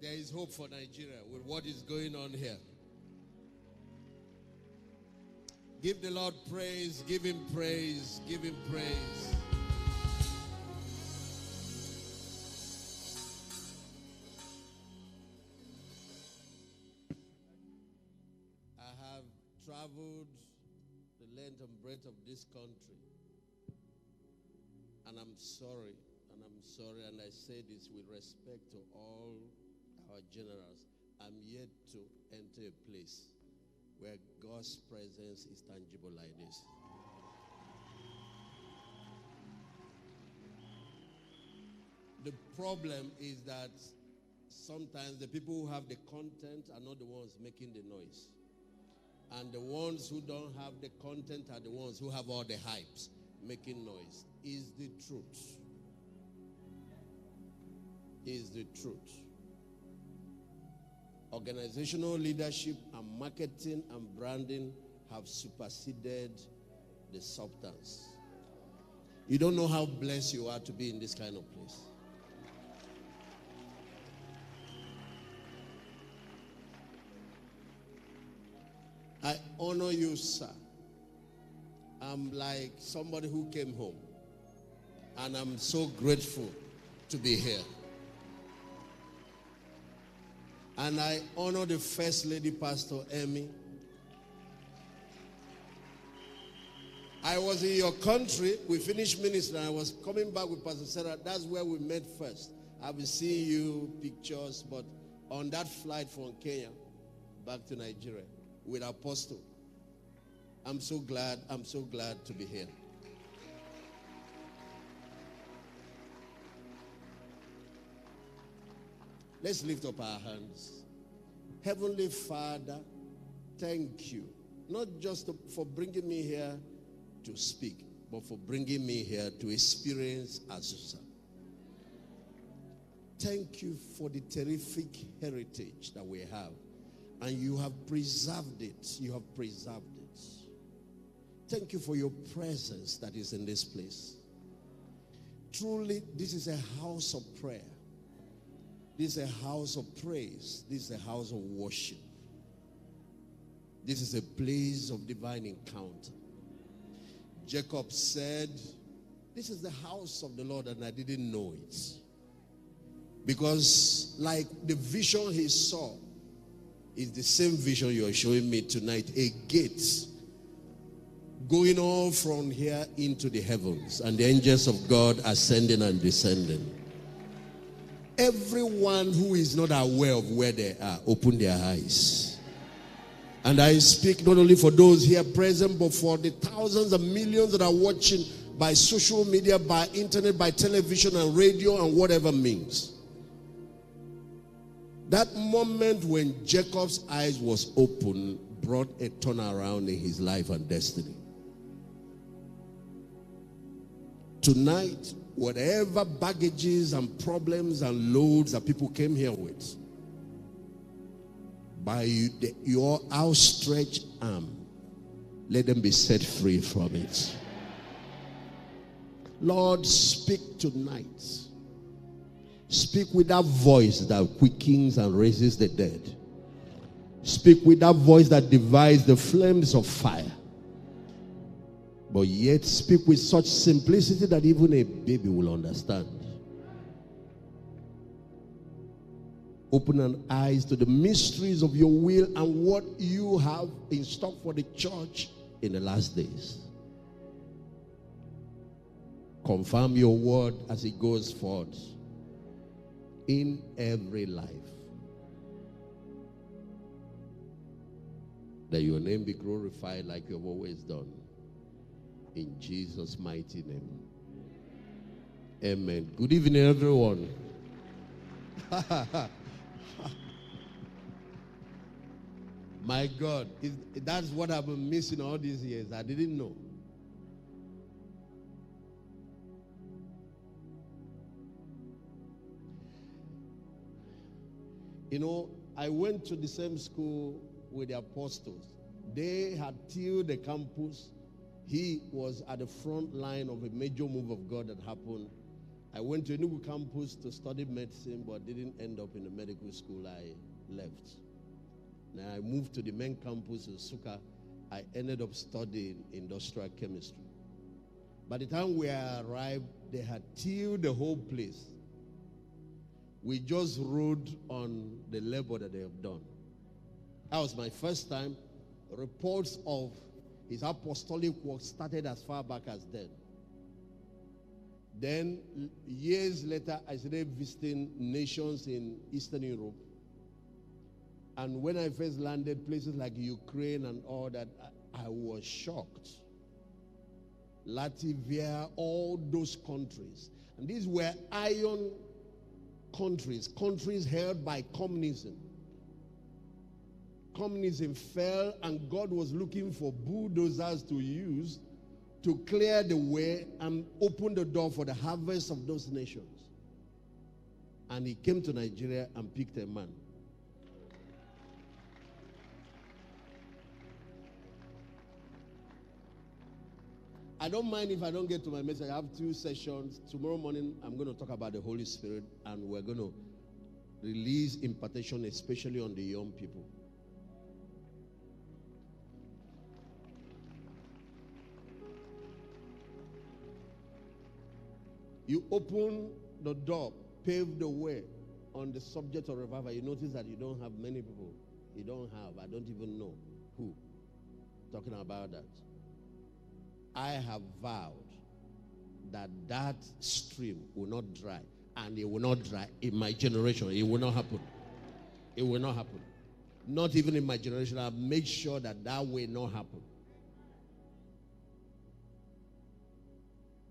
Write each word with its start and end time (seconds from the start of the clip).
There 0.00 0.14
is 0.14 0.30
hope 0.30 0.50
for 0.50 0.66
Nigeria 0.66 1.20
with 1.30 1.42
what 1.44 1.66
is 1.66 1.82
going 1.82 2.14
on 2.14 2.30
here. 2.30 2.56
Give 5.82 6.00
the 6.00 6.10
Lord 6.10 6.32
praise, 6.50 7.04
give 7.06 7.22
him 7.22 7.38
praise, 7.54 8.22
give 8.26 8.42
him 8.42 8.56
praise. 8.70 9.34
I 18.78 18.88
have 19.04 19.24
traveled 19.66 20.28
the 21.20 21.40
length 21.42 21.60
and 21.60 21.82
breadth 21.82 22.06
of 22.06 22.14
this 22.26 22.46
country. 22.54 22.96
And 25.06 25.18
I'm 25.18 25.36
sorry, 25.36 25.96
and 26.32 26.42
I'm 26.42 26.62
sorry, 26.62 27.04
and 27.06 27.20
I 27.20 27.28
say 27.28 27.62
this 27.68 27.90
with 27.94 28.06
respect 28.14 28.70
to 28.72 28.78
all 28.94 29.36
our 30.12 30.20
generals. 30.32 30.80
I'm 31.20 31.34
yet 31.46 31.68
to 31.92 31.98
enter 32.32 32.68
a 32.68 32.90
place 32.90 33.28
where 33.98 34.16
God's 34.42 34.76
presence 34.88 35.46
is 35.46 35.62
tangible 35.68 36.10
like 36.16 36.32
this. 36.38 36.64
The 42.24 42.32
problem 42.56 43.12
is 43.20 43.42
that 43.42 43.70
sometimes 44.48 45.18
the 45.18 45.28
people 45.28 45.54
who 45.54 45.72
have 45.72 45.88
the 45.88 45.96
content 46.10 46.64
are 46.74 46.80
not 46.80 46.98
the 46.98 47.06
ones 47.06 47.32
making 47.42 47.72
the 47.72 47.82
noise. 47.88 48.28
And 49.32 49.52
the 49.52 49.60
ones 49.60 50.08
who 50.08 50.20
don't 50.20 50.52
have 50.58 50.72
the 50.82 50.90
content 51.00 51.46
are 51.52 51.60
the 51.60 51.70
ones 51.70 51.98
who 51.98 52.10
have 52.10 52.28
all 52.28 52.44
the 52.44 52.54
hypes 52.54 53.08
making 53.46 53.84
noise. 53.84 54.24
Is 54.44 54.72
the 54.78 54.90
truth. 55.06 55.56
Is 58.26 58.50
the 58.50 58.66
truth. 58.80 59.22
Organizational 61.32 62.18
leadership 62.18 62.76
and 62.94 63.18
marketing 63.18 63.82
and 63.90 64.16
branding 64.18 64.72
have 65.12 65.28
superseded 65.28 66.32
the 67.12 67.20
substance. 67.20 68.08
You 69.28 69.38
don't 69.38 69.54
know 69.54 69.68
how 69.68 69.86
blessed 69.86 70.34
you 70.34 70.48
are 70.48 70.58
to 70.58 70.72
be 70.72 70.90
in 70.90 70.98
this 70.98 71.14
kind 71.14 71.36
of 71.36 71.44
place. 71.54 71.78
I 79.22 79.36
honor 79.58 79.92
you, 79.92 80.16
sir. 80.16 80.48
I'm 82.00 82.32
like 82.32 82.72
somebody 82.78 83.28
who 83.28 83.48
came 83.52 83.74
home. 83.74 83.94
And 85.18 85.36
I'm 85.36 85.58
so 85.58 85.86
grateful 85.86 86.50
to 87.10 87.16
be 87.16 87.36
here. 87.36 87.60
And 90.80 90.98
I 90.98 91.20
honor 91.36 91.66
the 91.66 91.78
First 91.78 92.24
Lady, 92.24 92.50
Pastor 92.50 93.00
Emmy. 93.12 93.50
I 97.22 97.36
was 97.36 97.62
in 97.62 97.76
your 97.76 97.92
country. 97.92 98.56
We 98.66 98.78
finished 98.78 99.20
ministry. 99.20 99.58
And 99.58 99.66
I 99.66 99.70
was 99.70 99.92
coming 100.02 100.30
back 100.30 100.48
with 100.48 100.64
Pastor 100.64 100.86
Sarah. 100.86 101.18
That's 101.22 101.44
where 101.44 101.66
we 101.66 101.78
met 101.80 102.02
first. 102.18 102.52
I've 102.82 102.96
been 102.96 103.04
seeing 103.04 103.46
you 103.46 103.92
pictures, 104.02 104.64
but 104.70 104.86
on 105.30 105.50
that 105.50 105.68
flight 105.68 106.10
from 106.10 106.32
Kenya 106.42 106.68
back 107.44 107.66
to 107.66 107.76
Nigeria 107.76 108.22
with 108.64 108.82
Apostle. 108.82 109.36
I'm 110.64 110.80
so 110.80 110.98
glad. 110.98 111.40
I'm 111.50 111.66
so 111.66 111.82
glad 111.82 112.24
to 112.24 112.32
be 112.32 112.46
here. 112.46 112.68
Let's 119.42 119.64
lift 119.64 119.84
up 119.86 120.00
our 120.00 120.18
hands. 120.20 120.82
Heavenly 121.64 122.08
Father, 122.08 122.78
thank 123.58 124.12
you. 124.12 124.24
Not 124.68 124.86
just 125.00 125.28
for 125.54 125.64
bringing 125.64 126.08
me 126.08 126.22
here 126.22 126.58
to 127.24 127.36
speak, 127.36 127.84
but 128.10 128.24
for 128.24 128.36
bringing 128.36 128.86
me 128.86 129.02
here 129.02 129.30
to 129.40 129.50
experience 129.50 130.40
Azusa. 130.50 130.98
Thank 133.18 133.62
you 133.62 133.76
for 133.98 134.08
the 134.08 134.20
terrific 134.20 134.96
heritage 135.20 135.92
that 135.94 136.04
we 136.06 136.20
have. 136.20 136.52
And 137.20 137.32
you 137.32 137.56
have 137.58 137.72
preserved 137.86 138.62
it. 138.62 138.96
You 138.98 139.12
have 139.12 139.36
preserved 139.36 139.96
it. 139.98 140.20
Thank 141.48 141.72
you 141.72 141.78
for 141.78 141.96
your 141.96 142.10
presence 142.34 142.96
that 142.98 143.16
is 143.16 143.32
in 143.32 143.44
this 143.44 143.64
place. 143.64 144.14
Truly, 145.52 146.02
this 146.16 146.32
is 146.32 146.48
a 146.48 146.56
house 146.80 147.14
of 147.14 147.22
prayer. 147.42 147.60
This 149.00 149.16
is 149.16 149.30
a 149.30 149.46
house 149.46 149.78
of 149.78 149.86
praise. 150.04 150.64
This 150.68 150.90
is 150.90 150.90
a 150.90 151.02
house 151.02 151.30
of 151.30 151.38
worship. 151.38 151.96
This 153.82 154.02
is 154.02 154.14
a 154.14 154.20
place 154.20 154.90
of 154.90 155.06
divine 155.06 155.46
encounter. 155.46 156.12
Jacob 157.46 157.90
said, 157.90 158.50
This 159.34 159.48
is 159.48 159.62
the 159.62 159.70
house 159.70 160.22
of 160.22 160.36
the 160.36 160.44
Lord, 160.44 160.66
and 160.66 160.84
I 160.84 160.90
didn't 160.90 161.32
know 161.32 161.54
it. 161.66 161.74
Because, 163.24 164.16
like 164.18 164.46
the 164.66 164.74
vision 164.74 165.32
he 165.32 165.48
saw, 165.48 165.96
is 166.94 167.10
the 167.12 167.22
same 167.22 167.56
vision 167.56 167.94
you're 167.94 168.12
showing 168.12 168.50
me 168.50 168.60
tonight 168.60 169.10
a 169.16 169.30
gate 169.48 170.04
going 171.48 171.78
all 171.78 172.10
from 172.10 172.50
here 172.50 172.84
into 172.98 173.30
the 173.30 173.40
heavens, 173.40 174.02
and 174.02 174.18
the 174.18 174.24
angels 174.26 174.68
of 174.68 174.86
God 174.90 175.22
ascending 175.24 175.80
and 175.80 176.02
descending. 176.02 176.79
Everyone 178.20 179.14
who 179.14 179.34
is 179.34 179.56
not 179.56 179.70
aware 179.70 180.12
of 180.12 180.30
where 180.30 180.52
they 180.52 180.76
are, 180.78 180.98
open 181.06 181.38
their 181.38 181.56
eyes. 181.56 182.38
And 183.44 183.58
I 183.58 183.78
speak 183.78 184.26
not 184.26 184.36
only 184.36 184.56
for 184.56 184.70
those 184.70 185.02
here 185.02 185.24
present, 185.24 185.78
but 185.78 185.94
for 185.94 186.18
the 186.18 186.28
thousands 186.28 186.92
and 186.92 187.14
millions 187.14 187.52
that 187.52 187.62
are 187.62 187.72
watching 187.72 188.24
by 188.58 188.74
social 188.74 189.24
media, 189.24 189.58
by 189.58 189.86
internet, 189.94 190.36
by 190.36 190.50
television 190.50 191.16
and 191.16 191.34
radio, 191.34 191.82
and 191.82 191.96
whatever 191.96 192.30
means. 192.30 192.92
That 195.08 195.34
moment 195.34 196.04
when 196.04 196.46
Jacob's 196.46 197.04
eyes 197.08 197.38
was 197.38 197.72
open 197.78 198.38
brought 198.60 198.90
a 199.00 199.08
turnaround 199.08 199.88
in 199.88 199.98
his 199.98 200.20
life 200.20 200.50
and 200.50 200.68
destiny. 200.68 201.14
Tonight, 204.42 205.14
whatever 205.34 206.04
baggages 206.04 206.92
and 206.92 207.18
problems 207.20 207.82
and 207.82 208.12
loads 208.12 208.52
that 208.52 208.66
people 208.66 208.88
came 208.88 209.16
here 209.16 209.32
with, 209.32 209.76
by 211.82 212.02
your 212.64 213.00
outstretched 213.12 214.04
arm, 214.20 214.56
let 215.48 215.66
them 215.66 215.80
be 215.80 215.90
set 215.90 216.22
free 216.22 216.60
from 216.60 216.94
it. 216.94 217.36
Lord, 219.40 219.86
speak 219.86 220.58
tonight. 220.58 221.06
Speak 222.68 223.08
with 223.12 223.28
that 223.28 223.44
voice 223.44 224.00
that 224.00 224.28
quickens 224.38 224.98
and 224.98 225.18
raises 225.18 225.56
the 225.56 225.68
dead. 225.68 226.14
Speak 227.22 227.64
with 227.64 227.80
that 227.80 227.96
voice 227.96 228.28
that 228.28 228.48
divides 228.50 229.04
the 229.04 229.16
flames 229.16 229.74
of 229.74 229.86
fire. 229.86 230.30
But 232.12 232.26
yet 232.26 232.64
speak 232.64 233.06
with 233.06 233.20
such 233.20 233.46
simplicity 233.46 234.26
that 234.26 234.44
even 234.44 234.72
a 234.74 234.82
baby 234.82 235.28
will 235.28 235.52
understand. 235.52 236.08
Open 239.72 240.24
eyes 240.28 240.64
to 240.64 240.74
the 240.74 240.86
mysteries 240.86 241.62
of 241.62 241.76
your 241.76 241.92
will 241.92 242.26
and 242.36 242.64
what 242.64 242.82
you 242.98 243.38
have 243.38 243.68
in 243.92 244.04
stock 244.04 244.34
for 244.42 244.52
the 244.52 244.64
church 244.74 245.28
in 245.62 245.72
the 245.72 245.78
last 245.78 246.16
days. 246.16 246.58
Confirm 249.44 249.96
your 249.96 250.16
word 250.16 250.54
as 250.68 250.84
it 250.84 250.98
goes 250.98 251.32
forth 251.32 251.76
in 253.28 253.62
every 253.78 254.26
life. 254.26 254.50
That 258.70 258.82
your 258.82 258.98
name 258.98 259.24
be 259.24 259.34
glorified 259.34 260.06
like 260.06 260.28
you 260.28 260.36
have 260.36 260.44
always 260.44 260.82
done. 260.82 261.19
In 262.34 262.54
Jesus' 262.60 263.18
mighty 263.18 263.62
name. 263.66 263.98
Amen. 265.64 266.10
Good 266.16 266.32
evening, 266.32 266.64
everyone. 266.64 267.28
My 272.82 273.08
God, 273.08 273.48
that's 273.96 274.28
what 274.28 274.50
I've 274.50 274.66
been 274.66 274.88
missing 274.88 275.20
all 275.20 275.38
these 275.38 275.64
years. 275.64 275.92
I 275.92 276.02
didn't 276.02 276.38
know. 276.38 276.54
You 285.10 285.18
know, 285.18 285.48
I 285.76 285.88
went 285.88 286.24
to 286.26 286.36
the 286.36 286.46
same 286.46 286.78
school 286.78 287.42
with 287.72 287.88
the 287.88 287.98
apostles. 287.98 288.70
They 289.14 289.56
had 289.56 289.74
tilled 289.88 290.28
the 290.28 290.36
campus. 290.36 291.08
He 291.70 292.02
was 292.10 292.42
at 292.48 292.58
the 292.58 292.66
front 292.66 293.14
line 293.14 293.48
of 293.48 293.62
a 293.62 293.68
major 293.70 294.02
move 294.02 294.30
of 294.30 294.50
God 294.50 294.66
that 294.66 294.80
happened. 294.80 295.28
I 295.94 296.00
went 296.00 296.26
to 296.26 296.36
Enugu 296.36 296.66
campus 296.66 297.14
to 297.22 297.30
study 297.30 297.64
medicine, 297.64 298.24
but 298.26 298.44
didn't 298.44 298.74
end 298.80 298.98
up 298.98 299.14
in 299.14 299.22
the 299.22 299.30
medical 299.30 299.70
school. 299.70 300.04
I 300.08 300.34
left. 300.68 301.10
Then 302.12 302.26
I 302.28 302.40
moved 302.40 302.74
to 302.74 302.82
the 302.82 302.90
main 302.90 303.14
campus 303.22 303.68
in 303.68 303.74
Nsukka. 303.74 304.18
I 304.72 304.82
ended 304.96 305.22
up 305.22 305.32
studying 305.32 306.02
industrial 306.12 306.70
chemistry. 306.70 307.22
By 308.28 308.38
the 308.38 308.46
time 308.46 308.76
we 308.76 308.88
arrived, 308.88 309.66
they 309.92 310.02
had 310.02 310.22
tilled 310.34 310.82
the 310.82 310.92
whole 310.92 311.18
place. 311.18 311.68
We 313.22 313.38
just 313.38 313.78
rode 313.80 314.36
on 314.48 314.98
the 315.12 315.20
labor 315.20 315.58
that 315.58 315.72
they 315.72 315.80
have 315.80 316.02
done. 316.02 316.22
That 317.30 317.38
was 317.38 317.56
my 317.56 317.68
first 317.68 318.10
time. 318.10 318.36
Reports 318.90 319.58
of 319.68 319.92
his 320.50 320.64
apostolic 320.64 321.32
work 321.44 321.60
started 321.60 322.06
as 322.06 322.22
far 322.22 322.42
back 322.42 322.62
as 322.66 322.84
then. 322.92 323.08
Then, 325.00 325.70
years 325.86 326.44
later, 326.44 326.80
I 326.88 326.96
started 326.96 327.28
visiting 327.38 327.92
nations 327.98 328.66
in 328.66 328.98
Eastern 329.12 329.44
Europe. 329.44 329.76
And 331.36 331.62
when 331.62 331.78
I 331.78 331.88
first 331.88 332.18
landed, 332.18 332.66
places 332.66 332.96
like 332.96 333.12
Ukraine 333.16 333.86
and 333.86 334.04
all 334.04 334.28
that, 334.30 334.48
I, 334.92 335.04
I 335.04 335.08
was 335.08 335.44
shocked. 335.44 336.08
Latvia, 337.66 338.68
all 338.74 339.20
those 339.30 339.56
countries. 339.64 340.30
And 340.58 340.66
these 340.66 340.88
were 340.88 341.14
iron 341.30 341.92
countries, 342.94 343.48
countries 343.56 344.04
held 344.04 344.44
by 344.44 344.64
communism. 344.76 345.36
Communism 347.40 347.94
fell, 347.94 348.54
and 348.62 348.86
God 348.90 349.10
was 349.10 349.32
looking 349.32 349.72
for 349.72 349.90
bulldozers 349.90 350.82
to 350.82 350.96
use 350.96 351.58
to 352.22 352.36
clear 352.46 352.82
the 352.82 352.94
way 352.94 353.46
and 353.60 353.86
open 354.02 354.34
the 354.34 354.44
door 354.44 354.70
for 354.70 354.84
the 354.84 354.92
harvest 354.92 355.50
of 355.50 355.66
those 355.66 355.88
nations. 355.88 356.44
And 357.88 358.06
he 358.06 358.14
came 358.14 358.42
to 358.42 358.52
Nigeria 358.52 359.08
and 359.16 359.34
picked 359.34 359.56
a 359.56 359.66
man. 359.66 359.88
I 367.40 367.48
don't 367.48 367.70
mind 367.70 367.90
if 367.90 368.02
I 368.02 368.10
don't 368.10 368.28
get 368.28 368.44
to 368.44 368.50
my 368.50 368.60
message. 368.60 368.90
I 368.90 368.96
have 368.96 369.06
two 369.16 369.32
sessions. 369.32 370.02
Tomorrow 370.10 370.36
morning, 370.36 370.74
I'm 370.84 370.98
going 370.98 371.10
to 371.10 371.18
talk 371.18 371.30
about 371.30 371.54
the 371.54 371.62
Holy 371.62 371.86
Spirit, 371.86 372.24
and 372.44 372.64
we're 372.64 372.82
going 372.82 372.98
to 372.98 373.14
release 374.02 374.56
impartation, 374.56 375.24
especially 375.24 375.80
on 375.80 375.94
the 375.94 376.02
young 376.02 376.32
people. 376.32 376.66
You 385.30 385.44
open 385.52 386.10
the 386.42 386.54
door, 386.54 386.92
pave 387.24 387.60
the 387.60 387.68
way 387.68 388.02
on 388.52 388.72
the 388.72 388.80
subject 388.80 389.28
of 389.28 389.38
revival. 389.38 389.70
You 389.70 389.80
notice 389.80 390.12
that 390.12 390.26
you 390.26 390.34
don't 390.34 390.60
have 390.60 390.72
many 390.76 391.02
people. 391.02 391.32
You 391.76 391.84
don't 391.84 392.10
have, 392.10 392.42
I 392.42 392.48
don't 392.48 392.66
even 392.68 392.98
know 392.98 393.14
who 393.56 393.72
talking 394.72 394.92
about 394.92 395.30
that. 395.30 395.44
I 396.96 397.10
have 397.12 397.42
vowed 397.62 397.92
that 399.12 399.30
that 399.46 399.76
stream 400.00 400.64
will 400.74 400.88
not 400.88 401.14
dry 401.14 401.38
and 401.76 401.96
it 401.96 402.10
will 402.10 402.18
not 402.18 402.42
dry 402.42 402.66
in 402.82 402.96
my 402.96 403.12
generation. 403.12 403.70
It 403.70 403.84
will 403.84 404.00
not 404.00 404.14
happen. 404.14 404.40
It 405.36 405.44
will 405.44 405.60
not 405.60 405.76
happen. 405.76 406.00
Not 406.66 406.96
even 406.96 407.14
in 407.14 407.24
my 407.24 407.36
generation. 407.36 407.78
I'll 407.78 407.92
make 407.92 408.26
sure 408.26 408.58
that 408.58 408.82
that 408.82 409.06
will 409.06 409.28
not 409.28 409.52
happen. 409.52 409.80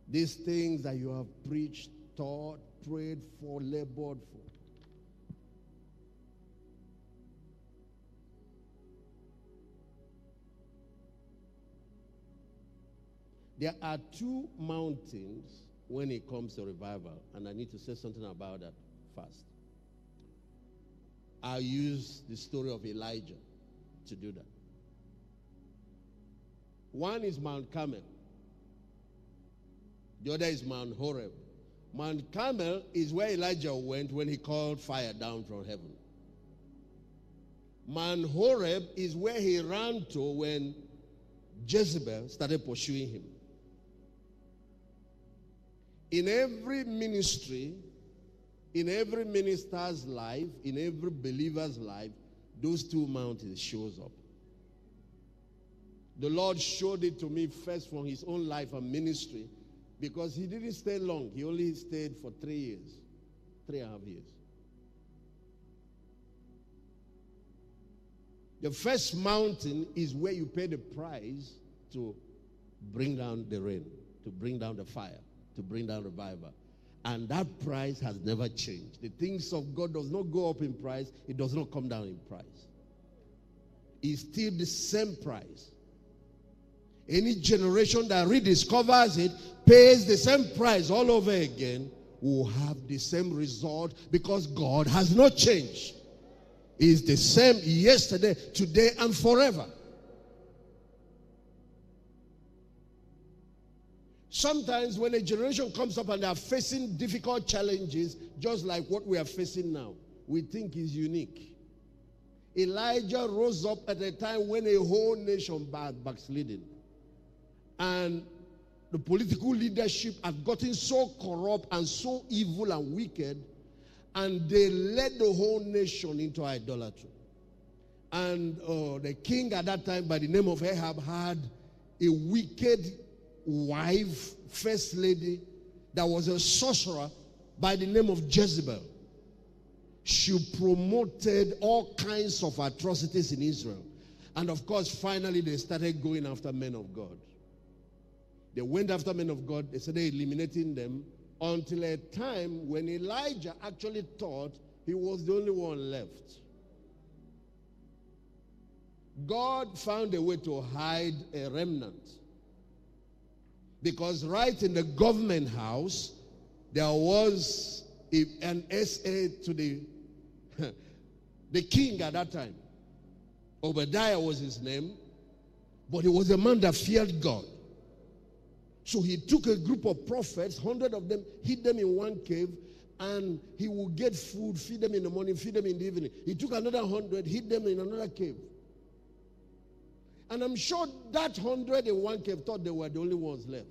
These 0.09 0.35
things 0.35 0.81
that 0.83 0.95
you 0.95 1.09
have 1.15 1.27
preached, 1.47 1.89
taught, 2.17 2.59
prayed 2.87 3.21
for, 3.39 3.61
labored 3.61 4.19
for. 4.31 4.39
There 13.59 13.75
are 13.81 13.97
two 14.17 14.49
mountains 14.57 15.45
when 15.89 16.11
it 16.11 16.27
comes 16.29 16.55
to 16.55 16.63
revival, 16.63 17.21
and 17.35 17.47
I 17.47 17.53
need 17.53 17.69
to 17.71 17.77
say 17.77 17.93
something 17.93 18.23
about 18.23 18.61
that 18.61 18.73
first. 19.15 19.45
I'll 21.43 21.59
use 21.59 22.23
the 22.29 22.37
story 22.37 22.71
of 22.71 22.85
Elijah 22.85 23.33
to 24.07 24.15
do 24.15 24.31
that. 24.31 24.45
One 26.93 27.23
is 27.23 27.39
Mount 27.39 27.71
Carmel. 27.71 28.01
The 30.23 30.33
other 30.33 30.45
is 30.45 30.63
Mount 30.63 30.95
Horeb. 30.97 31.31
Mount 31.93 32.31
Carmel 32.31 32.83
is 32.93 33.13
where 33.13 33.29
Elijah 33.29 33.75
went 33.75 34.11
when 34.11 34.27
he 34.27 34.37
called 34.37 34.79
fire 34.79 35.13
down 35.13 35.43
from 35.43 35.65
heaven. 35.65 35.91
Mount 37.87 38.29
Horeb 38.29 38.83
is 38.95 39.15
where 39.15 39.39
he 39.39 39.59
ran 39.59 40.05
to 40.11 40.21
when 40.21 40.75
Jezebel 41.67 42.29
started 42.29 42.65
pursuing 42.65 43.09
him. 43.09 43.23
In 46.11 46.27
every 46.27 46.83
ministry, 46.83 47.73
in 48.73 48.89
every 48.89 49.25
minister's 49.25 50.05
life, 50.05 50.47
in 50.63 50.77
every 50.77 51.09
believer's 51.09 51.77
life, 51.77 52.11
those 52.61 52.83
two 52.83 53.07
mountains 53.07 53.59
shows 53.59 53.97
up. 53.99 54.11
The 56.19 56.29
Lord 56.29 56.59
showed 56.59 57.03
it 57.03 57.19
to 57.21 57.29
me 57.29 57.47
first 57.47 57.89
from 57.89 58.05
his 58.05 58.23
own 58.27 58.47
life 58.47 58.73
and 58.73 58.91
ministry 58.91 59.47
because 59.99 60.35
he 60.35 60.45
didn't 60.45 60.73
stay 60.73 60.99
long. 60.99 61.31
He 61.33 61.43
only 61.43 61.73
stayed 61.73 62.15
for 62.17 62.31
three 62.41 62.57
years, 62.57 62.97
three 63.67 63.79
and 63.79 63.89
a 63.89 63.91
half 63.91 64.01
years. 64.05 64.25
The 68.61 68.71
first 68.71 69.15
mountain 69.15 69.87
is 69.95 70.13
where 70.13 70.33
you 70.33 70.45
pay 70.45 70.67
the 70.67 70.77
price 70.77 71.53
to 71.93 72.15
bring 72.93 73.17
down 73.17 73.45
the 73.49 73.61
rain, 73.61 73.85
to 74.23 74.29
bring 74.29 74.59
down 74.59 74.75
the 74.75 74.85
fire 74.85 75.19
to 75.59 75.63
bring 75.63 75.87
down 75.87 76.05
revival. 76.05 76.53
And 77.05 77.27
that 77.29 77.45
price 77.65 77.99
has 77.99 78.17
never 78.23 78.47
changed. 78.47 79.01
The 79.01 79.09
things 79.09 79.51
of 79.51 79.75
God 79.75 79.93
does 79.93 80.09
not 80.09 80.23
go 80.31 80.49
up 80.49 80.61
in 80.61 80.73
price, 80.73 81.11
it 81.27 81.37
does 81.37 81.53
not 81.53 81.71
come 81.71 81.89
down 81.89 82.03
in 82.03 82.19
price. 82.29 82.43
It's 84.01 84.21
still 84.21 84.51
the 84.57 84.65
same 84.65 85.17
price. 85.17 85.71
Any 87.09 87.35
generation 87.35 88.07
that 88.07 88.27
rediscovers 88.27 89.17
it, 89.17 89.31
pays 89.69 90.03
the 90.05 90.17
same 90.17 90.49
price 90.57 90.89
all 90.89 91.11
over 91.11 91.31
again, 91.31 91.91
will 92.21 92.45
have 92.45 92.87
the 92.87 92.97
same 92.97 93.35
result 93.35 93.93
because 94.09 94.47
God 94.47 94.87
has 94.87 95.15
not 95.15 95.35
changed. 95.37 95.93
Is 96.79 97.05
the 97.05 97.17
same 97.17 97.59
yesterday, 97.63 98.33
today, 98.53 98.91
and 98.99 99.15
forever. 99.15 99.65
Sometimes 104.29 104.97
when 104.97 105.13
a 105.13 105.21
generation 105.21 105.71
comes 105.71 105.97
up 105.97 106.09
and 106.09 106.23
they 106.23 106.27
are 106.27 106.35
facing 106.35 106.95
difficult 106.95 107.45
challenges, 107.45 108.15
just 108.39 108.65
like 108.65 108.85
what 108.87 109.05
we 109.05 109.17
are 109.17 109.25
facing 109.25 109.73
now, 109.73 109.93
we 110.25 110.41
think 110.41 110.77
is 110.77 110.95
unique. 110.95 111.53
Elijah 112.57 113.27
rose 113.29 113.65
up 113.65 113.79
at 113.87 114.01
a 114.01 114.11
time 114.13 114.47
when 114.47 114.65
a 114.65 114.75
whole 114.75 115.17
nation 115.17 115.67
backsliding. 116.03 116.63
And 117.77 118.23
the 118.91 118.97
political 118.97 119.49
leadership 119.51 120.15
had 120.23 120.43
gotten 120.43 120.73
so 120.73 121.11
corrupt 121.21 121.67
and 121.71 121.87
so 121.87 122.23
evil 122.29 122.71
and 122.71 122.95
wicked, 122.95 123.43
and 124.15 124.49
they 124.49 124.69
led 124.69 125.19
the 125.19 125.31
whole 125.31 125.63
nation 125.65 126.19
into 126.19 126.43
idolatry. 126.43 127.09
And 128.11 128.59
uh, 128.61 128.97
the 128.97 129.15
king 129.23 129.53
at 129.53 129.65
that 129.65 129.85
time, 129.85 130.07
by 130.07 130.17
the 130.17 130.27
name 130.27 130.47
of 130.47 130.63
Ahab, 130.63 131.03
had 131.03 131.37
a 132.01 132.09
wicked 132.09 132.79
wife, 133.45 134.31
first 134.49 134.95
lady, 134.95 135.41
that 135.93 136.05
was 136.05 136.27
a 136.27 136.39
sorcerer 136.39 137.09
by 137.59 137.75
the 137.75 137.85
name 137.85 138.09
of 138.09 138.21
Jezebel. 138.35 138.81
She 140.03 140.39
promoted 140.57 141.53
all 141.61 141.93
kinds 141.93 142.41
of 142.43 142.57
atrocities 142.57 143.31
in 143.31 143.43
Israel. 143.43 143.83
And 144.35 144.49
of 144.49 144.65
course, 144.65 144.99
finally, 144.99 145.41
they 145.41 145.57
started 145.57 146.01
going 146.01 146.25
after 146.25 146.51
men 146.51 146.73
of 146.73 146.95
God. 146.95 147.17
They 148.55 148.61
went 148.61 148.91
after 148.91 149.13
men 149.13 149.29
of 149.29 149.45
God, 149.45 149.71
they 149.71 149.79
started 149.79 150.13
eliminating 150.13 150.75
them 150.75 151.03
until 151.41 151.83
a 151.83 151.97
time 151.97 152.67
when 152.67 152.89
Elijah 152.89 153.53
actually 153.63 154.05
thought 154.17 154.57
he 154.85 154.93
was 154.93 155.25
the 155.25 155.33
only 155.33 155.51
one 155.51 155.91
left. 155.91 156.33
God 159.27 159.77
found 159.77 160.13
a 160.15 160.21
way 160.21 160.37
to 160.37 160.61
hide 160.61 161.13
a 161.33 161.49
remnant. 161.49 162.09
Because 163.81 164.25
right 164.25 164.61
in 164.63 164.73
the 164.73 164.83
government 164.83 165.49
house, 165.49 166.13
there 166.73 166.89
was 166.89 167.83
an 168.41 168.63
SA 168.71 169.43
to 169.45 169.53
the, 169.53 169.79
the 171.51 171.61
king 171.61 172.01
at 172.01 172.13
that 172.13 172.31
time. 172.31 172.55
Obadiah 173.63 174.19
was 174.19 174.39
his 174.39 174.61
name, 174.61 174.93
but 175.91 175.99
he 175.99 176.07
was 176.07 176.31
a 176.31 176.37
man 176.37 176.59
that 176.61 176.75
feared 176.75 177.21
God. 177.21 177.45
So 178.89 179.01
he 179.01 179.17
took 179.17 179.45
a 179.45 179.55
group 179.55 179.85
of 179.85 180.07
prophets, 180.07 180.57
hundred 180.57 180.95
of 180.95 181.07
them, 181.07 181.23
hid 181.43 181.63
them 181.63 181.77
in 181.77 181.95
one 181.95 182.19
cave, 182.25 182.49
and 182.99 183.39
he 183.55 183.67
would 183.67 183.95
get 183.95 184.15
food, 184.15 184.59
feed 184.59 184.81
them 184.81 184.95
in 184.95 185.03
the 185.03 185.11
morning, 185.11 185.35
feed 185.35 185.53
them 185.53 185.67
in 185.67 185.77
the 185.77 185.85
evening. 185.85 186.09
He 186.25 186.33
took 186.33 186.53
another 186.53 186.79
hundred, 186.79 187.27
hid 187.27 187.51
them 187.51 187.67
in 187.67 187.79
another 187.79 188.07
cave. 188.07 188.37
And 190.31 190.41
I'm 190.41 190.55
sure 190.55 190.87
that 191.11 191.37
hundred 191.37 191.87
in 191.87 192.01
one 192.01 192.23
cave 192.23 192.39
thought 192.43 192.63
they 192.63 192.71
were 192.71 192.89
the 192.89 192.99
only 192.99 193.13
ones 193.13 193.47
left. 193.47 193.67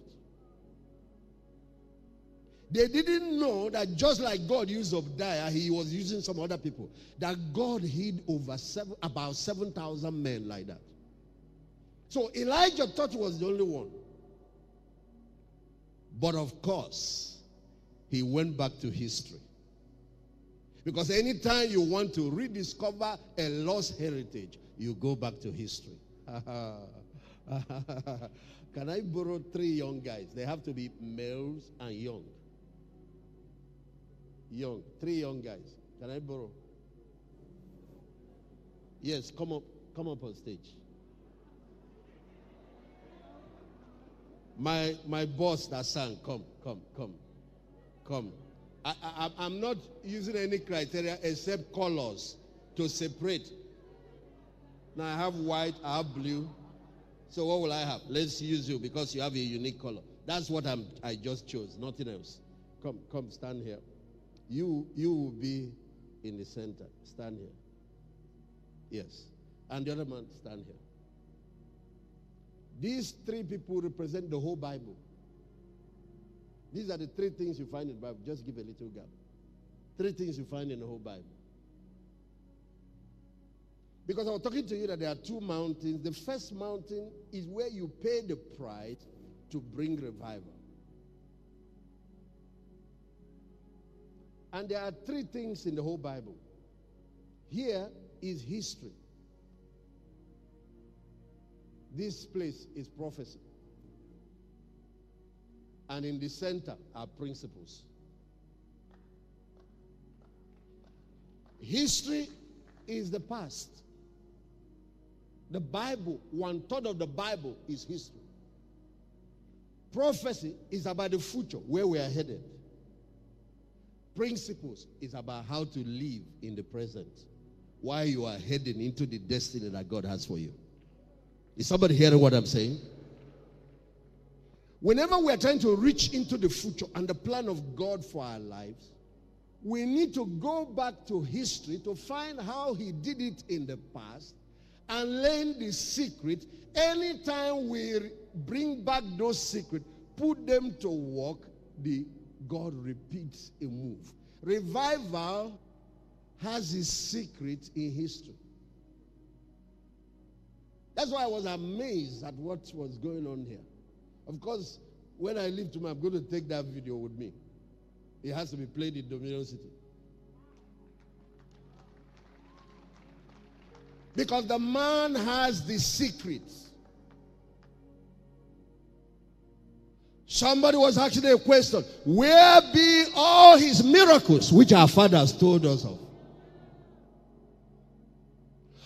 They 2.70 2.86
didn't 2.86 3.40
know 3.40 3.70
that 3.70 3.96
just 3.96 4.20
like 4.20 4.46
God 4.46 4.70
used 4.70 4.94
Obadiah, 4.94 5.50
he 5.50 5.68
was 5.68 5.92
using 5.92 6.20
some 6.20 6.38
other 6.38 6.58
people. 6.58 6.88
That 7.18 7.52
God 7.52 7.82
hid 7.82 8.22
over 8.28 8.56
seven, 8.56 8.94
about 9.02 9.34
7,000 9.34 10.22
men 10.22 10.46
like 10.46 10.68
that. 10.68 10.80
So 12.08 12.30
Elijah 12.36 12.86
thought 12.86 13.10
he 13.10 13.16
was 13.16 13.40
the 13.40 13.46
only 13.46 13.64
one. 13.64 13.90
But 16.20 16.34
of 16.34 16.60
course, 16.62 17.38
he 18.10 18.22
went 18.22 18.56
back 18.56 18.72
to 18.80 18.90
history. 18.90 19.40
Because 20.84 21.10
anytime 21.10 21.68
you 21.70 21.82
want 21.82 22.14
to 22.14 22.30
rediscover 22.30 23.18
a 23.36 23.48
lost 23.48 23.98
heritage, 24.00 24.58
you 24.78 24.94
go 24.94 25.14
back 25.14 25.38
to 25.40 25.50
history. 25.50 25.98
Can 28.74 28.88
I 28.88 29.00
borrow 29.00 29.38
three 29.52 29.68
young 29.68 30.00
guys? 30.00 30.28
They 30.34 30.44
have 30.44 30.62
to 30.64 30.72
be 30.72 30.90
males 31.00 31.70
and 31.80 31.94
young. 31.94 32.24
Young. 34.50 34.82
Three 35.00 35.20
young 35.20 35.40
guys. 35.40 35.74
Can 36.00 36.10
I 36.10 36.18
borrow? 36.20 36.50
Yes, 39.02 39.30
come 39.36 39.52
up. 39.52 39.62
Come 39.94 40.08
up 40.08 40.22
on 40.22 40.34
stage. 40.34 40.74
My 44.58 44.96
my 45.06 45.24
boss 45.24 45.66
that 45.68 45.86
sang, 45.86 46.18
come, 46.24 46.42
come, 46.64 46.80
come, 46.96 47.14
come. 48.06 48.32
I, 48.84 48.94
I, 49.02 49.30
I'm 49.38 49.60
not 49.60 49.76
using 50.02 50.36
any 50.36 50.58
criteria 50.58 51.18
except 51.22 51.72
colors 51.72 52.36
to 52.76 52.88
separate. 52.88 53.48
Now 54.96 55.04
I 55.04 55.16
have 55.16 55.34
white, 55.34 55.74
I 55.84 55.98
have 55.98 56.12
blue. 56.14 56.48
So 57.30 57.44
what 57.46 57.60
will 57.60 57.72
I 57.72 57.80
have? 57.80 58.00
Let's 58.08 58.40
use 58.40 58.68
you 58.68 58.78
because 58.78 59.14
you 59.14 59.20
have 59.20 59.34
a 59.34 59.38
unique 59.38 59.80
color. 59.80 60.00
That's 60.26 60.50
what 60.50 60.66
I'm 60.66 60.86
I 61.04 61.14
just 61.14 61.46
chose, 61.46 61.76
nothing 61.78 62.08
else. 62.08 62.38
Come, 62.82 62.98
come, 63.12 63.30
stand 63.30 63.62
here. 63.64 63.78
You 64.48 64.86
you 64.96 65.12
will 65.12 65.30
be 65.30 65.70
in 66.24 66.38
the 66.38 66.44
center. 66.44 66.84
Stand 67.04 67.38
here. 67.38 67.48
Yes. 68.90 69.24
And 69.70 69.86
the 69.86 69.92
other 69.92 70.04
man 70.04 70.26
stand 70.40 70.64
here. 70.66 70.74
These 72.80 73.14
three 73.26 73.42
people 73.42 73.80
represent 73.80 74.30
the 74.30 74.38
whole 74.38 74.56
Bible. 74.56 74.96
These 76.72 76.90
are 76.90 76.96
the 76.96 77.06
three 77.06 77.30
things 77.30 77.58
you 77.58 77.66
find 77.66 77.90
in 77.90 77.96
the 77.96 78.02
Bible. 78.02 78.18
Just 78.24 78.44
give 78.46 78.56
a 78.56 78.60
little 78.60 78.88
gap. 78.88 79.08
Three 79.96 80.12
things 80.12 80.38
you 80.38 80.44
find 80.44 80.70
in 80.70 80.80
the 80.80 80.86
whole 80.86 80.98
Bible. 80.98 81.24
Because 84.06 84.26
I 84.26 84.30
was 84.30 84.42
talking 84.42 84.66
to 84.66 84.76
you 84.76 84.86
that 84.86 85.00
there 85.00 85.10
are 85.10 85.16
two 85.16 85.40
mountains. 85.40 86.02
The 86.02 86.12
first 86.12 86.54
mountain 86.54 87.10
is 87.32 87.46
where 87.46 87.68
you 87.68 87.90
pay 88.02 88.22
the 88.26 88.36
price 88.36 89.04
to 89.50 89.60
bring 89.60 89.96
revival. 89.96 90.54
And 94.52 94.68
there 94.68 94.80
are 94.80 94.92
three 95.04 95.24
things 95.24 95.66
in 95.66 95.74
the 95.74 95.82
whole 95.82 95.98
Bible. 95.98 96.36
Here 97.50 97.88
is 98.22 98.42
history. 98.42 98.92
This 101.94 102.24
place 102.24 102.66
is 102.76 102.88
prophecy. 102.88 103.40
And 105.88 106.04
in 106.04 106.20
the 106.20 106.28
center 106.28 106.76
are 106.94 107.06
principles. 107.06 107.82
History 111.60 112.28
is 112.86 113.10
the 113.10 113.20
past. 113.20 113.70
The 115.50 115.60
Bible, 115.60 116.20
one 116.30 116.60
third 116.62 116.86
of 116.86 116.98
the 116.98 117.06
Bible 117.06 117.56
is 117.68 117.84
history. 117.84 118.20
Prophecy 119.92 120.54
is 120.70 120.84
about 120.86 121.12
the 121.12 121.18
future, 121.18 121.56
where 121.56 121.86
we 121.86 121.98
are 121.98 122.08
headed. 122.10 122.42
Principles 124.14 124.86
is 125.00 125.14
about 125.14 125.46
how 125.46 125.64
to 125.64 125.78
live 125.80 126.22
in 126.42 126.54
the 126.54 126.62
present 126.62 127.24
while 127.80 128.04
you 128.04 128.26
are 128.26 128.36
heading 128.36 128.80
into 128.82 129.06
the 129.06 129.18
destiny 129.18 129.68
that 129.70 129.88
God 129.88 130.04
has 130.04 130.26
for 130.26 130.38
you. 130.38 130.52
Is 131.58 131.66
somebody 131.66 131.96
hearing 131.96 132.20
what 132.20 132.32
I'm 132.32 132.46
saying? 132.46 132.78
Whenever 134.80 135.18
we 135.18 135.32
are 135.32 135.36
trying 135.36 135.58
to 135.58 135.74
reach 135.74 136.14
into 136.14 136.38
the 136.38 136.48
future 136.48 136.86
and 136.94 137.08
the 137.08 137.14
plan 137.14 137.48
of 137.48 137.74
God 137.74 138.04
for 138.04 138.24
our 138.24 138.38
lives, 138.38 138.92
we 139.64 139.84
need 139.84 140.14
to 140.14 140.24
go 140.24 140.64
back 140.64 140.94
to 141.08 141.20
history 141.20 141.80
to 141.80 141.96
find 141.96 142.40
how 142.40 142.74
He 142.74 142.92
did 142.92 143.20
it 143.20 143.42
in 143.48 143.66
the 143.66 143.76
past 143.92 144.34
and 144.88 145.20
learn 145.20 145.58
the 145.58 145.72
secret. 145.72 146.46
Anytime 146.76 147.68
we 147.68 148.12
bring 148.46 148.84
back 148.84 149.02
those 149.16 149.42
secrets, 149.42 149.84
put 150.16 150.46
them 150.46 150.76
to 150.80 150.88
work, 150.88 151.38
the 151.82 152.06
God 152.46 152.72
repeats 152.84 153.50
a 153.60 153.64
move. 153.64 154.12
Revival 154.44 155.58
has 156.40 156.72
its 156.72 156.88
secret 156.88 157.68
in 157.74 157.90
history. 157.90 158.37
That's 160.98 161.12
why 161.12 161.22
I 161.22 161.26
was 161.28 161.44
amazed 161.44 162.24
at 162.24 162.34
what 162.34 162.58
was 162.74 162.96
going 162.96 163.24
on 163.24 163.46
here. 163.48 163.60
Of 164.26 164.40
course, 164.40 164.80
when 165.16 165.38
I 165.38 165.46
leave 165.46 165.70
tomorrow, 165.70 165.92
I'm 165.94 166.00
going 166.00 166.14
to 166.14 166.28
take 166.28 166.48
that 166.48 166.64
video 166.64 166.96
with 166.96 167.16
me. 167.16 167.32
It 168.24 168.34
has 168.34 168.50
to 168.50 168.56
be 168.56 168.66
played 168.66 168.96
in 168.96 169.08
Dominion 169.08 169.44
City. 169.44 169.70
Because 174.16 174.48
the 174.48 174.58
man 174.58 175.14
has 175.14 175.64
the 175.64 175.78
secrets. 175.78 176.70
Somebody 180.26 180.78
was 180.78 180.98
asking 180.98 181.26
a 181.26 181.38
question 181.38 181.84
Where 182.04 182.60
be 182.74 183.04
all 183.14 183.56
his 183.56 183.84
miracles 183.84 184.52
which 184.52 184.72
our 184.72 184.88
fathers 184.88 185.32
told 185.32 185.64
us 185.64 185.84
of? 185.84 186.07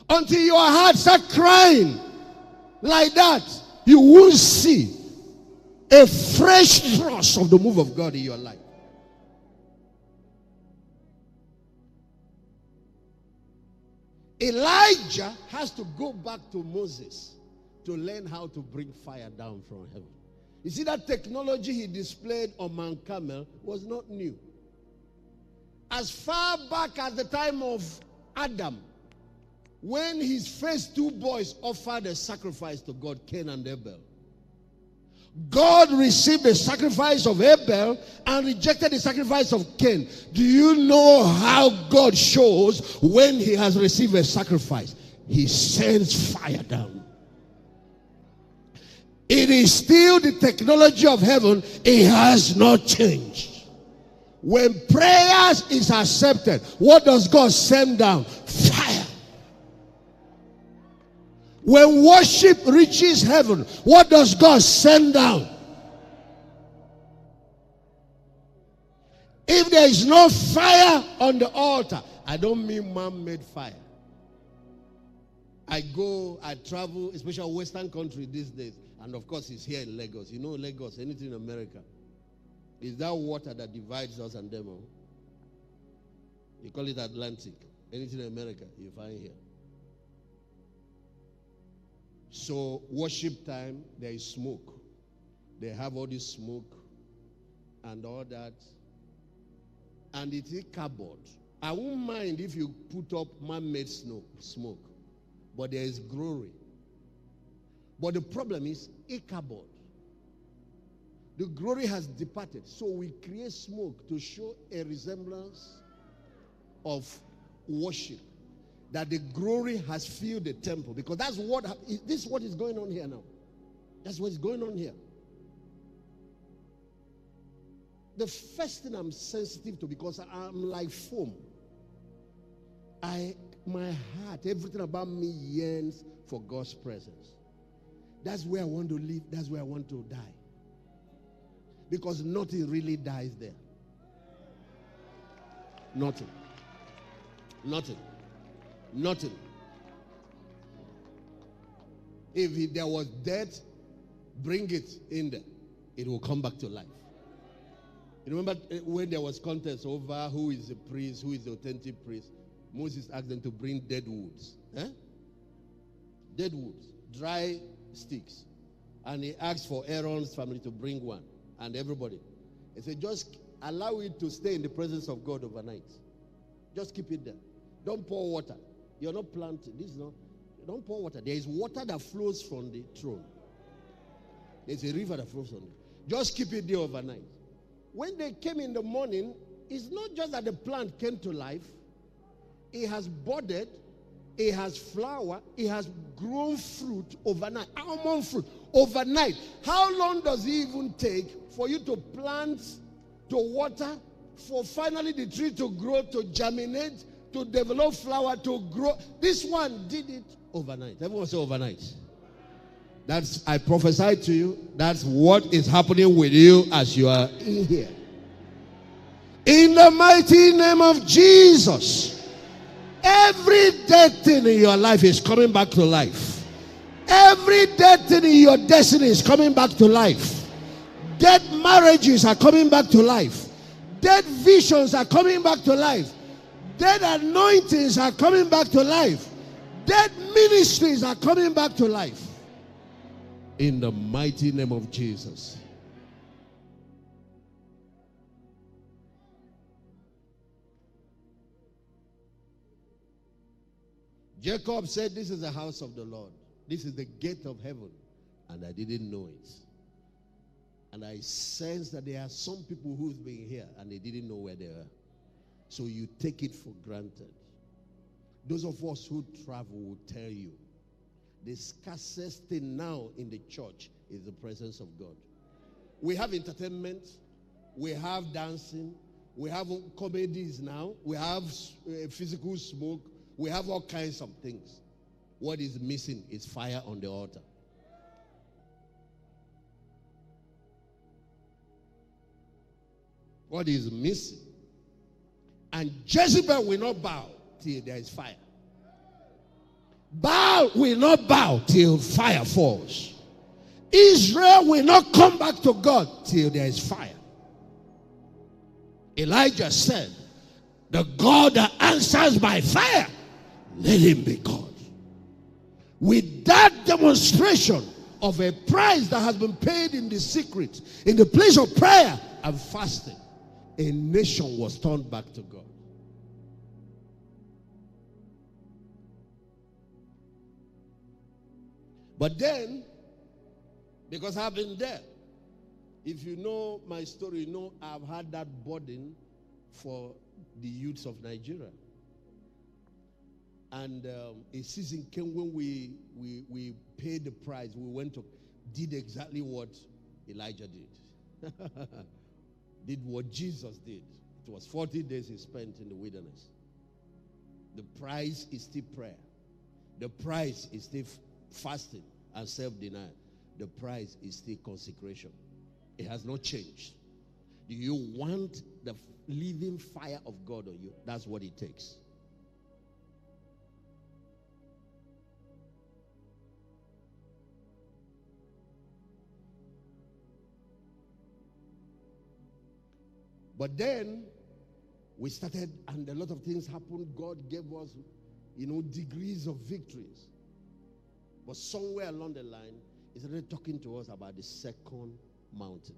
Until 0.08 0.40
your 0.40 0.58
heart 0.58 0.96
start 0.96 1.22
crying 1.30 1.98
like 2.80 3.14
that, 3.14 3.42
you 3.84 4.00
will 4.00 4.32
see 4.32 4.96
a 5.90 6.06
fresh 6.06 6.96
thrust 6.96 7.38
of 7.38 7.50
the 7.50 7.58
move 7.58 7.78
of 7.78 7.94
God 7.96 8.14
in 8.14 8.22
your 8.22 8.36
life. 8.36 8.58
Elijah 14.40 15.32
has 15.48 15.70
to 15.70 15.84
go 15.96 16.12
back 16.12 16.40
to 16.50 16.64
Moses 16.64 17.36
to 17.84 17.96
learn 17.96 18.26
how 18.26 18.48
to 18.48 18.60
bring 18.60 18.92
fire 19.04 19.30
down 19.30 19.62
from 19.68 19.86
heaven. 19.88 20.08
You 20.64 20.70
see, 20.70 20.84
that 20.84 21.06
technology 21.06 21.72
he 21.72 21.86
displayed 21.86 22.52
on 22.58 22.74
Mount 22.74 23.04
Carmel 23.06 23.46
was 23.62 23.84
not 23.84 24.08
new. 24.08 24.36
As 25.90 26.10
far 26.10 26.56
back 26.70 26.98
as 26.98 27.14
the 27.14 27.24
time 27.24 27.62
of 27.62 27.84
Adam, 28.36 28.78
when 29.82 30.20
his 30.20 30.60
first 30.60 30.94
two 30.94 31.10
boys 31.10 31.56
offered 31.60 32.06
a 32.06 32.14
sacrifice 32.14 32.80
to 32.82 32.92
God, 32.94 33.20
Cain 33.26 33.48
and 33.48 33.66
Abel, 33.66 33.98
God 35.50 35.90
received 35.92 36.44
the 36.44 36.54
sacrifice 36.54 37.26
of 37.26 37.42
Abel 37.42 37.98
and 38.26 38.46
rejected 38.46 38.92
the 38.92 39.00
sacrifice 39.00 39.52
of 39.52 39.66
Cain. 39.78 40.08
Do 40.32 40.44
you 40.44 40.76
know 40.76 41.24
how 41.24 41.70
God 41.88 42.16
shows 42.16 42.98
when 43.02 43.36
he 43.36 43.54
has 43.54 43.78
received 43.78 44.14
a 44.14 44.22
sacrifice? 44.22 44.94
He 45.26 45.48
sends 45.48 46.32
fire 46.32 46.62
down. 46.62 47.02
It 49.28 49.50
is 49.50 49.72
still 49.72 50.20
the 50.20 50.32
technology 50.32 51.06
of 51.06 51.20
heaven, 51.20 51.62
it 51.84 52.06
has 52.06 52.54
not 52.54 52.86
changed. 52.86 53.48
When 54.42 54.74
prayers 54.88 55.70
is 55.70 55.90
accepted, 55.90 56.60
what 56.78 57.04
does 57.04 57.28
God 57.28 57.52
send 57.52 57.98
down? 57.98 58.26
When 61.64 62.04
worship 62.04 62.58
reaches 62.66 63.22
heaven, 63.22 63.64
what 63.84 64.10
does 64.10 64.34
God 64.34 64.62
send 64.62 65.14
down? 65.14 65.48
If 69.46 69.70
there 69.70 69.86
is 69.86 70.04
no 70.04 70.28
fire 70.28 71.04
on 71.20 71.38
the 71.38 71.48
altar, 71.50 72.02
I 72.26 72.36
don't 72.36 72.66
mean 72.66 72.92
man 72.92 73.24
made 73.24 73.44
fire. 73.44 73.74
I 75.68 75.80
go, 75.80 76.38
I 76.42 76.54
travel, 76.54 77.10
especially 77.14 77.52
Western 77.54 77.90
country 77.90 78.26
these 78.26 78.50
days. 78.50 78.74
And 79.02 79.14
of 79.14 79.26
course, 79.26 79.50
it's 79.50 79.64
here 79.64 79.82
in 79.82 79.96
Lagos. 79.96 80.30
You 80.30 80.38
know, 80.38 80.50
Lagos, 80.50 80.98
anything 80.98 81.28
in 81.28 81.34
America. 81.34 81.78
Is 82.80 82.96
that 82.96 83.14
water 83.14 83.54
that 83.54 83.72
divides 83.72 84.18
us 84.20 84.34
and 84.34 84.50
them? 84.50 84.66
Oh? 84.68 84.82
You 86.62 86.70
call 86.70 86.86
it 86.88 86.98
Atlantic. 86.98 87.54
Anything 87.92 88.20
in 88.20 88.26
America, 88.26 88.64
you 88.78 88.90
find 88.96 89.18
here. 89.20 89.32
So, 92.32 92.82
worship 92.90 93.44
time, 93.44 93.84
there 94.00 94.10
is 94.10 94.24
smoke. 94.24 94.80
They 95.60 95.68
have 95.68 95.96
all 95.96 96.06
this 96.06 96.32
smoke 96.32 96.74
and 97.84 98.04
all 98.06 98.24
that. 98.30 98.54
And 100.14 100.32
it's 100.32 100.52
a 100.54 100.62
cupboard. 100.62 101.20
I 101.62 101.72
won't 101.72 101.98
mind 101.98 102.40
if 102.40 102.56
you 102.56 102.74
put 102.90 103.16
up 103.16 103.28
man-made 103.40 103.88
smoke, 103.88 104.90
but 105.56 105.72
there 105.72 105.82
is 105.82 105.98
glory. 105.98 106.48
But 108.00 108.14
the 108.14 108.22
problem 108.22 108.66
is 108.66 108.88
Ichabod. 109.08 109.66
The 111.36 111.46
glory 111.46 111.86
has 111.86 112.06
departed. 112.06 112.66
So 112.66 112.86
we 112.86 113.10
create 113.24 113.52
smoke 113.52 114.08
to 114.08 114.18
show 114.18 114.56
a 114.72 114.82
resemblance 114.84 115.76
of 116.84 117.06
worship. 117.68 118.18
That 118.92 119.10
the 119.10 119.18
glory 119.18 119.78
has 119.88 120.06
filled 120.06 120.44
the 120.44 120.52
temple. 120.52 120.94
Because 120.94 121.16
that's 121.16 121.36
what 121.36 121.64
this 122.06 122.24
is 122.24 122.26
what 122.26 122.42
is 122.42 122.54
going 122.54 122.78
on 122.78 122.90
here 122.90 123.06
now. 123.06 123.22
That's 124.04 124.20
what's 124.20 124.38
going 124.38 124.62
on 124.62 124.76
here. 124.76 124.92
The 128.18 128.26
first 128.26 128.84
thing 128.84 128.94
I'm 128.94 129.10
sensitive 129.10 129.80
to 129.80 129.86
because 129.86 130.20
I'm 130.20 130.70
like 130.70 130.90
foam. 130.90 131.34
I 133.02 133.34
my 133.66 133.92
heart, 134.24 134.44
everything 134.46 134.80
about 134.80 135.08
me 135.08 135.26
yearns 135.26 136.04
for 136.28 136.40
God's 136.42 136.74
presence. 136.74 137.32
That's 138.24 138.44
where 138.44 138.62
I 138.62 138.64
want 138.64 138.88
to 138.90 138.98
live. 138.98 139.22
That's 139.30 139.48
where 139.48 139.60
I 139.60 139.64
want 139.64 139.88
to 139.88 140.04
die. 140.10 140.16
Because 141.90 142.22
nothing 142.22 142.70
really 142.70 142.96
dies 142.96 143.36
there. 143.38 143.54
Nothing. 145.94 146.30
Nothing. 147.64 147.98
Nothing. 148.92 149.36
If 152.34 152.72
there 152.72 152.86
was 152.86 153.06
death, 153.06 153.60
bring 154.42 154.70
it 154.70 154.88
in 155.10 155.30
there. 155.30 155.40
It 155.96 156.06
will 156.06 156.20
come 156.20 156.40
back 156.40 156.58
to 156.58 156.66
life. 156.66 156.86
You 158.24 158.36
remember 158.36 158.60
eh, 158.70 158.80
when 158.84 159.10
there 159.10 159.20
was 159.20 159.38
contest 159.38 159.84
over 159.84 160.28
who 160.30 160.50
is 160.50 160.68
the 160.68 160.74
priest, 160.74 161.22
who 161.22 161.32
is 161.32 161.44
the 161.44 161.52
authentic 161.52 162.04
priest? 162.06 162.28
Moses 162.72 163.08
asked 163.12 163.28
them 163.28 163.40
to 163.42 163.50
bring 163.50 163.80
dead 163.80 164.04
woods. 164.06 164.52
Eh? 164.76 164.88
Dead 166.36 166.52
woods, 166.54 166.86
dry 167.16 167.58
sticks. 167.92 168.44
And 169.04 169.24
he 169.24 169.34
asked 169.40 169.68
for 169.68 169.84
Aaron's 169.86 170.34
family 170.34 170.60
to 170.60 170.70
bring 170.70 171.04
one. 171.04 171.22
And 171.58 171.76
everybody. 171.76 172.20
He 172.74 172.82
said, 172.82 173.00
just 173.00 173.36
allow 173.60 173.98
it 174.00 174.18
to 174.20 174.30
stay 174.30 174.54
in 174.54 174.62
the 174.62 174.68
presence 174.68 175.08
of 175.08 175.24
God 175.24 175.44
overnight. 175.44 175.82
Just 176.74 176.94
keep 176.94 177.10
it 177.12 177.24
there. 177.24 177.34
Don't 177.84 178.08
pour 178.08 178.30
water. 178.30 178.54
You're 179.02 179.12
not 179.12 179.32
planting. 179.32 179.72
This 179.76 179.90
is 179.90 179.96
not. 179.96 180.12
Don't 180.64 180.86
pour 180.86 181.02
water. 181.02 181.20
There 181.20 181.34
is 181.34 181.48
water 181.48 181.84
that 181.84 182.00
flows 182.00 182.40
from 182.40 182.70
the 182.70 182.84
throne. 182.94 183.24
There's 184.64 184.84
a 184.84 184.92
river 184.92 185.16
that 185.16 185.28
flows 185.28 185.48
from 185.48 185.58
it. 185.58 186.08
Just 186.08 186.36
keep 186.36 186.52
it 186.52 186.68
there 186.68 186.76
overnight. 186.76 187.24
When 187.92 188.16
they 188.16 188.30
came 188.30 188.60
in 188.60 188.72
the 188.72 188.80
morning, 188.80 189.34
it's 189.68 189.90
not 189.90 190.14
just 190.14 190.30
that 190.30 190.44
the 190.44 190.52
plant 190.52 191.00
came 191.00 191.18
to 191.18 191.32
life, 191.32 191.64
it 192.72 192.88
has 192.90 193.08
budded, 193.08 193.68
it 194.38 194.54
has 194.54 194.78
flower, 194.78 195.40
it 195.56 195.66
has 195.66 195.90
grown 196.14 196.56
fruit 196.56 197.16
overnight. 197.24 197.66
Almond 197.76 198.24
fruit 198.24 198.46
overnight. 198.72 199.34
How 199.64 199.92
long 199.98 200.20
does 200.20 200.46
it 200.46 200.50
even 200.50 200.94
take 200.96 201.26
for 201.56 201.68
you 201.68 201.80
to 201.80 201.96
plant, 201.96 202.60
to 203.30 203.36
water, 203.36 203.98
for 204.48 204.62
finally 204.62 205.10
the 205.10 205.26
tree 205.26 205.50
to 205.54 205.72
grow, 205.72 206.02
to 206.02 206.22
germinate, 206.32 207.04
to 207.32 207.44
develop 207.44 207.94
flower, 207.94 208.36
to 208.36 208.60
grow? 208.72 208.98
This 209.20 209.44
one 209.44 209.86
did 209.88 210.08
it 210.10 210.24
overnight. 210.52 210.96
Everyone 211.00 211.26
say 211.26 211.36
overnight. 211.36 211.82
That's, 213.06 213.46
I 213.46 213.58
prophesy 213.58 214.16
to 214.16 214.32
you, 214.32 214.68
that's 214.76 215.02
what 215.04 215.52
is 215.52 215.66
happening 215.66 216.14
with 216.16 216.32
you 216.32 216.64
as 216.72 216.96
you 216.96 217.08
are 217.08 217.28
in 217.40 217.66
here. 217.66 217.88
In 219.44 219.74
the 219.74 219.90
mighty 219.90 220.52
name 220.52 220.80
of 220.80 221.04
Jesus, 221.04 222.30
every 223.02 223.72
dead 223.88 224.12
thing 224.22 224.46
in 224.46 224.60
your 224.60 224.76
life 224.76 225.02
is 225.02 225.20
coming 225.20 225.52
back 225.52 225.70
to 225.70 225.84
life. 225.84 226.44
Every 227.08 227.66
dead 227.76 228.00
thing 228.06 228.24
in 228.24 228.36
your 228.36 228.56
destiny 228.56 229.08
is 229.08 229.20
coming 229.20 229.52
back 229.52 229.70
to 229.70 229.86
life. 229.86 230.48
Dead 231.18 231.42
marriages 231.54 232.24
are 232.24 232.36
coming 232.36 232.68
back 232.68 232.86
to 232.88 233.02
life. 233.02 233.48
Dead 234.00 234.24
visions 234.24 234.94
are 234.94 235.04
coming 235.04 235.42
back 235.42 235.58
to 235.62 235.74
life. 235.74 236.10
Dead 236.78 237.02
anointings 237.02 237.98
are 237.98 238.12
coming 238.12 238.48
back 238.48 238.68
to 238.68 238.82
life. 238.82 239.28
Dead 239.84 240.10
ministries 240.34 241.02
are 241.02 241.14
coming 241.16 241.52
back 241.52 241.74
to 241.76 241.86
life 241.86 242.20
in 243.58 243.80
the 243.80 243.92
mighty 243.92 244.50
name 244.52 244.72
of 244.72 244.90
Jesus. 244.90 245.58
Jacob 254.40 254.88
said, 254.88 255.14
This 255.14 255.30
is 255.30 255.40
the 255.40 255.52
house 255.52 255.80
of 255.80 255.94
the 255.94 256.02
Lord. 256.02 256.32
This 256.68 256.84
is 256.84 256.94
the 256.94 257.04
gate 257.04 257.46
of 257.46 257.60
heaven. 257.62 257.90
And 258.48 258.64
I 258.64 258.72
didn't 258.72 259.08
know 259.10 259.28
it. 259.32 259.48
And 260.92 261.04
I 261.04 261.20
sense 261.20 261.90
that 261.90 262.04
there 262.04 262.20
are 262.20 262.28
some 262.28 262.64
people 262.68 262.96
who've 262.96 263.24
been 263.24 263.46
here 263.48 263.66
and 263.78 263.90
they 263.90 263.98
didn't 263.98 264.28
know 264.28 264.36
where 264.36 264.56
they 264.56 264.66
are. 264.66 264.86
So 265.72 265.84
you 265.84 266.06
take 266.20 266.42
it 266.42 266.54
for 266.54 266.74
granted. 266.86 267.32
Those 268.46 268.66
of 268.66 268.84
us 268.84 269.06
who 269.06 269.24
travel 269.46 269.78
will 269.80 269.98
tell 270.06 270.30
you 270.30 270.52
the 271.46 271.54
scarcest 271.54 272.44
thing 272.44 272.76
now 272.76 273.08
in 273.16 273.30
the 273.30 273.40
church 273.48 273.88
is 274.12 274.22
the 274.22 274.32
presence 274.32 274.80
of 274.80 274.88
God. 274.98 275.16
We 276.02 276.14
have 276.16 276.34
entertainment, 276.34 277.08
we 277.74 277.92
have 277.92 278.34
dancing, 278.34 278.94
we 279.34 279.48
have 279.48 279.66
comedies 279.96 280.60
now, 280.60 280.92
we 281.04 281.16
have 281.16 281.44
uh, 281.44 282.06
physical 282.10 282.58
smoke, 282.58 283.00
we 283.38 283.48
have 283.48 283.70
all 283.70 283.80
kinds 283.80 284.20
of 284.20 284.28
things. 284.42 284.80
What 285.38 285.58
is 285.58 285.80
missing 285.80 286.22
is 286.30 286.44
fire 286.44 286.82
on 286.86 287.00
the 287.00 287.06
altar. 287.06 287.40
What 293.48 293.68
is 293.68 293.90
missing? 293.90 294.51
And 295.72 295.90
Jezebel 296.06 296.64
will 296.66 296.78
not 296.78 297.02
bow 297.02 297.26
till 297.62 297.80
there 297.82 297.96
is 297.96 298.08
fire. 298.08 298.36
Baal 300.12 300.70
will 300.74 300.98
not 300.98 301.26
bow 301.26 301.62
till 301.66 301.96
fire 301.98 302.44
falls. 302.44 303.14
Israel 303.90 304.66
will 304.66 304.84
not 304.84 305.12
come 305.12 305.38
back 305.38 305.56
to 305.62 305.74
God 305.74 306.26
till 306.26 306.50
there 306.50 306.66
is 306.66 306.78
fire. 306.78 307.14
Elijah 309.16 309.70
said, 309.70 310.10
The 310.90 311.04
God 311.16 311.54
that 311.54 311.72
answers 311.80 312.38
by 312.38 312.60
fire, 312.60 313.06
let 313.76 314.00
him 314.00 314.22
be 314.22 314.36
God. 314.36 314.74
With 316.00 316.44
that 316.46 316.84
demonstration 316.84 317.86
of 318.20 318.40
a 318.40 318.52
price 318.52 319.08
that 319.08 319.20
has 319.20 319.36
been 319.36 319.56
paid 319.56 319.94
in 319.94 320.08
the 320.08 320.18
secret, 320.18 320.80
in 321.06 321.16
the 321.16 321.26
place 321.26 321.56
of 321.56 321.74
prayer 321.76 322.18
and 322.44 322.60
fasting, 322.60 323.16
a 323.78 323.90
nation 323.90 324.58
was 324.58 324.78
turned 324.78 325.10
back 325.10 325.32
to 325.34 325.40
God. 325.42 325.64
But 332.18 332.38
then, 332.38 332.84
because 334.10 334.36
I've 334.36 334.54
been 334.54 334.76
there, 334.78 335.00
if 336.04 336.22
you 336.22 336.36
know 336.36 336.80
my 336.86 337.04
story, 337.04 337.40
you 337.40 337.52
know 337.52 337.72
I've 337.82 338.06
had 338.06 338.30
that 338.32 338.46
burden 338.64 339.16
for 339.72 340.12
the 340.60 340.68
youths 340.68 341.06
of 341.06 341.22
Nigeria. 341.22 341.70
And 343.72 344.04
um, 344.06 344.44
a 344.52 344.62
season 344.62 345.06
came 345.10 345.34
when 345.34 345.52
we, 345.52 345.94
we, 346.14 346.44
we 346.50 346.74
paid 346.98 347.24
the 347.24 347.30
price. 347.30 347.70
We 347.74 347.90
went 347.90 348.14
to, 348.14 348.24
did 348.74 348.92
exactly 348.92 349.40
what 349.40 349.70
Elijah 350.28 350.68
did. 350.68 351.52
did 352.86 353.04
what 353.04 353.30
Jesus 353.30 353.78
did. 353.78 354.02
It 354.46 354.50
was 354.50 354.66
40 354.66 355.02
days 355.04 355.28
he 355.28 355.36
spent 355.36 355.78
in 355.78 355.88
the 355.88 355.94
wilderness. 355.94 356.48
The 357.76 357.82
price 358.00 358.46
is 358.52 358.64
still 358.64 358.82
prayer. 358.96 359.16
The 359.98 360.08
price 360.08 360.68
is 360.72 360.84
still 360.84 361.04
fasting 361.50 362.02
and 362.34 362.48
self 362.48 362.78
denial, 362.80 363.14
the 363.58 363.66
price 363.66 364.16
is 364.22 364.36
still 364.36 364.56
consecration. 364.64 365.30
It 365.98 366.06
has 366.08 366.24
not 366.24 366.42
changed. 366.42 366.94
Do 367.68 367.74
you 367.74 367.94
want 368.16 368.62
the 368.84 368.94
living 369.28 369.78
fire 369.78 370.18
of 370.26 370.34
God 370.44 370.68
on 370.68 370.78
you? 370.82 370.92
That's 371.06 371.26
what 371.26 371.42
it 371.42 371.56
takes. 371.56 371.96
But 383.62 383.78
then 383.78 384.24
we 385.16 385.30
started, 385.30 385.70
and 385.86 386.08
a 386.08 386.14
lot 386.14 386.32
of 386.32 386.42
things 386.42 386.66
happened. 386.66 387.06
God 387.16 387.48
gave 387.48 387.72
us, 387.72 387.90
you 388.56 388.66
know, 388.66 388.82
degrees 388.82 389.46
of 389.46 389.54
victories. 389.68 390.26
But 391.46 391.54
somewhere 391.54 392.08
along 392.08 392.32
the 392.32 392.42
line, 392.42 392.74
he 393.14 393.20
started 393.20 393.48
talking 393.48 393.78
to 393.84 393.98
us 393.98 394.08
about 394.08 394.34
the 394.34 394.42
second 394.42 395.16
mountain. 395.56 395.94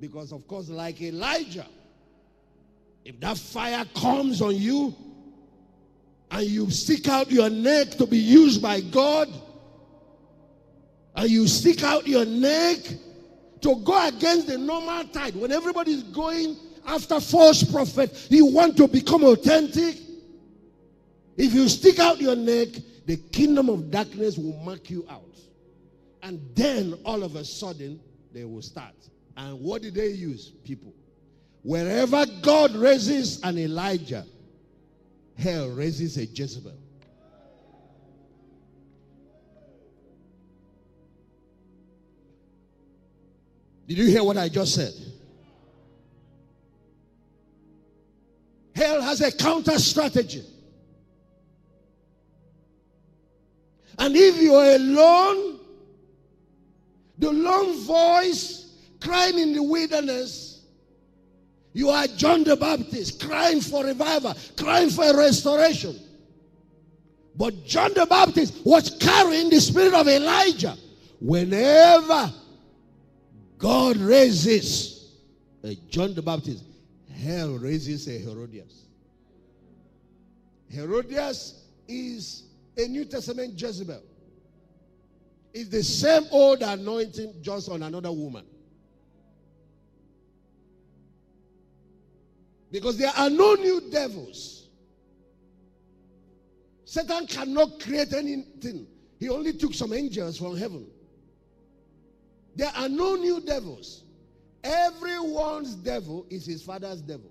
Because, 0.00 0.32
of 0.32 0.48
course, 0.48 0.70
like 0.70 1.02
Elijah, 1.02 1.66
if 3.04 3.20
that 3.20 3.36
fire 3.36 3.84
comes 3.94 4.40
on 4.40 4.56
you 4.56 4.94
and 6.30 6.46
you 6.46 6.70
stick 6.70 7.06
out 7.06 7.30
your 7.30 7.50
neck 7.50 7.90
to 7.98 8.06
be 8.06 8.16
used 8.16 8.62
by 8.62 8.80
God, 8.80 9.28
and 11.16 11.28
you 11.28 11.46
stick 11.46 11.82
out 11.82 12.06
your 12.06 12.24
neck 12.24 12.78
to 13.62 13.76
go 13.76 14.08
against 14.08 14.48
the 14.48 14.58
normal 14.58 15.04
tide, 15.04 15.34
when 15.36 15.52
everybody's 15.52 16.02
going 16.02 16.56
after 16.86 17.20
false 17.20 17.62
prophet, 17.62 18.26
you 18.30 18.46
want 18.46 18.76
to 18.76 18.88
become 18.88 19.24
authentic. 19.24 19.96
If 21.36 21.54
you 21.54 21.68
stick 21.68 21.98
out 21.98 22.20
your 22.20 22.36
neck, 22.36 22.68
the 23.06 23.16
kingdom 23.16 23.68
of 23.68 23.90
darkness 23.90 24.36
will 24.36 24.56
mark 24.64 24.90
you 24.90 25.06
out. 25.08 25.22
And 26.22 26.40
then 26.54 26.98
all 27.04 27.22
of 27.22 27.36
a 27.36 27.44
sudden, 27.44 28.00
they 28.32 28.44
will 28.44 28.62
start. 28.62 28.94
And 29.36 29.60
what 29.60 29.82
did 29.82 29.94
they 29.94 30.08
use? 30.08 30.50
People. 30.64 30.92
Wherever 31.62 32.26
God 32.42 32.74
raises 32.74 33.40
an 33.42 33.58
Elijah, 33.58 34.26
hell 35.38 35.68
raises 35.68 36.16
a 36.16 36.26
Jezebel. 36.26 36.76
Did 43.86 43.98
you 43.98 44.06
hear 44.06 44.24
what 44.24 44.36
I 44.36 44.48
just 44.48 44.74
said? 44.74 44.92
Hell 48.74 49.02
has 49.02 49.20
a 49.20 49.30
counter 49.30 49.78
strategy. 49.78 50.44
And 53.98 54.16
if 54.16 54.40
you're 54.40 54.76
alone, 54.76 55.60
the 57.18 57.30
lone 57.30 57.78
voice 57.84 58.74
crying 59.00 59.38
in 59.38 59.52
the 59.52 59.62
wilderness, 59.62 60.62
you 61.74 61.88
are 61.90 62.06
John 62.06 62.44
the 62.44 62.56
Baptist 62.56 63.20
crying 63.20 63.60
for 63.60 63.84
revival, 63.84 64.34
crying 64.56 64.90
for 64.90 65.04
a 65.04 65.16
restoration. 65.16 65.98
But 67.36 67.64
John 67.64 67.94
the 67.94 68.06
Baptist 68.06 68.64
was 68.64 68.90
carrying 68.98 69.50
the 69.50 69.60
spirit 69.60 69.94
of 69.94 70.06
Elijah. 70.08 70.76
Whenever 71.20 72.32
God 73.62 73.96
raises 73.98 75.12
a 75.62 75.76
John 75.88 76.14
the 76.14 76.22
Baptist, 76.22 76.64
hell 77.22 77.52
raises 77.58 78.08
a 78.08 78.18
Herodias. 78.18 78.86
Herodias 80.68 81.62
is 81.86 82.42
a 82.76 82.88
New 82.88 83.04
Testament 83.04 83.54
Jezebel. 83.54 84.02
It's 85.54 85.68
the 85.68 85.84
same 85.84 86.24
old 86.32 86.62
anointing 86.62 87.34
just 87.40 87.70
on 87.70 87.84
another 87.84 88.10
woman. 88.10 88.44
Because 92.72 92.98
there 92.98 93.12
are 93.16 93.30
no 93.30 93.54
new 93.54 93.80
devils. 93.92 94.66
Satan 96.84 97.28
cannot 97.28 97.78
create 97.78 98.12
anything. 98.12 98.88
He 99.20 99.28
only 99.28 99.52
took 99.52 99.72
some 99.72 99.92
angels 99.92 100.36
from 100.36 100.56
heaven. 100.56 100.84
There 102.54 102.70
are 102.76 102.88
no 102.88 103.16
new 103.16 103.40
devils. 103.40 104.02
Everyone's 104.62 105.74
devil 105.74 106.26
is 106.30 106.46
his 106.46 106.62
father's 106.62 107.00
devil. 107.00 107.30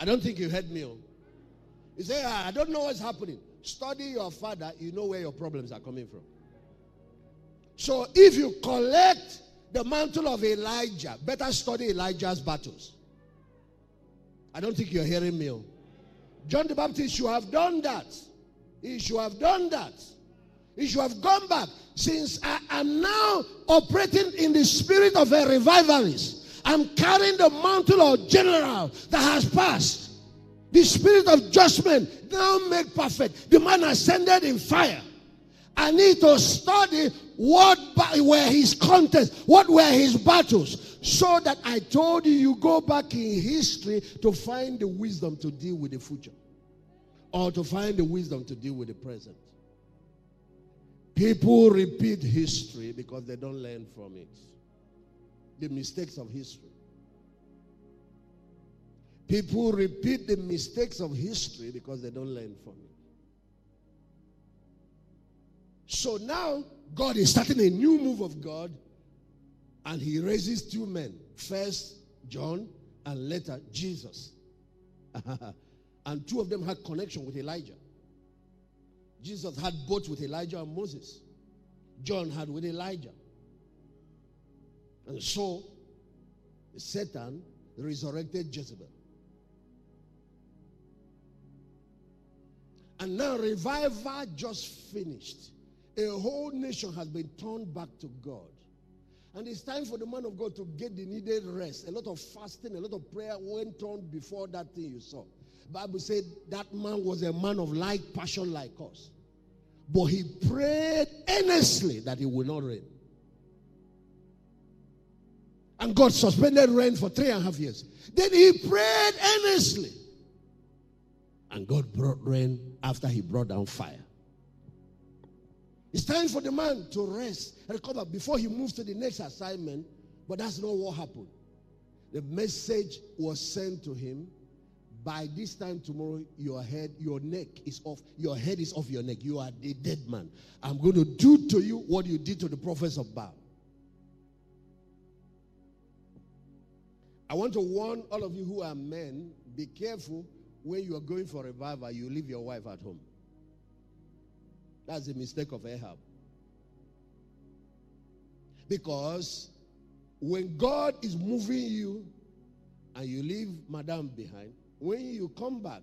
I 0.00 0.04
don't 0.04 0.22
think 0.22 0.38
you 0.38 0.48
heard 0.48 0.70
me. 0.70 0.84
Oh. 0.84 0.98
You 1.96 2.04
say, 2.04 2.22
ah, 2.24 2.46
I 2.46 2.50
don't 2.50 2.70
know 2.70 2.84
what's 2.84 3.00
happening. 3.00 3.38
Study 3.62 4.04
your 4.04 4.30
father, 4.30 4.72
you 4.78 4.92
know 4.92 5.04
where 5.06 5.20
your 5.20 5.32
problems 5.32 5.72
are 5.72 5.80
coming 5.80 6.06
from. 6.06 6.20
So 7.76 8.06
if 8.14 8.34
you 8.34 8.54
collect 8.62 9.40
the 9.72 9.84
mantle 9.84 10.28
of 10.28 10.44
Elijah, 10.44 11.16
better 11.24 11.50
study 11.52 11.90
Elijah's 11.90 12.40
battles. 12.40 12.92
I 14.54 14.60
don't 14.60 14.76
think 14.76 14.92
you're 14.92 15.04
hearing 15.04 15.38
me. 15.38 15.50
Oh. 15.50 15.64
John 16.48 16.66
the 16.66 16.74
Baptist 16.74 17.16
should 17.16 17.28
have 17.28 17.50
done 17.50 17.80
that. 17.82 18.06
He 18.82 18.98
should 18.98 19.18
have 19.18 19.38
done 19.38 19.70
that. 19.70 19.94
He 20.76 20.86
should 20.86 21.02
have 21.02 21.20
gone 21.20 21.46
back. 21.48 21.68
Since 21.94 22.40
I 22.42 22.58
am 22.70 23.00
now 23.00 23.44
operating 23.68 24.32
in 24.32 24.52
the 24.52 24.64
spirit 24.64 25.14
of 25.14 25.32
a 25.32 25.46
revivalist, 25.46 26.62
I'm 26.64 26.88
carrying 26.96 27.36
the 27.36 27.50
mantle 27.50 28.02
of 28.02 28.28
general 28.28 28.90
that 29.10 29.18
has 29.18 29.48
passed. 29.48 30.10
The 30.72 30.82
spirit 30.82 31.28
of 31.28 31.52
judgment 31.52 32.32
now 32.32 32.58
made 32.68 32.92
perfect. 32.94 33.48
The 33.50 33.60
man 33.60 33.84
ascended 33.84 34.42
in 34.42 34.58
fire. 34.58 35.00
I 35.76 35.92
need 35.92 36.20
to 36.20 36.38
study 36.38 37.10
what 37.36 37.78
were 38.18 38.48
his 38.48 38.74
contests, 38.74 39.42
what 39.46 39.68
were 39.68 39.90
his 39.90 40.16
battles, 40.16 40.98
so 41.02 41.38
that 41.40 41.58
I 41.64 41.78
told 41.78 42.26
you 42.26 42.32
you 42.32 42.56
go 42.56 42.80
back 42.80 43.12
in 43.14 43.40
history 43.40 44.00
to 44.22 44.32
find 44.32 44.80
the 44.80 44.88
wisdom 44.88 45.36
to 45.38 45.50
deal 45.50 45.76
with 45.76 45.92
the 45.92 45.98
future, 45.98 46.32
or 47.32 47.52
to 47.52 47.62
find 47.62 47.96
the 47.96 48.04
wisdom 48.04 48.44
to 48.46 48.54
deal 48.54 48.74
with 48.74 48.88
the 48.88 48.94
present. 48.94 49.36
People 51.14 51.70
repeat 51.70 52.22
history 52.22 52.92
because 52.92 53.24
they 53.24 53.36
don't 53.36 53.62
learn 53.62 53.86
from 53.94 54.16
it. 54.16 54.28
The 55.60 55.68
mistakes 55.68 56.18
of 56.18 56.28
history. 56.30 56.70
People 59.28 59.72
repeat 59.72 60.26
the 60.26 60.36
mistakes 60.36 61.00
of 61.00 61.14
history 61.16 61.70
because 61.70 62.02
they 62.02 62.10
don't 62.10 62.34
learn 62.34 62.54
from 62.62 62.72
it. 62.72 62.90
So 65.86 66.16
now 66.18 66.64
God 66.94 67.16
is 67.16 67.30
starting 67.30 67.60
a 67.60 67.70
new 67.70 67.98
move 67.98 68.20
of 68.20 68.40
God 68.40 68.72
and 69.86 70.02
he 70.02 70.18
raises 70.18 70.62
two 70.62 70.86
men. 70.86 71.14
First 71.36 71.96
John 72.28 72.68
and 73.06 73.28
later 73.28 73.60
Jesus. 73.72 74.32
and 76.06 76.26
two 76.26 76.40
of 76.40 76.48
them 76.50 76.64
had 76.64 76.84
connection 76.84 77.24
with 77.24 77.36
Elijah. 77.36 77.74
Jesus 79.24 79.58
had 79.58 79.74
both 79.88 80.08
with 80.08 80.20
Elijah 80.20 80.60
and 80.60 80.76
Moses. 80.76 81.20
John 82.02 82.30
had 82.30 82.50
with 82.50 82.64
Elijah. 82.64 83.12
And 85.06 85.22
so 85.22 85.62
Satan 86.76 87.42
resurrected 87.78 88.54
Jezebel. 88.54 88.88
And 93.00 93.16
now 93.16 93.38
revival 93.38 94.24
just 94.36 94.92
finished. 94.92 95.50
A 95.96 96.06
whole 96.10 96.50
nation 96.52 96.92
has 96.92 97.08
been 97.08 97.30
turned 97.40 97.72
back 97.74 97.88
to 98.00 98.08
God. 98.22 98.48
And 99.34 99.48
it's 99.48 99.62
time 99.62 99.86
for 99.86 99.96
the 99.96 100.06
man 100.06 100.26
of 100.26 100.38
God 100.38 100.54
to 100.56 100.66
get 100.76 100.96
the 100.96 101.06
needed 101.06 101.44
rest. 101.46 101.88
A 101.88 101.90
lot 101.90 102.06
of 102.06 102.20
fasting, 102.20 102.76
a 102.76 102.80
lot 102.80 102.92
of 102.92 103.10
prayer 103.12 103.36
went 103.40 103.82
on 103.82 104.02
before 104.10 104.48
that 104.48 104.74
thing 104.74 104.90
you 104.90 105.00
saw. 105.00 105.24
Bible 105.72 105.98
said 105.98 106.24
that 106.50 106.72
man 106.74 107.04
was 107.04 107.22
a 107.22 107.32
man 107.32 107.58
of 107.58 107.72
like 107.72 108.00
passion 108.12 108.52
like 108.52 108.70
us. 108.80 109.10
But 109.88 110.06
he 110.06 110.24
prayed 110.48 111.08
earnestly 111.28 112.00
that 112.00 112.20
it 112.20 112.26
will 112.26 112.46
not 112.46 112.64
rain. 112.64 112.84
And 115.80 115.94
God 115.94 116.12
suspended 116.12 116.70
rain 116.70 116.96
for 116.96 117.08
three 117.08 117.30
and 117.30 117.40
a 117.40 117.44
half 117.44 117.58
years. 117.58 117.84
Then 118.14 118.32
he 118.32 118.52
prayed 118.66 119.12
earnestly. 119.22 119.92
And 121.50 121.66
God 121.66 121.92
brought 121.92 122.18
rain 122.26 122.76
after 122.82 123.06
he 123.06 123.20
brought 123.20 123.48
down 123.48 123.66
fire. 123.66 124.04
It's 125.92 126.04
time 126.04 126.26
for 126.26 126.40
the 126.40 126.50
man 126.50 126.86
to 126.90 127.06
rest 127.06 127.54
recover 127.68 128.04
before 128.04 128.38
he 128.38 128.48
moves 128.48 128.72
to 128.74 128.84
the 128.84 128.94
next 128.94 129.20
assignment. 129.20 129.86
But 130.28 130.38
that's 130.38 130.58
not 130.58 130.74
what 130.74 130.96
happened. 130.96 131.28
The 132.12 132.22
message 132.22 132.98
was 133.18 133.38
sent 133.38 133.84
to 133.84 133.92
him 133.92 134.26
by 135.04 135.28
this 135.36 135.54
time 135.54 135.80
tomorrow, 135.80 136.24
your 136.38 136.62
head, 136.62 136.90
your 136.98 137.20
neck 137.20 137.48
is 137.66 137.80
off. 137.84 138.00
Your 138.16 138.36
head 138.36 138.58
is 138.58 138.72
off 138.72 138.88
your 138.88 139.02
neck. 139.02 139.18
You 139.20 139.38
are 139.38 139.50
a 139.62 139.72
dead 139.74 139.98
man. 140.08 140.30
I'm 140.62 140.78
going 140.80 140.94
to 140.94 141.04
do 141.04 141.46
to 141.48 141.60
you 141.60 141.78
what 141.86 142.06
you 142.06 142.16
did 142.16 142.40
to 142.40 142.48
the 142.48 142.56
prophets 142.56 142.96
of 142.96 143.14
Baal. 143.14 143.34
I 147.28 147.34
want 147.34 147.52
to 147.54 147.60
warn 147.60 148.02
all 148.10 148.24
of 148.24 148.34
you 148.34 148.44
who 148.44 148.62
are 148.62 148.74
men 148.74 149.30
be 149.56 149.66
careful 149.66 150.24
when 150.62 150.82
you 150.84 150.96
are 150.96 151.00
going 151.00 151.26
for 151.26 151.42
revival, 151.44 151.90
you 151.90 152.08
leave 152.08 152.28
your 152.28 152.40
wife 152.40 152.66
at 152.66 152.80
home. 152.80 152.98
That's 154.86 155.08
a 155.08 155.14
mistake 155.14 155.52
of 155.52 155.66
Ahab. 155.66 155.98
Because 158.68 159.50
when 160.20 160.56
God 160.56 160.94
is 161.02 161.16
moving 161.16 161.64
you 161.64 162.06
and 162.96 163.06
you 163.06 163.22
leave 163.22 163.48
Madame 163.68 164.08
behind, 164.08 164.54
when 164.84 165.00
you 165.14 165.30
come 165.30 165.62
back, 165.62 165.80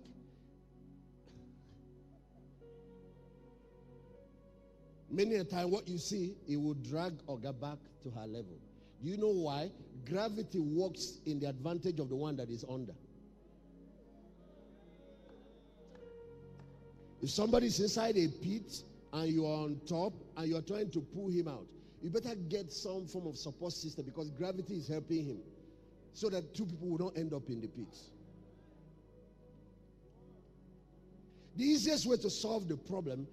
many 5.10 5.34
a 5.34 5.44
time 5.44 5.72
what 5.72 5.88
you 5.88 5.98
see, 5.98 6.36
it 6.48 6.56
will 6.56 6.74
drag 6.74 7.12
Oga 7.26 7.52
back 7.60 7.78
to 8.04 8.10
her 8.10 8.26
level. 8.28 8.56
Do 9.02 9.10
you 9.10 9.16
know 9.16 9.30
why? 9.30 9.72
Gravity 10.08 10.60
works 10.60 11.18
in 11.26 11.40
the 11.40 11.48
advantage 11.48 11.98
of 11.98 12.10
the 12.10 12.14
one 12.14 12.36
that 12.36 12.48
is 12.48 12.64
under. 12.70 12.92
If 17.20 17.30
somebody 17.30 17.66
is 17.66 17.80
inside 17.80 18.16
a 18.16 18.28
pit 18.28 18.84
and 19.12 19.28
you 19.32 19.44
are 19.46 19.64
on 19.64 19.80
top 19.84 20.12
and 20.36 20.48
you 20.48 20.56
are 20.56 20.62
trying 20.62 20.90
to 20.92 21.00
pull 21.00 21.28
him 21.28 21.48
out, 21.48 21.66
you 22.02 22.10
better 22.10 22.36
get 22.48 22.72
some 22.72 23.08
form 23.08 23.26
of 23.26 23.36
support 23.36 23.72
system 23.72 24.04
because 24.04 24.30
gravity 24.30 24.74
is 24.74 24.86
helping 24.86 25.24
him 25.24 25.38
so 26.12 26.28
that 26.28 26.54
two 26.54 26.66
people 26.66 26.86
will 26.88 27.06
not 27.06 27.16
end 27.16 27.34
up 27.34 27.48
in 27.48 27.60
the 27.60 27.66
pit. 27.66 27.98
The 31.56 31.64
easiest 31.64 32.06
way 32.06 32.16
to 32.16 32.30
solve 32.30 32.68
the 32.68 32.76
problem, 32.76 33.26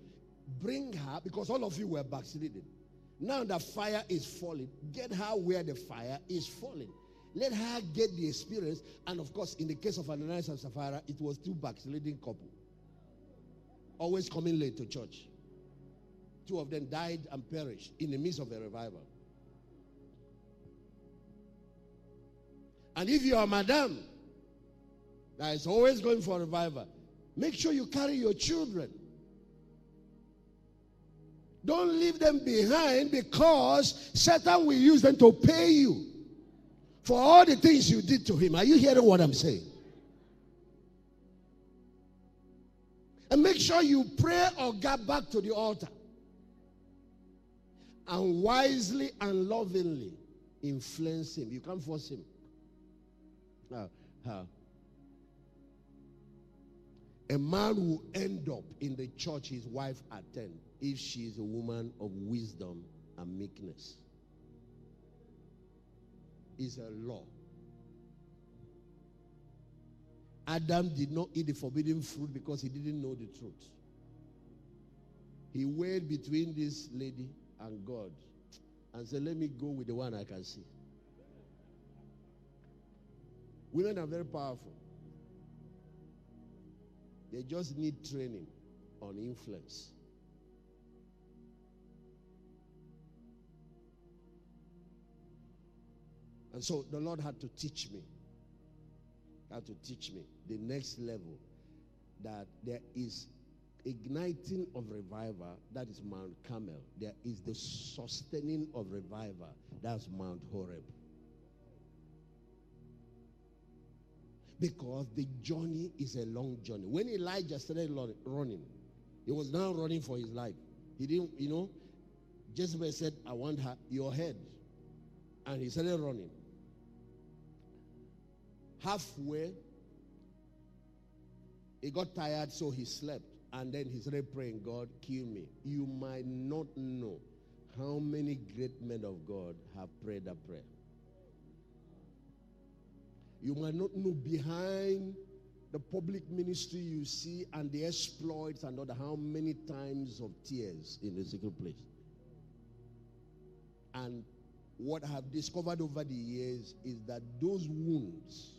bring 0.61 0.93
her, 0.93 1.19
because 1.23 1.49
all 1.49 1.63
of 1.63 1.77
you 1.77 1.87
were 1.87 2.03
backsliding. 2.03 2.63
Now 3.19 3.43
the 3.43 3.59
fire 3.59 4.03
is 4.09 4.25
falling. 4.25 4.69
Get 4.93 5.13
her 5.13 5.35
where 5.35 5.63
the 5.63 5.75
fire 5.75 6.19
is 6.29 6.47
falling. 6.47 6.89
Let 7.35 7.53
her 7.53 7.81
get 7.93 8.15
the 8.15 8.27
experience. 8.27 8.81
And 9.07 9.19
of 9.19 9.33
course, 9.33 9.55
in 9.55 9.67
the 9.67 9.75
case 9.75 9.97
of 9.97 10.09
Ananias 10.09 10.47
and 10.47 10.59
Sapphira, 10.59 11.01
it 11.07 11.19
was 11.21 11.37
two 11.37 11.53
backsliding 11.53 12.17
couple. 12.17 12.49
Always 13.97 14.29
coming 14.29 14.59
late 14.59 14.77
to 14.77 14.85
church. 14.85 15.27
Two 16.47 16.59
of 16.59 16.69
them 16.69 16.87
died 16.89 17.27
and 17.31 17.47
perished 17.51 17.91
in 17.99 18.11
the 18.11 18.17
midst 18.17 18.39
of 18.39 18.51
a 18.51 18.59
revival. 18.59 19.01
And 22.95 23.09
if 23.09 23.23
you 23.23 23.35
are 23.37 23.47
madam 23.47 23.99
that 25.37 25.53
is 25.53 25.67
always 25.67 26.01
going 26.01 26.21
for 26.21 26.39
revival, 26.39 26.87
make 27.39 27.53
sure 27.53 27.71
you 27.71 27.85
carry 27.85 28.13
your 28.13 28.33
children. 28.33 28.89
Don't 31.65 31.89
leave 31.89 32.19
them 32.19 32.43
behind 32.43 33.11
because 33.11 34.11
Satan 34.13 34.65
will 34.65 34.73
use 34.73 35.01
them 35.01 35.17
to 35.17 35.31
pay 35.31 35.69
you 35.69 36.05
for 37.03 37.19
all 37.19 37.45
the 37.45 37.55
things 37.55 37.89
you 37.89 38.01
did 38.01 38.25
to 38.27 38.35
him. 38.37 38.55
Are 38.55 38.63
you 38.63 38.77
hearing 38.77 39.03
what 39.03 39.19
I'm 39.19 39.33
saying? 39.33 39.63
And 43.31 43.43
make 43.43 43.57
sure 43.57 43.81
you 43.81 44.05
pray 44.19 44.47
or 44.57 44.73
get 44.73 45.05
back 45.05 45.29
to 45.29 45.41
the 45.41 45.51
altar. 45.51 45.87
And 48.07 48.41
wisely 48.41 49.11
and 49.21 49.47
lovingly 49.47 50.13
influence 50.63 51.37
him. 51.37 51.49
You 51.51 51.59
can't 51.59 51.83
force 51.83 52.09
him. 52.09 52.23
How? 53.71 53.89
How? 54.25 54.47
A 57.29 57.37
man 57.37 57.75
will 57.75 58.03
end 58.15 58.49
up 58.49 58.63
in 58.81 58.95
the 58.95 59.07
church 59.17 59.49
his 59.49 59.67
wife 59.67 60.01
attend 60.11 60.59
if 60.81 60.97
she 60.97 61.21
is 61.21 61.37
a 61.37 61.43
woman 61.43 61.93
of 61.99 62.11
wisdom 62.11 62.83
and 63.17 63.39
meekness. 63.39 63.97
Is 66.57 66.77
a 66.77 66.89
law. 66.89 67.23
Adam 70.47 70.89
did 70.95 71.11
not 71.11 71.29
eat 71.35 71.45
the 71.45 71.53
forbidden 71.53 72.01
fruit 72.01 72.33
because 72.33 72.61
he 72.61 72.69
didn't 72.69 72.99
know 73.01 73.13
the 73.13 73.27
truth. 73.27 73.69
He 75.53 75.65
weighed 75.65 76.09
between 76.09 76.55
this 76.55 76.89
lady 76.91 77.29
and 77.59 77.85
God 77.85 78.11
and 78.93 79.07
said, 79.07 79.23
Let 79.23 79.35
me 79.37 79.47
go 79.47 79.67
with 79.67 79.87
the 79.87 79.95
one 79.95 80.15
I 80.15 80.23
can 80.23 80.43
see. 80.43 80.63
Women 83.71 83.99
are 83.99 84.07
very 84.07 84.25
powerful. 84.25 84.73
They 87.31 87.43
just 87.43 87.77
need 87.77 88.03
training 88.09 88.47
on 89.01 89.17
influence. 89.17 89.91
And 96.53 96.63
so 96.63 96.85
the 96.91 96.99
Lord 96.99 97.19
had 97.19 97.39
to 97.41 97.47
teach 97.49 97.89
me, 97.91 98.01
had 99.51 99.65
to 99.67 99.75
teach 99.85 100.11
me 100.11 100.23
the 100.49 100.57
next 100.57 100.99
level 100.99 101.37
that 102.23 102.47
there 102.63 102.81
is 102.95 103.27
igniting 103.85 104.67
of 104.75 104.89
revival, 104.89 105.57
that 105.73 105.87
is 105.87 106.01
Mount 106.03 106.35
Carmel. 106.47 106.81
There 106.99 107.13
is 107.23 107.41
the 107.41 107.55
sustaining 107.55 108.67
of 108.75 108.91
revival, 108.91 109.55
that's 109.81 110.07
Mount 110.09 110.41
Horeb. 110.51 110.83
Because 114.59 115.07
the 115.15 115.25
journey 115.41 115.91
is 115.99 116.15
a 116.15 116.25
long 116.25 116.57
journey. 116.63 116.85
When 116.85 117.07
Elijah 117.07 117.59
started 117.59 117.91
running, 118.25 118.61
he 119.25 119.31
was 119.31 119.51
now 119.51 119.71
running 119.73 120.01
for 120.01 120.17
his 120.17 120.31
life. 120.31 120.55
He 120.97 121.07
didn't, 121.07 121.31
you 121.37 121.49
know, 121.49 121.69
Jezebel 122.55 122.91
said, 122.91 123.13
I 123.25 123.31
want 123.33 123.59
her, 123.61 123.77
your 123.89 124.13
head. 124.13 124.35
And 125.45 125.61
he 125.61 125.69
started 125.69 125.97
running. 125.99 126.29
Halfway, 128.83 129.53
he 131.81 131.91
got 131.91 132.13
tired, 132.13 132.51
so 132.51 132.69
he 132.69 132.85
slept. 132.85 133.23
And 133.53 133.73
then 133.73 133.85
he 133.85 133.99
started 134.01 134.33
praying, 134.33 134.61
God, 134.65 134.89
kill 135.01 135.25
me. 135.25 135.45
You 135.63 135.85
might 135.85 136.25
not 136.27 136.67
know 136.75 137.19
how 137.77 137.99
many 137.99 138.35
great 138.55 138.81
men 138.81 139.05
of 139.05 139.25
God 139.25 139.55
have 139.77 139.89
prayed 140.03 140.25
that 140.25 140.45
prayer. 140.45 140.61
You 143.41 143.55
might 143.55 143.73
not 143.73 143.95
know 143.95 144.11
behind 144.11 145.15
the 145.71 145.79
public 145.79 146.29
ministry 146.29 146.79
you 146.79 147.05
see 147.05 147.45
and 147.53 147.71
the 147.71 147.85
exploits 147.85 148.63
and 148.63 148.79
other 148.79 148.95
how 148.97 149.15
many 149.15 149.53
times 149.53 150.19
of 150.19 150.31
tears 150.43 150.99
in 151.03 151.15
the 151.15 151.23
secret 151.23 151.57
place. 151.59 151.75
And 153.93 154.23
what 154.77 155.03
I 155.03 155.07
have 155.07 155.31
discovered 155.31 155.81
over 155.81 156.03
the 156.03 156.15
years 156.15 156.73
is 156.83 157.03
that 157.07 157.21
those 157.41 157.67
wounds 157.67 158.55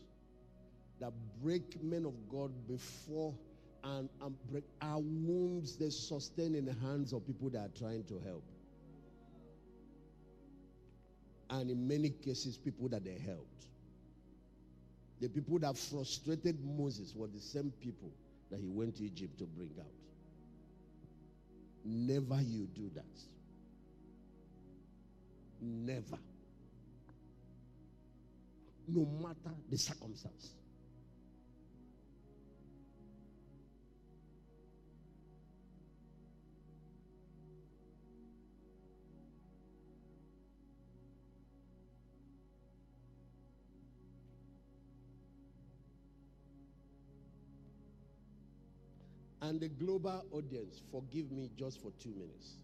that 1.01 1.12
break 1.43 1.83
men 1.83 2.05
of 2.05 2.14
God 2.31 2.53
before 2.69 3.35
and, 3.83 4.09
and 4.21 4.35
break 4.51 4.64
are 4.83 4.99
wounds 4.99 5.77
they 5.77 5.90
sustain 5.90 6.55
in 6.55 6.66
the 6.66 6.75
hands 6.75 7.12
of 7.12 7.27
people 7.27 7.49
that 7.51 7.59
are 7.59 7.79
trying 7.79 8.05
to 8.05 8.21
help. 8.25 8.45
And 11.49 11.71
in 11.71 11.88
many 11.88 12.11
cases, 12.11 12.57
people 12.59 12.88
that 12.90 13.05
they 13.05 13.19
helped. 13.27 13.66
The 15.21 15.29
people 15.29 15.59
that 15.59 15.77
frustrated 15.77 16.59
Moses 16.65 17.15
were 17.15 17.29
the 17.29 17.41
same 17.41 17.73
people 17.81 18.11
that 18.51 18.59
he 18.59 18.69
went 18.69 18.97
to 18.97 19.05
Egypt 19.05 19.39
to 19.39 19.45
bring 19.45 19.71
out. 19.79 19.87
Never 21.85 22.41
you 22.43 22.67
do 22.75 22.91
that. 22.95 23.05
Never. 25.61 26.19
No 28.89 29.07
matter 29.23 29.55
the 29.71 29.77
circumstance. 29.77 30.55
And 49.42 49.61
the 49.61 49.68
global 49.68 50.24
audience, 50.33 50.83
forgive 50.90 51.31
me 51.31 51.50
just 51.57 51.81
for 51.81 51.90
two 51.98 52.11
minutes. 52.11 52.57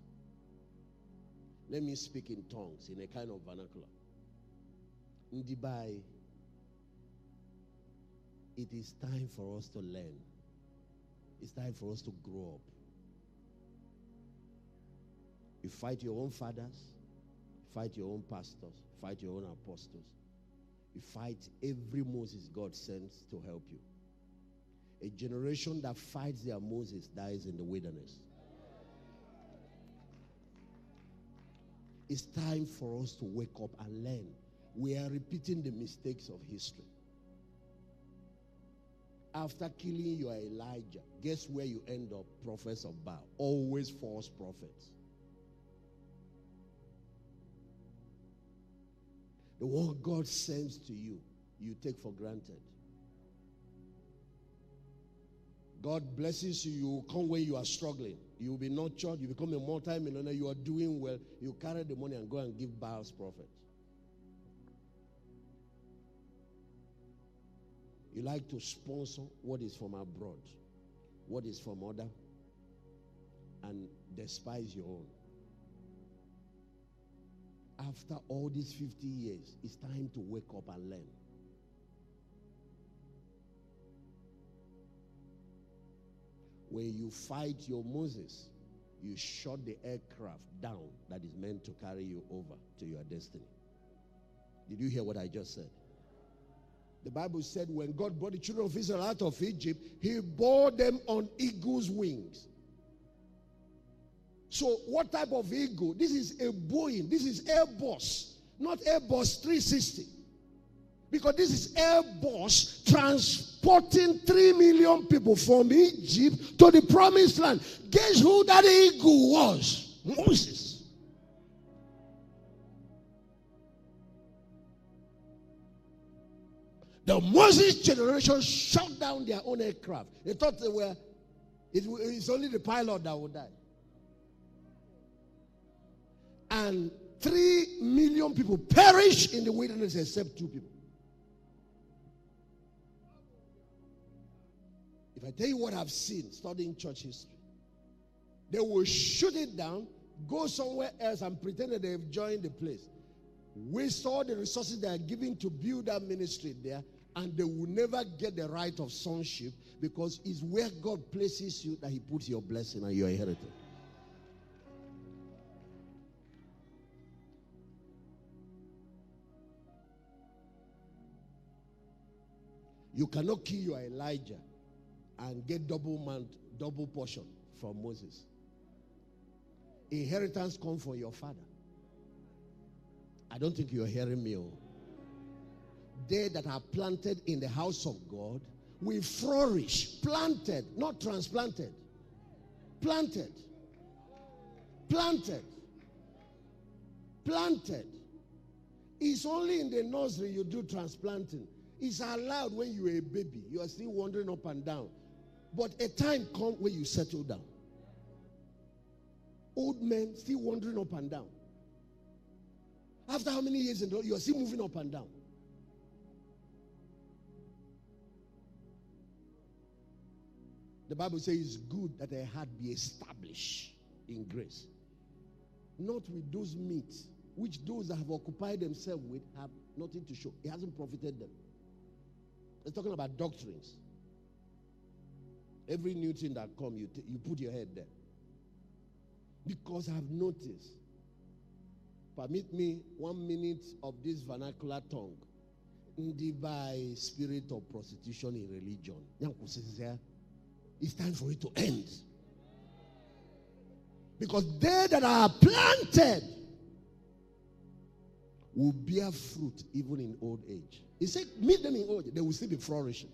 Let 1.68 1.82
me 1.82 1.94
speak 1.96 2.30
in 2.30 2.44
tongues, 2.50 2.90
in 2.94 3.02
a 3.02 3.06
kind 3.06 3.30
of 3.30 3.40
vernacular. 3.46 3.88
Ndigbo, 5.34 6.00
it 8.56 8.72
is 8.72 8.94
time 9.00 9.28
for 9.34 9.58
us 9.58 9.68
to 9.70 9.80
learn. 9.80 10.16
It's 11.42 11.52
time 11.52 11.74
for 11.74 11.92
us 11.92 12.02
to 12.02 12.12
grow 12.22 12.54
up. 12.54 12.60
You 15.62 15.70
fight 15.70 16.02
your 16.02 16.20
own 16.20 16.30
fathers, 16.30 16.92
fight 17.74 17.96
your 17.96 18.06
own 18.06 18.22
pastors, 18.30 18.84
fight 19.00 19.20
your 19.20 19.36
own 19.36 19.44
apostles. 19.44 20.04
You 20.94 21.00
fight 21.12 21.48
every 21.62 22.04
Moses 22.04 22.48
God 22.54 22.74
sends 22.74 23.24
to 23.30 23.42
help 23.46 23.64
you. 23.70 23.78
A 25.02 25.08
generation 25.10 25.80
that 25.82 25.96
fights 25.96 26.42
their 26.42 26.60
Moses 26.60 27.06
dies 27.08 27.46
in 27.46 27.56
the 27.56 27.64
wilderness. 27.64 28.20
It's 32.08 32.22
time 32.22 32.66
for 32.66 33.02
us 33.02 33.12
to 33.16 33.24
wake 33.24 33.54
up 33.62 33.70
and 33.84 34.04
learn. 34.04 34.26
We 34.74 34.96
are 34.96 35.08
repeating 35.10 35.62
the 35.62 35.72
mistakes 35.72 36.28
of 36.28 36.40
history. 36.50 36.84
After 39.34 39.68
killing 39.78 40.16
your 40.18 40.34
Elijah, 40.34 41.02
guess 41.22 41.46
where 41.50 41.66
you 41.66 41.82
end 41.88 42.12
up? 42.12 42.24
Prophets 42.44 42.84
of 42.84 43.04
Baal. 43.04 43.22
Always 43.38 43.90
false 43.90 44.28
prophets. 44.28 44.92
The 49.58 49.66
one 49.66 49.98
God 50.02 50.26
sends 50.26 50.78
to 50.86 50.92
you, 50.92 51.18
you 51.60 51.74
take 51.82 51.98
for 51.98 52.12
granted. 52.12 52.60
God 55.86 56.16
blesses 56.16 56.66
you, 56.66 56.72
you 56.72 57.04
come 57.08 57.28
when 57.28 57.44
you 57.44 57.54
are 57.54 57.64
struggling. 57.64 58.16
You 58.40 58.50
will 58.50 58.58
be 58.58 58.68
nurtured, 58.68 59.20
you 59.20 59.28
become 59.28 59.54
a 59.54 59.60
multi-millionaire, 59.60 60.32
you 60.32 60.48
are 60.48 60.54
doing 60.54 61.00
well. 61.00 61.16
You 61.40 61.54
carry 61.62 61.84
the 61.84 61.94
money 61.94 62.16
and 62.16 62.28
go 62.28 62.38
and 62.38 62.58
give 62.58 62.80
Baal's 62.80 63.12
prophet. 63.12 63.48
You 68.12 68.22
like 68.22 68.48
to 68.48 68.60
sponsor 68.60 69.22
what 69.42 69.60
is 69.60 69.76
from 69.76 69.94
abroad, 69.94 70.42
what 71.28 71.44
is 71.44 71.60
from 71.60 71.84
other, 71.84 72.08
and 73.62 73.86
despise 74.16 74.74
your 74.74 74.86
own. 74.86 75.06
After 77.78 78.16
all 78.26 78.50
these 78.52 78.72
50 78.72 79.06
years, 79.06 79.54
it's 79.62 79.76
time 79.76 80.10
to 80.14 80.20
wake 80.20 80.50
up 80.52 80.64
and 80.74 80.90
learn. 80.90 81.06
When 86.76 86.92
you 86.92 87.08
fight 87.08 87.56
your 87.68 87.82
Moses, 87.84 88.48
you 89.02 89.16
shot 89.16 89.64
the 89.64 89.78
aircraft 89.82 90.42
down 90.60 90.90
that 91.08 91.22
is 91.24 91.34
meant 91.40 91.64
to 91.64 91.70
carry 91.82 92.04
you 92.04 92.22
over 92.30 92.52
to 92.80 92.84
your 92.84 93.02
destiny. 93.04 93.46
Did 94.68 94.80
you 94.80 94.90
hear 94.90 95.02
what 95.02 95.16
I 95.16 95.26
just 95.26 95.54
said? 95.54 95.70
The 97.02 97.10
Bible 97.10 97.40
said 97.40 97.68
when 97.70 97.92
God 97.92 98.20
brought 98.20 98.32
the 98.32 98.38
children 98.38 98.66
of 98.66 98.76
Israel 98.76 99.02
out 99.02 99.22
of 99.22 99.42
Egypt, 99.42 99.80
He 100.02 100.20
bore 100.20 100.70
them 100.70 101.00
on 101.06 101.30
eagle's 101.38 101.88
wings. 101.88 102.46
So, 104.50 104.76
what 104.86 105.10
type 105.10 105.32
of 105.32 105.50
eagle? 105.50 105.94
This 105.94 106.10
is 106.10 106.32
a 106.42 106.52
Boeing. 106.52 107.08
This 107.08 107.24
is 107.24 107.40
Airbus, 107.44 108.34
not 108.58 108.80
Airbus 108.80 109.40
360. 109.40 110.02
Because 111.10 111.36
this 111.36 111.50
is 111.50 111.74
Airbus 111.74 112.84
transporting 112.90 114.18
3 114.18 114.52
million 114.54 115.06
people 115.06 115.36
from 115.36 115.72
Egypt 115.72 116.58
to 116.58 116.70
the 116.70 116.82
promised 116.82 117.38
land. 117.38 117.60
Guess 117.90 118.20
who 118.20 118.44
that 118.44 118.64
eagle 118.64 119.32
was? 119.32 120.00
Moses. 120.04 120.66
The 127.04 127.20
Moses 127.20 127.82
generation 127.82 128.40
shut 128.40 128.98
down 128.98 129.24
their 129.26 129.40
own 129.44 129.60
aircraft. 129.60 130.08
They 130.24 130.32
thought 130.32 130.58
they 130.60 130.68
were, 130.68 130.96
it, 131.72 131.84
it's 131.86 132.28
only 132.28 132.48
the 132.48 132.58
pilot 132.58 133.04
that 133.04 133.16
would 133.16 133.32
die. 133.32 133.46
And 136.50 136.90
three 137.20 137.78
million 137.80 138.34
people 138.34 138.58
perish 138.58 139.32
in 139.32 139.44
the 139.44 139.52
wilderness 139.52 139.94
except 139.94 140.36
two 140.36 140.48
people. 140.48 140.68
If 145.16 145.24
I 145.26 145.30
tell 145.30 145.46
you 145.46 145.56
what 145.56 145.74
I've 145.74 145.90
seen 145.90 146.30
studying 146.30 146.76
church 146.76 147.02
history, 147.02 147.30
they 148.50 148.60
will 148.60 148.84
shoot 148.84 149.34
it 149.34 149.56
down, 149.56 149.86
go 150.28 150.46
somewhere 150.46 150.90
else, 151.00 151.22
and 151.22 151.40
pretend 151.40 151.72
that 151.72 151.82
they've 151.82 152.10
joined 152.10 152.42
the 152.42 152.50
place. 152.50 152.88
Waste 153.54 154.04
all 154.04 154.22
the 154.24 154.36
resources 154.36 154.80
they 154.80 154.88
are 154.88 154.98
giving 154.98 155.36
to 155.38 155.48
build 155.48 155.86
that 155.86 156.02
ministry 156.02 156.54
there, 156.62 156.84
and 157.16 157.34
they 157.36 157.44
will 157.44 157.66
never 157.68 158.04
get 158.18 158.36
the 158.36 158.46
right 158.48 158.78
of 158.78 158.92
sonship 158.92 159.52
because 159.80 160.20
it's 160.24 160.42
where 160.42 160.68
God 160.82 161.10
places 161.10 161.64
you 161.64 161.76
that 161.80 161.90
He 161.90 161.98
puts 161.98 162.28
your 162.28 162.42
blessing 162.42 162.84
and 162.84 162.94
your 162.94 163.08
inheritance. 163.08 163.48
You 172.94 173.06
cannot 173.06 173.44
kill 173.44 173.60
your 173.60 173.80
Elijah 173.80 174.38
and 175.18 175.46
get 175.46 175.66
double 175.66 175.98
man, 175.98 176.26
double 176.58 176.86
portion 176.86 177.24
from 177.60 177.82
Moses. 177.82 178.24
Inheritance 179.90 180.58
come 180.60 180.78
from 180.78 180.98
your 180.98 181.12
father. 181.12 181.34
I 183.30 183.38
don't 183.38 183.56
think 183.56 183.72
you're 183.72 183.86
hearing 183.86 184.22
me. 184.22 184.36
Oh. 184.36 184.52
They 186.08 186.28
that 186.28 186.46
are 186.46 186.60
planted 186.72 187.20
in 187.26 187.40
the 187.40 187.48
house 187.48 187.86
of 187.86 187.96
God 188.10 188.40
will 188.80 189.02
flourish. 189.02 190.00
Planted, 190.02 190.66
not 190.76 191.00
transplanted. 191.00 191.72
Planted. 192.80 193.32
Planted. 194.88 195.44
Planted. 197.24 197.86
It's 199.00 199.26
only 199.26 199.60
in 199.60 199.70
the 199.70 199.82
nursery 199.82 200.30
you 200.30 200.44
do 200.44 200.62
transplanting. 200.62 201.46
It's 201.80 202.00
allowed 202.00 202.54
when 202.54 202.72
you're 202.72 202.96
a 202.96 203.00
baby. 203.00 203.42
You 203.50 203.60
are 203.60 203.68
still 203.68 203.92
wandering 203.92 204.30
up 204.30 204.44
and 204.46 204.64
down. 204.64 204.88
But 205.56 205.70
a 205.80 205.88
time 205.88 206.26
comes 206.34 206.58
when 206.58 206.74
you 206.74 206.84
settle 206.84 207.22
down. 207.22 207.40
Old 209.56 209.80
men 209.80 210.14
still 210.14 210.40
wandering 210.40 210.78
up 210.78 210.92
and 210.92 211.10
down. 211.10 211.26
After 213.08 213.30
how 213.30 213.40
many 213.40 213.58
years 213.58 213.80
you 213.80 214.14
are 214.14 214.18
still 214.18 214.38
moving 214.38 214.60
up 214.60 214.76
and 214.76 214.92
down? 214.92 215.06
The 220.90 220.94
Bible 220.94 221.18
says 221.18 221.38
it's 221.38 221.56
good 221.56 221.98
that 221.98 222.12
a 222.12 222.26
heart 222.26 222.48
be 222.62 222.68
established 222.68 223.72
in 224.08 224.24
grace. 224.24 224.66
Not 225.78 226.02
with 226.10 226.30
those 226.30 226.54
meats, 226.54 227.06
which 227.34 227.64
those 227.64 227.88
that 227.88 227.96
have 227.96 228.10
occupied 228.10 228.60
themselves 228.60 229.02
with 229.08 229.22
have 229.38 229.50
nothing 229.76 230.04
to 230.04 230.14
show. 230.14 230.32
It 230.44 230.50
hasn't 230.50 230.76
profited 230.76 231.18
them. 231.18 231.30
It's 232.64 232.74
talking 232.74 232.92
about 232.92 233.16
doctrines. 233.16 233.72
Every 235.68 235.94
new 235.94 236.12
thing 236.12 236.34
that 236.34 236.48
come, 236.58 236.78
you, 236.78 236.86
t- 236.86 237.02
you 237.08 237.18
put 237.18 237.40
your 237.40 237.52
head 237.52 237.68
there. 237.74 237.84
Because 239.46 239.88
I've 239.88 240.10
noticed. 240.10 240.72
Permit 242.16 242.52
me 242.52 242.80
one 242.96 243.26
minute 243.26 243.64
of 243.82 243.94
this 244.04 244.20
vernacular 244.20 244.80
tongue. 244.90 245.16
By 246.40 246.92
spirit 246.94 247.50
of 247.52 247.68
prostitution 247.70 248.36
in 248.36 248.48
religion. 248.50 248.96
It's 250.80 250.94
time 250.94 251.14
for 251.14 251.30
it 251.30 251.40
to 251.40 251.50
end. 251.56 251.88
Because 254.18 254.58
they 254.58 254.86
that 254.90 255.02
are 255.02 255.28
planted 255.28 256.22
will 258.54 258.72
bear 258.72 259.10
fruit 259.12 259.64
even 259.74 260.00
in 260.00 260.16
old 260.20 260.42
age. 260.48 260.82
He 260.98 261.06
said, 261.06 261.24
meet 261.38 261.62
them 261.62 261.76
in 261.76 261.86
old 261.88 262.06
age, 262.06 262.14
they 262.14 262.20
will 262.20 262.32
still 262.32 262.48
be 262.48 262.56
flourishing. 262.56 263.10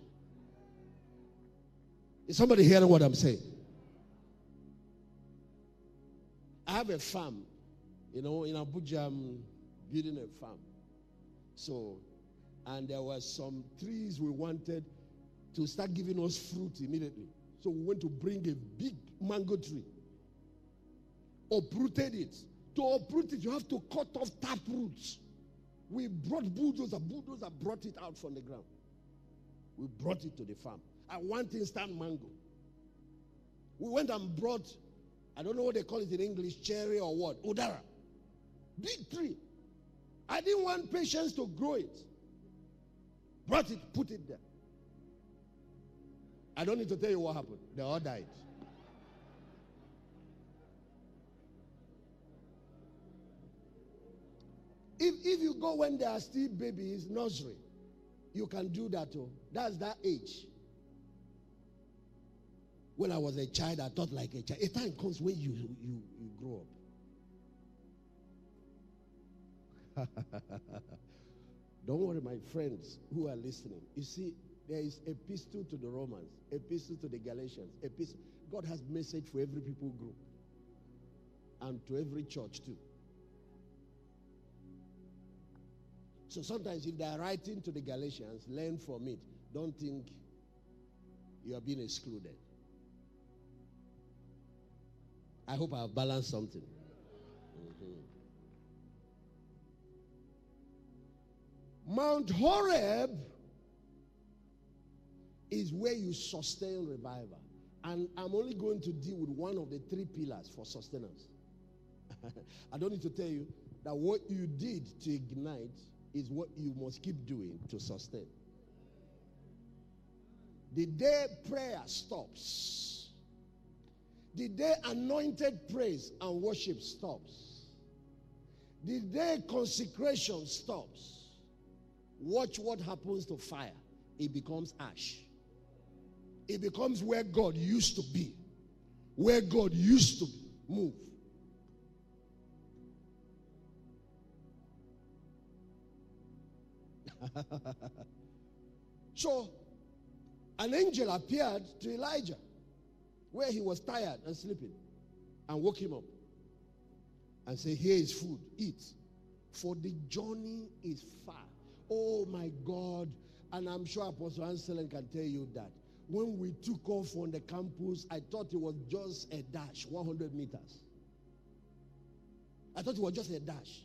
Is 2.27 2.37
somebody 2.37 2.65
hearing 2.65 2.89
what 2.89 3.03
I'm 3.03 3.15
saying? 3.15 3.41
I 6.67 6.73
have 6.73 6.91
a 6.91 6.99
farm, 6.99 7.43
you 8.15 8.23
know, 8.23 8.45
in 8.45 8.55
Abuja, 8.55 9.07
I'm 9.07 9.43
building 9.93 10.17
a 10.17 10.41
farm. 10.41 10.59
So, 11.57 11.97
and 12.67 12.89
there 12.89 13.03
were 13.03 13.21
some 13.21 13.65
trees 13.79 14.21
we 14.21 14.31
wanted 14.31 14.85
to 15.55 15.67
start 15.67 15.93
giving 15.93 16.23
us 16.25 16.39
fruit 16.53 16.81
immediately. 16.81 17.27
So 17.63 17.71
we 17.71 17.83
went 17.83 18.01
to 18.01 18.09
bring 18.09 18.39
a 18.49 18.55
big 18.83 18.95
mango 19.21 19.57
tree, 19.57 19.85
uprooted 21.51 22.15
it. 22.15 22.37
To 22.77 22.83
uproot 22.83 23.33
it, 23.35 23.41
you 23.45 23.51
have 23.51 23.69
to 23.69 23.83
cut 23.93 24.09
off 24.15 24.31
tap 24.41 24.59
roots. 24.67 25.19
We 25.91 26.09
brought 26.09 26.45
bulldozer, 26.55 26.99
bulldozer 26.99 27.51
brought 27.61 27.85
it 27.85 27.97
out 28.03 28.17
from 28.17 28.35
the 28.35 28.41
ground. 28.41 28.65
We 29.77 29.89
brought 30.01 30.25
it 30.25 30.37
to 30.39 30.45
the 30.45 30.55
farm. 30.55 30.81
I 31.13 31.19
want 31.19 31.53
instant 31.53 31.99
mango. 31.99 32.27
We 33.79 33.91
went 33.91 34.09
and 34.09 34.35
brought, 34.35 34.67
I 35.37 35.43
don't 35.43 35.57
know 35.57 35.63
what 35.63 35.75
they 35.75 35.83
call 35.83 35.99
it 35.99 36.11
in 36.11 36.21
English, 36.21 36.63
cherry 36.63 36.99
or 36.99 37.15
what, 37.15 37.43
udara. 37.45 37.81
Big 38.81 39.11
tree. 39.15 39.37
I 40.27 40.41
didn't 40.41 40.65
want 40.65 40.91
patience 40.91 41.33
to 41.35 41.47
grow 41.59 41.75
it. 41.75 42.01
Brought 43.47 43.71
it, 43.71 43.79
put 43.93 44.11
it 44.11 44.27
there. 44.27 44.39
I 46.57 46.65
don't 46.65 46.79
need 46.79 46.89
to 46.89 46.97
tell 46.97 47.11
you 47.11 47.21
what 47.21 47.37
happened. 47.37 47.59
They 47.77 47.83
all 47.83 48.01
died. 48.01 48.27
If, 54.99 55.15
if 55.25 55.41
you 55.41 55.55
go 55.61 55.75
when 55.75 55.99
they 55.99 56.07
are 56.07 56.21
still 56.21 56.49
babies, 56.49 57.07
nursery, 57.11 57.57
you 58.33 58.47
can 58.47 58.69
do 58.69 58.89
that. 58.91 59.09
Oh. 59.17 59.29
That's 59.53 59.77
that 59.79 59.97
age. 60.05 60.47
When 62.97 63.11
I 63.11 63.19
was 63.19 63.37
a 63.39 63.47
child, 63.47 63.81
I 63.81 63.89
thought 63.89 64.13
like 64.13 64.35
a 64.35 64.43
child. 64.43 64.61
A 64.63 64.69
time 64.69 64.93
comes 64.93 65.21
when 65.21 65.39
you, 65.39 65.53
you, 65.53 66.03
you 66.21 66.31
grow 66.39 66.63
up. 69.97 70.09
Don't 71.87 72.01
worry, 72.01 72.21
my 72.21 72.37
friends 72.53 72.99
who 73.15 73.29
are 73.29 73.37
listening. 73.37 73.81
You 73.97 74.03
see, 74.03 74.35
there 74.69 74.81
is 74.81 75.01
epistle 75.07 75.65
to 75.65 75.77
the 75.77 75.89
Romans, 75.89 76.31
epistle 76.53 76.97
to 76.97 77.09
the 77.09 77.19
Galatians, 77.19 77.73
epistle. 77.83 78.19
God 78.51 78.65
has 78.67 78.83
message 78.89 79.25
for 79.33 79.41
every 79.41 79.61
people 79.61 79.89
group 79.91 80.15
and 81.63 81.85
to 81.87 81.99
every 81.99 82.25
church 82.25 82.63
too. 82.65 82.77
So 86.29 86.43
sometimes 86.43 86.87
if 86.87 86.97
they 86.97 87.05
are 87.05 87.19
writing 87.19 87.61
to 87.63 87.71
the 87.71 87.81
Galatians, 87.81 88.47
learn 88.49 88.79
from 88.79 89.07
it. 89.09 89.19
Don't 89.53 89.79
think 89.79 90.07
you 91.45 91.55
are 91.55 91.61
being 91.61 91.81
excluded. 91.81 92.35
I 95.53 95.57
hope 95.57 95.75
I've 95.75 95.95
balanced 95.95 96.31
something. 96.31 96.63
Mm-hmm. 97.61 98.01
Mount 101.95 102.31
Horeb 102.31 103.11
is 105.51 105.75
where 105.75 105.93
you 105.93 106.15
sustain 106.15 106.89
revival. 106.89 107.39
And 107.85 108.09
I'm 108.17 108.35
only 108.35 108.55
going 108.55 108.81
to 108.81 108.93
deal 108.93 109.19
with 109.19 109.29
one 109.29 109.59
of 109.59 109.69
the 109.69 109.79
three 109.91 110.07
pillars 110.07 110.51
for 110.57 110.65
sustenance. 110.65 111.29
I 112.73 112.79
don't 112.79 112.91
need 112.91 113.03
to 113.03 113.11
tell 113.11 113.27
you 113.27 113.47
that 113.85 113.95
what 113.95 114.21
you 114.31 114.47
did 114.47 114.99
to 115.03 115.15
ignite 115.15 115.83
is 116.15 116.31
what 116.31 116.49
you 116.57 116.73
must 116.81 117.03
keep 117.03 117.27
doing 117.27 117.59
to 117.69 117.79
sustain. 117.79 118.25
The 120.75 120.87
day 120.87 121.27
prayer 121.51 121.83
stops, 121.85 123.02
the 124.35 124.49
day 124.49 124.75
anointed 124.85 125.59
praise 125.73 126.13
and 126.21 126.43
worship 126.43 126.81
stops, 126.81 127.67
the 128.85 129.01
day 129.01 129.43
consecration 129.49 130.47
stops, 130.47 131.29
watch 132.21 132.59
what 132.59 132.81
happens 132.81 133.27
to 133.27 133.37
fire. 133.37 133.73
It 134.19 134.33
becomes 134.33 134.73
ash. 134.81 135.19
It 136.49 136.61
becomes 136.61 137.03
where 137.03 137.23
God 137.25 137.57
used 137.57 137.97
to 137.97 138.03
be, 138.13 138.33
where 139.17 139.41
God 139.41 139.73
used 139.75 140.19
to 140.21 140.27
move. 140.69 140.95
so, 149.15 149.49
an 150.59 150.75
angel 150.75 151.09
appeared 151.11 151.63
to 151.81 151.95
Elijah 151.95 152.37
where 153.33 153.51
he 153.51 153.61
was 153.61 153.81
tired 153.81 154.21
and 154.27 154.37
sleeping 154.37 154.73
and 155.49 155.63
woke 155.63 155.79
him 155.79 155.95
up 155.95 156.05
and 157.47 157.59
said, 157.59 157.77
Here 157.77 157.97
is 157.97 158.13
food, 158.13 158.39
eat, 158.57 158.83
for 159.51 159.75
the 159.75 159.95
journey 160.09 160.69
is 160.85 161.05
far. 161.27 161.45
Oh 161.91 162.27
my 162.27 162.51
God. 162.65 163.11
And 163.53 163.69
I'm 163.69 163.85
sure 163.85 164.09
Apostle 164.09 164.45
Anselm 164.45 164.89
can 164.89 165.09
tell 165.09 165.23
you 165.23 165.47
that. 165.55 165.71
When 166.09 166.39
we 166.39 166.53
took 166.63 166.89
off 166.89 167.15
on 167.17 167.31
the 167.31 167.41
campus, 167.41 168.07
I 168.11 168.21
thought 168.31 168.53
it 168.53 168.61
was 168.61 168.75
just 168.91 169.33
a 169.33 169.43
dash, 169.43 169.87
100 169.89 170.35
meters. 170.35 170.81
I 172.77 172.83
thought 172.83 172.97
it 172.97 173.01
was 173.03 173.13
just 173.13 173.31
a 173.31 173.41
dash 173.41 173.83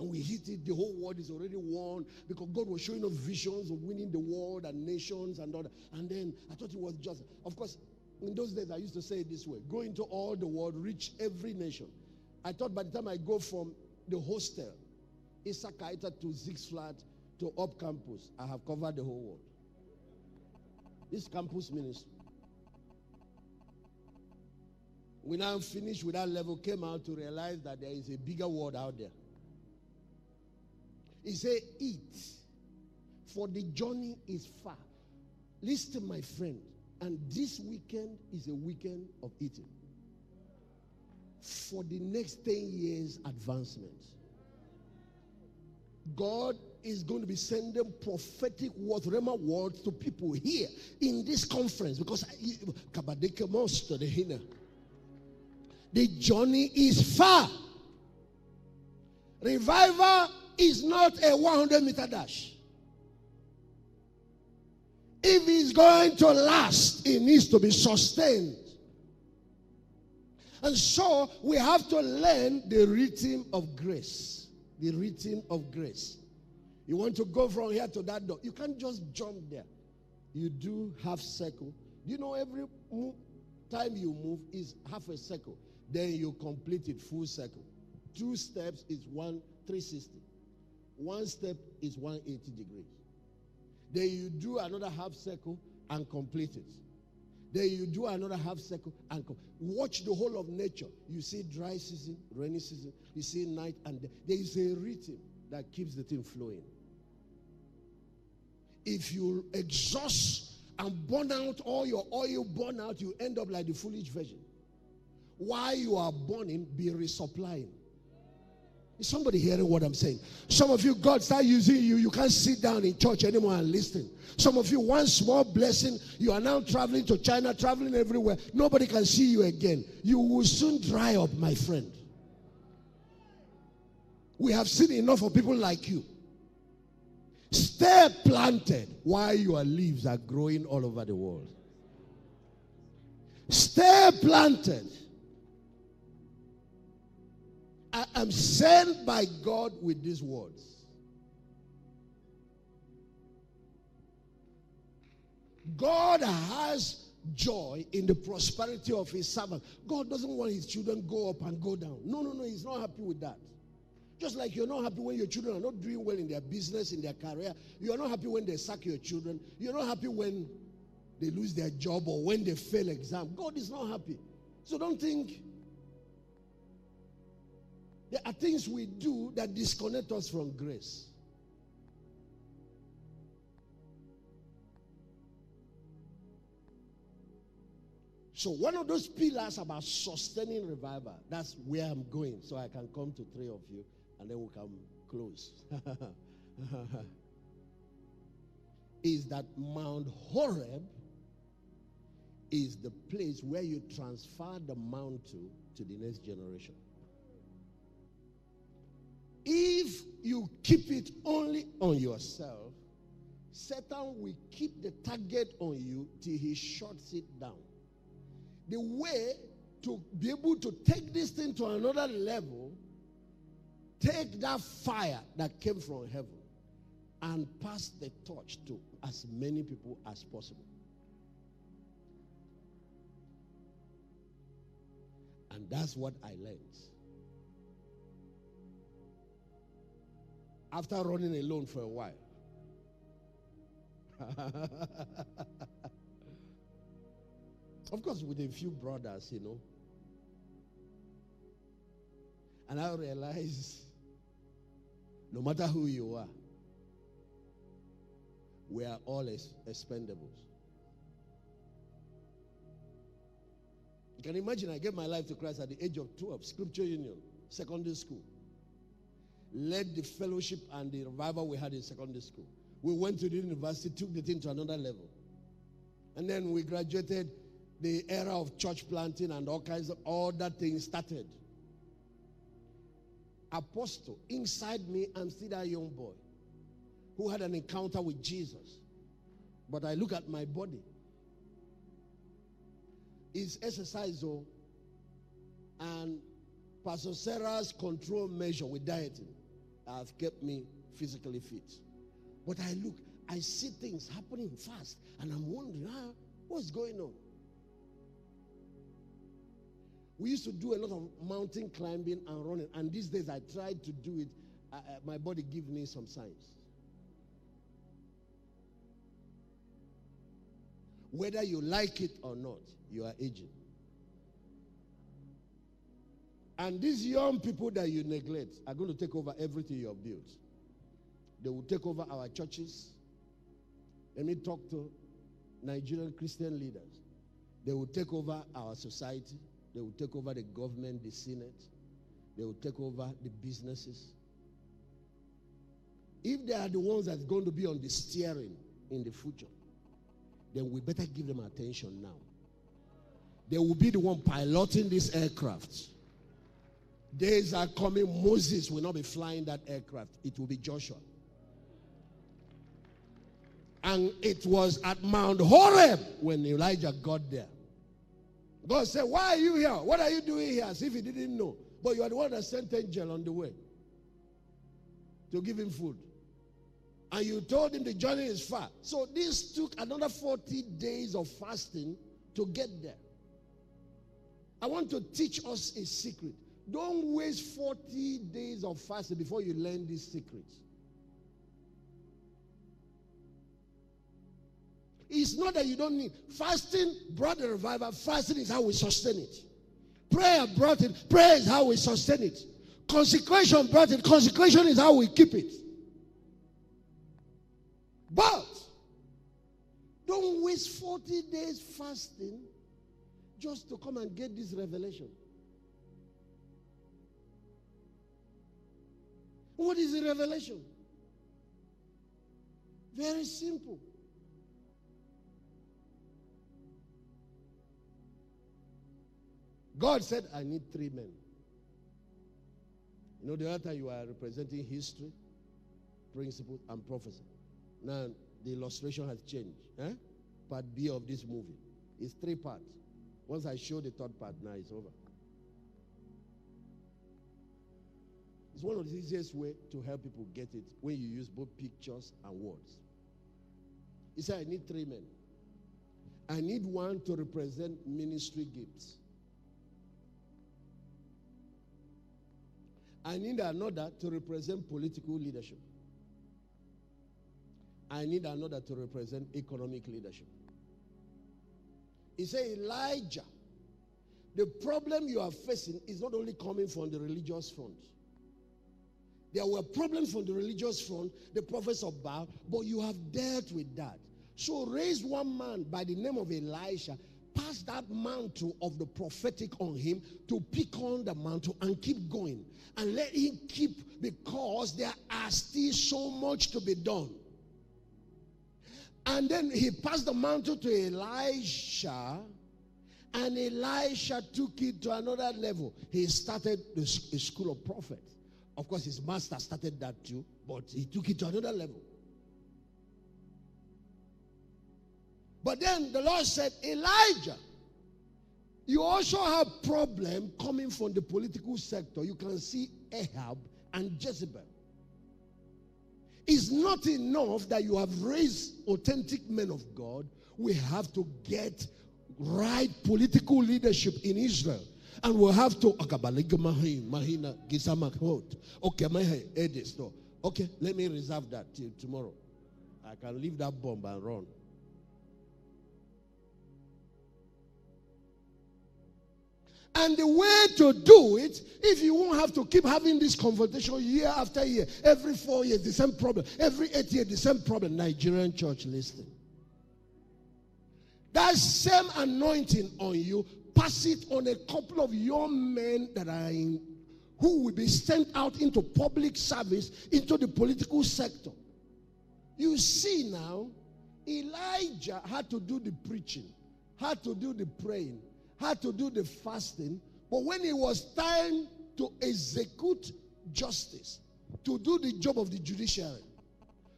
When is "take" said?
220.84-221.12, 223.98-224.40, 329.06-329.16, 331.62-331.86, 337.86-338.12, 339.98-340.14, 342.62-342.78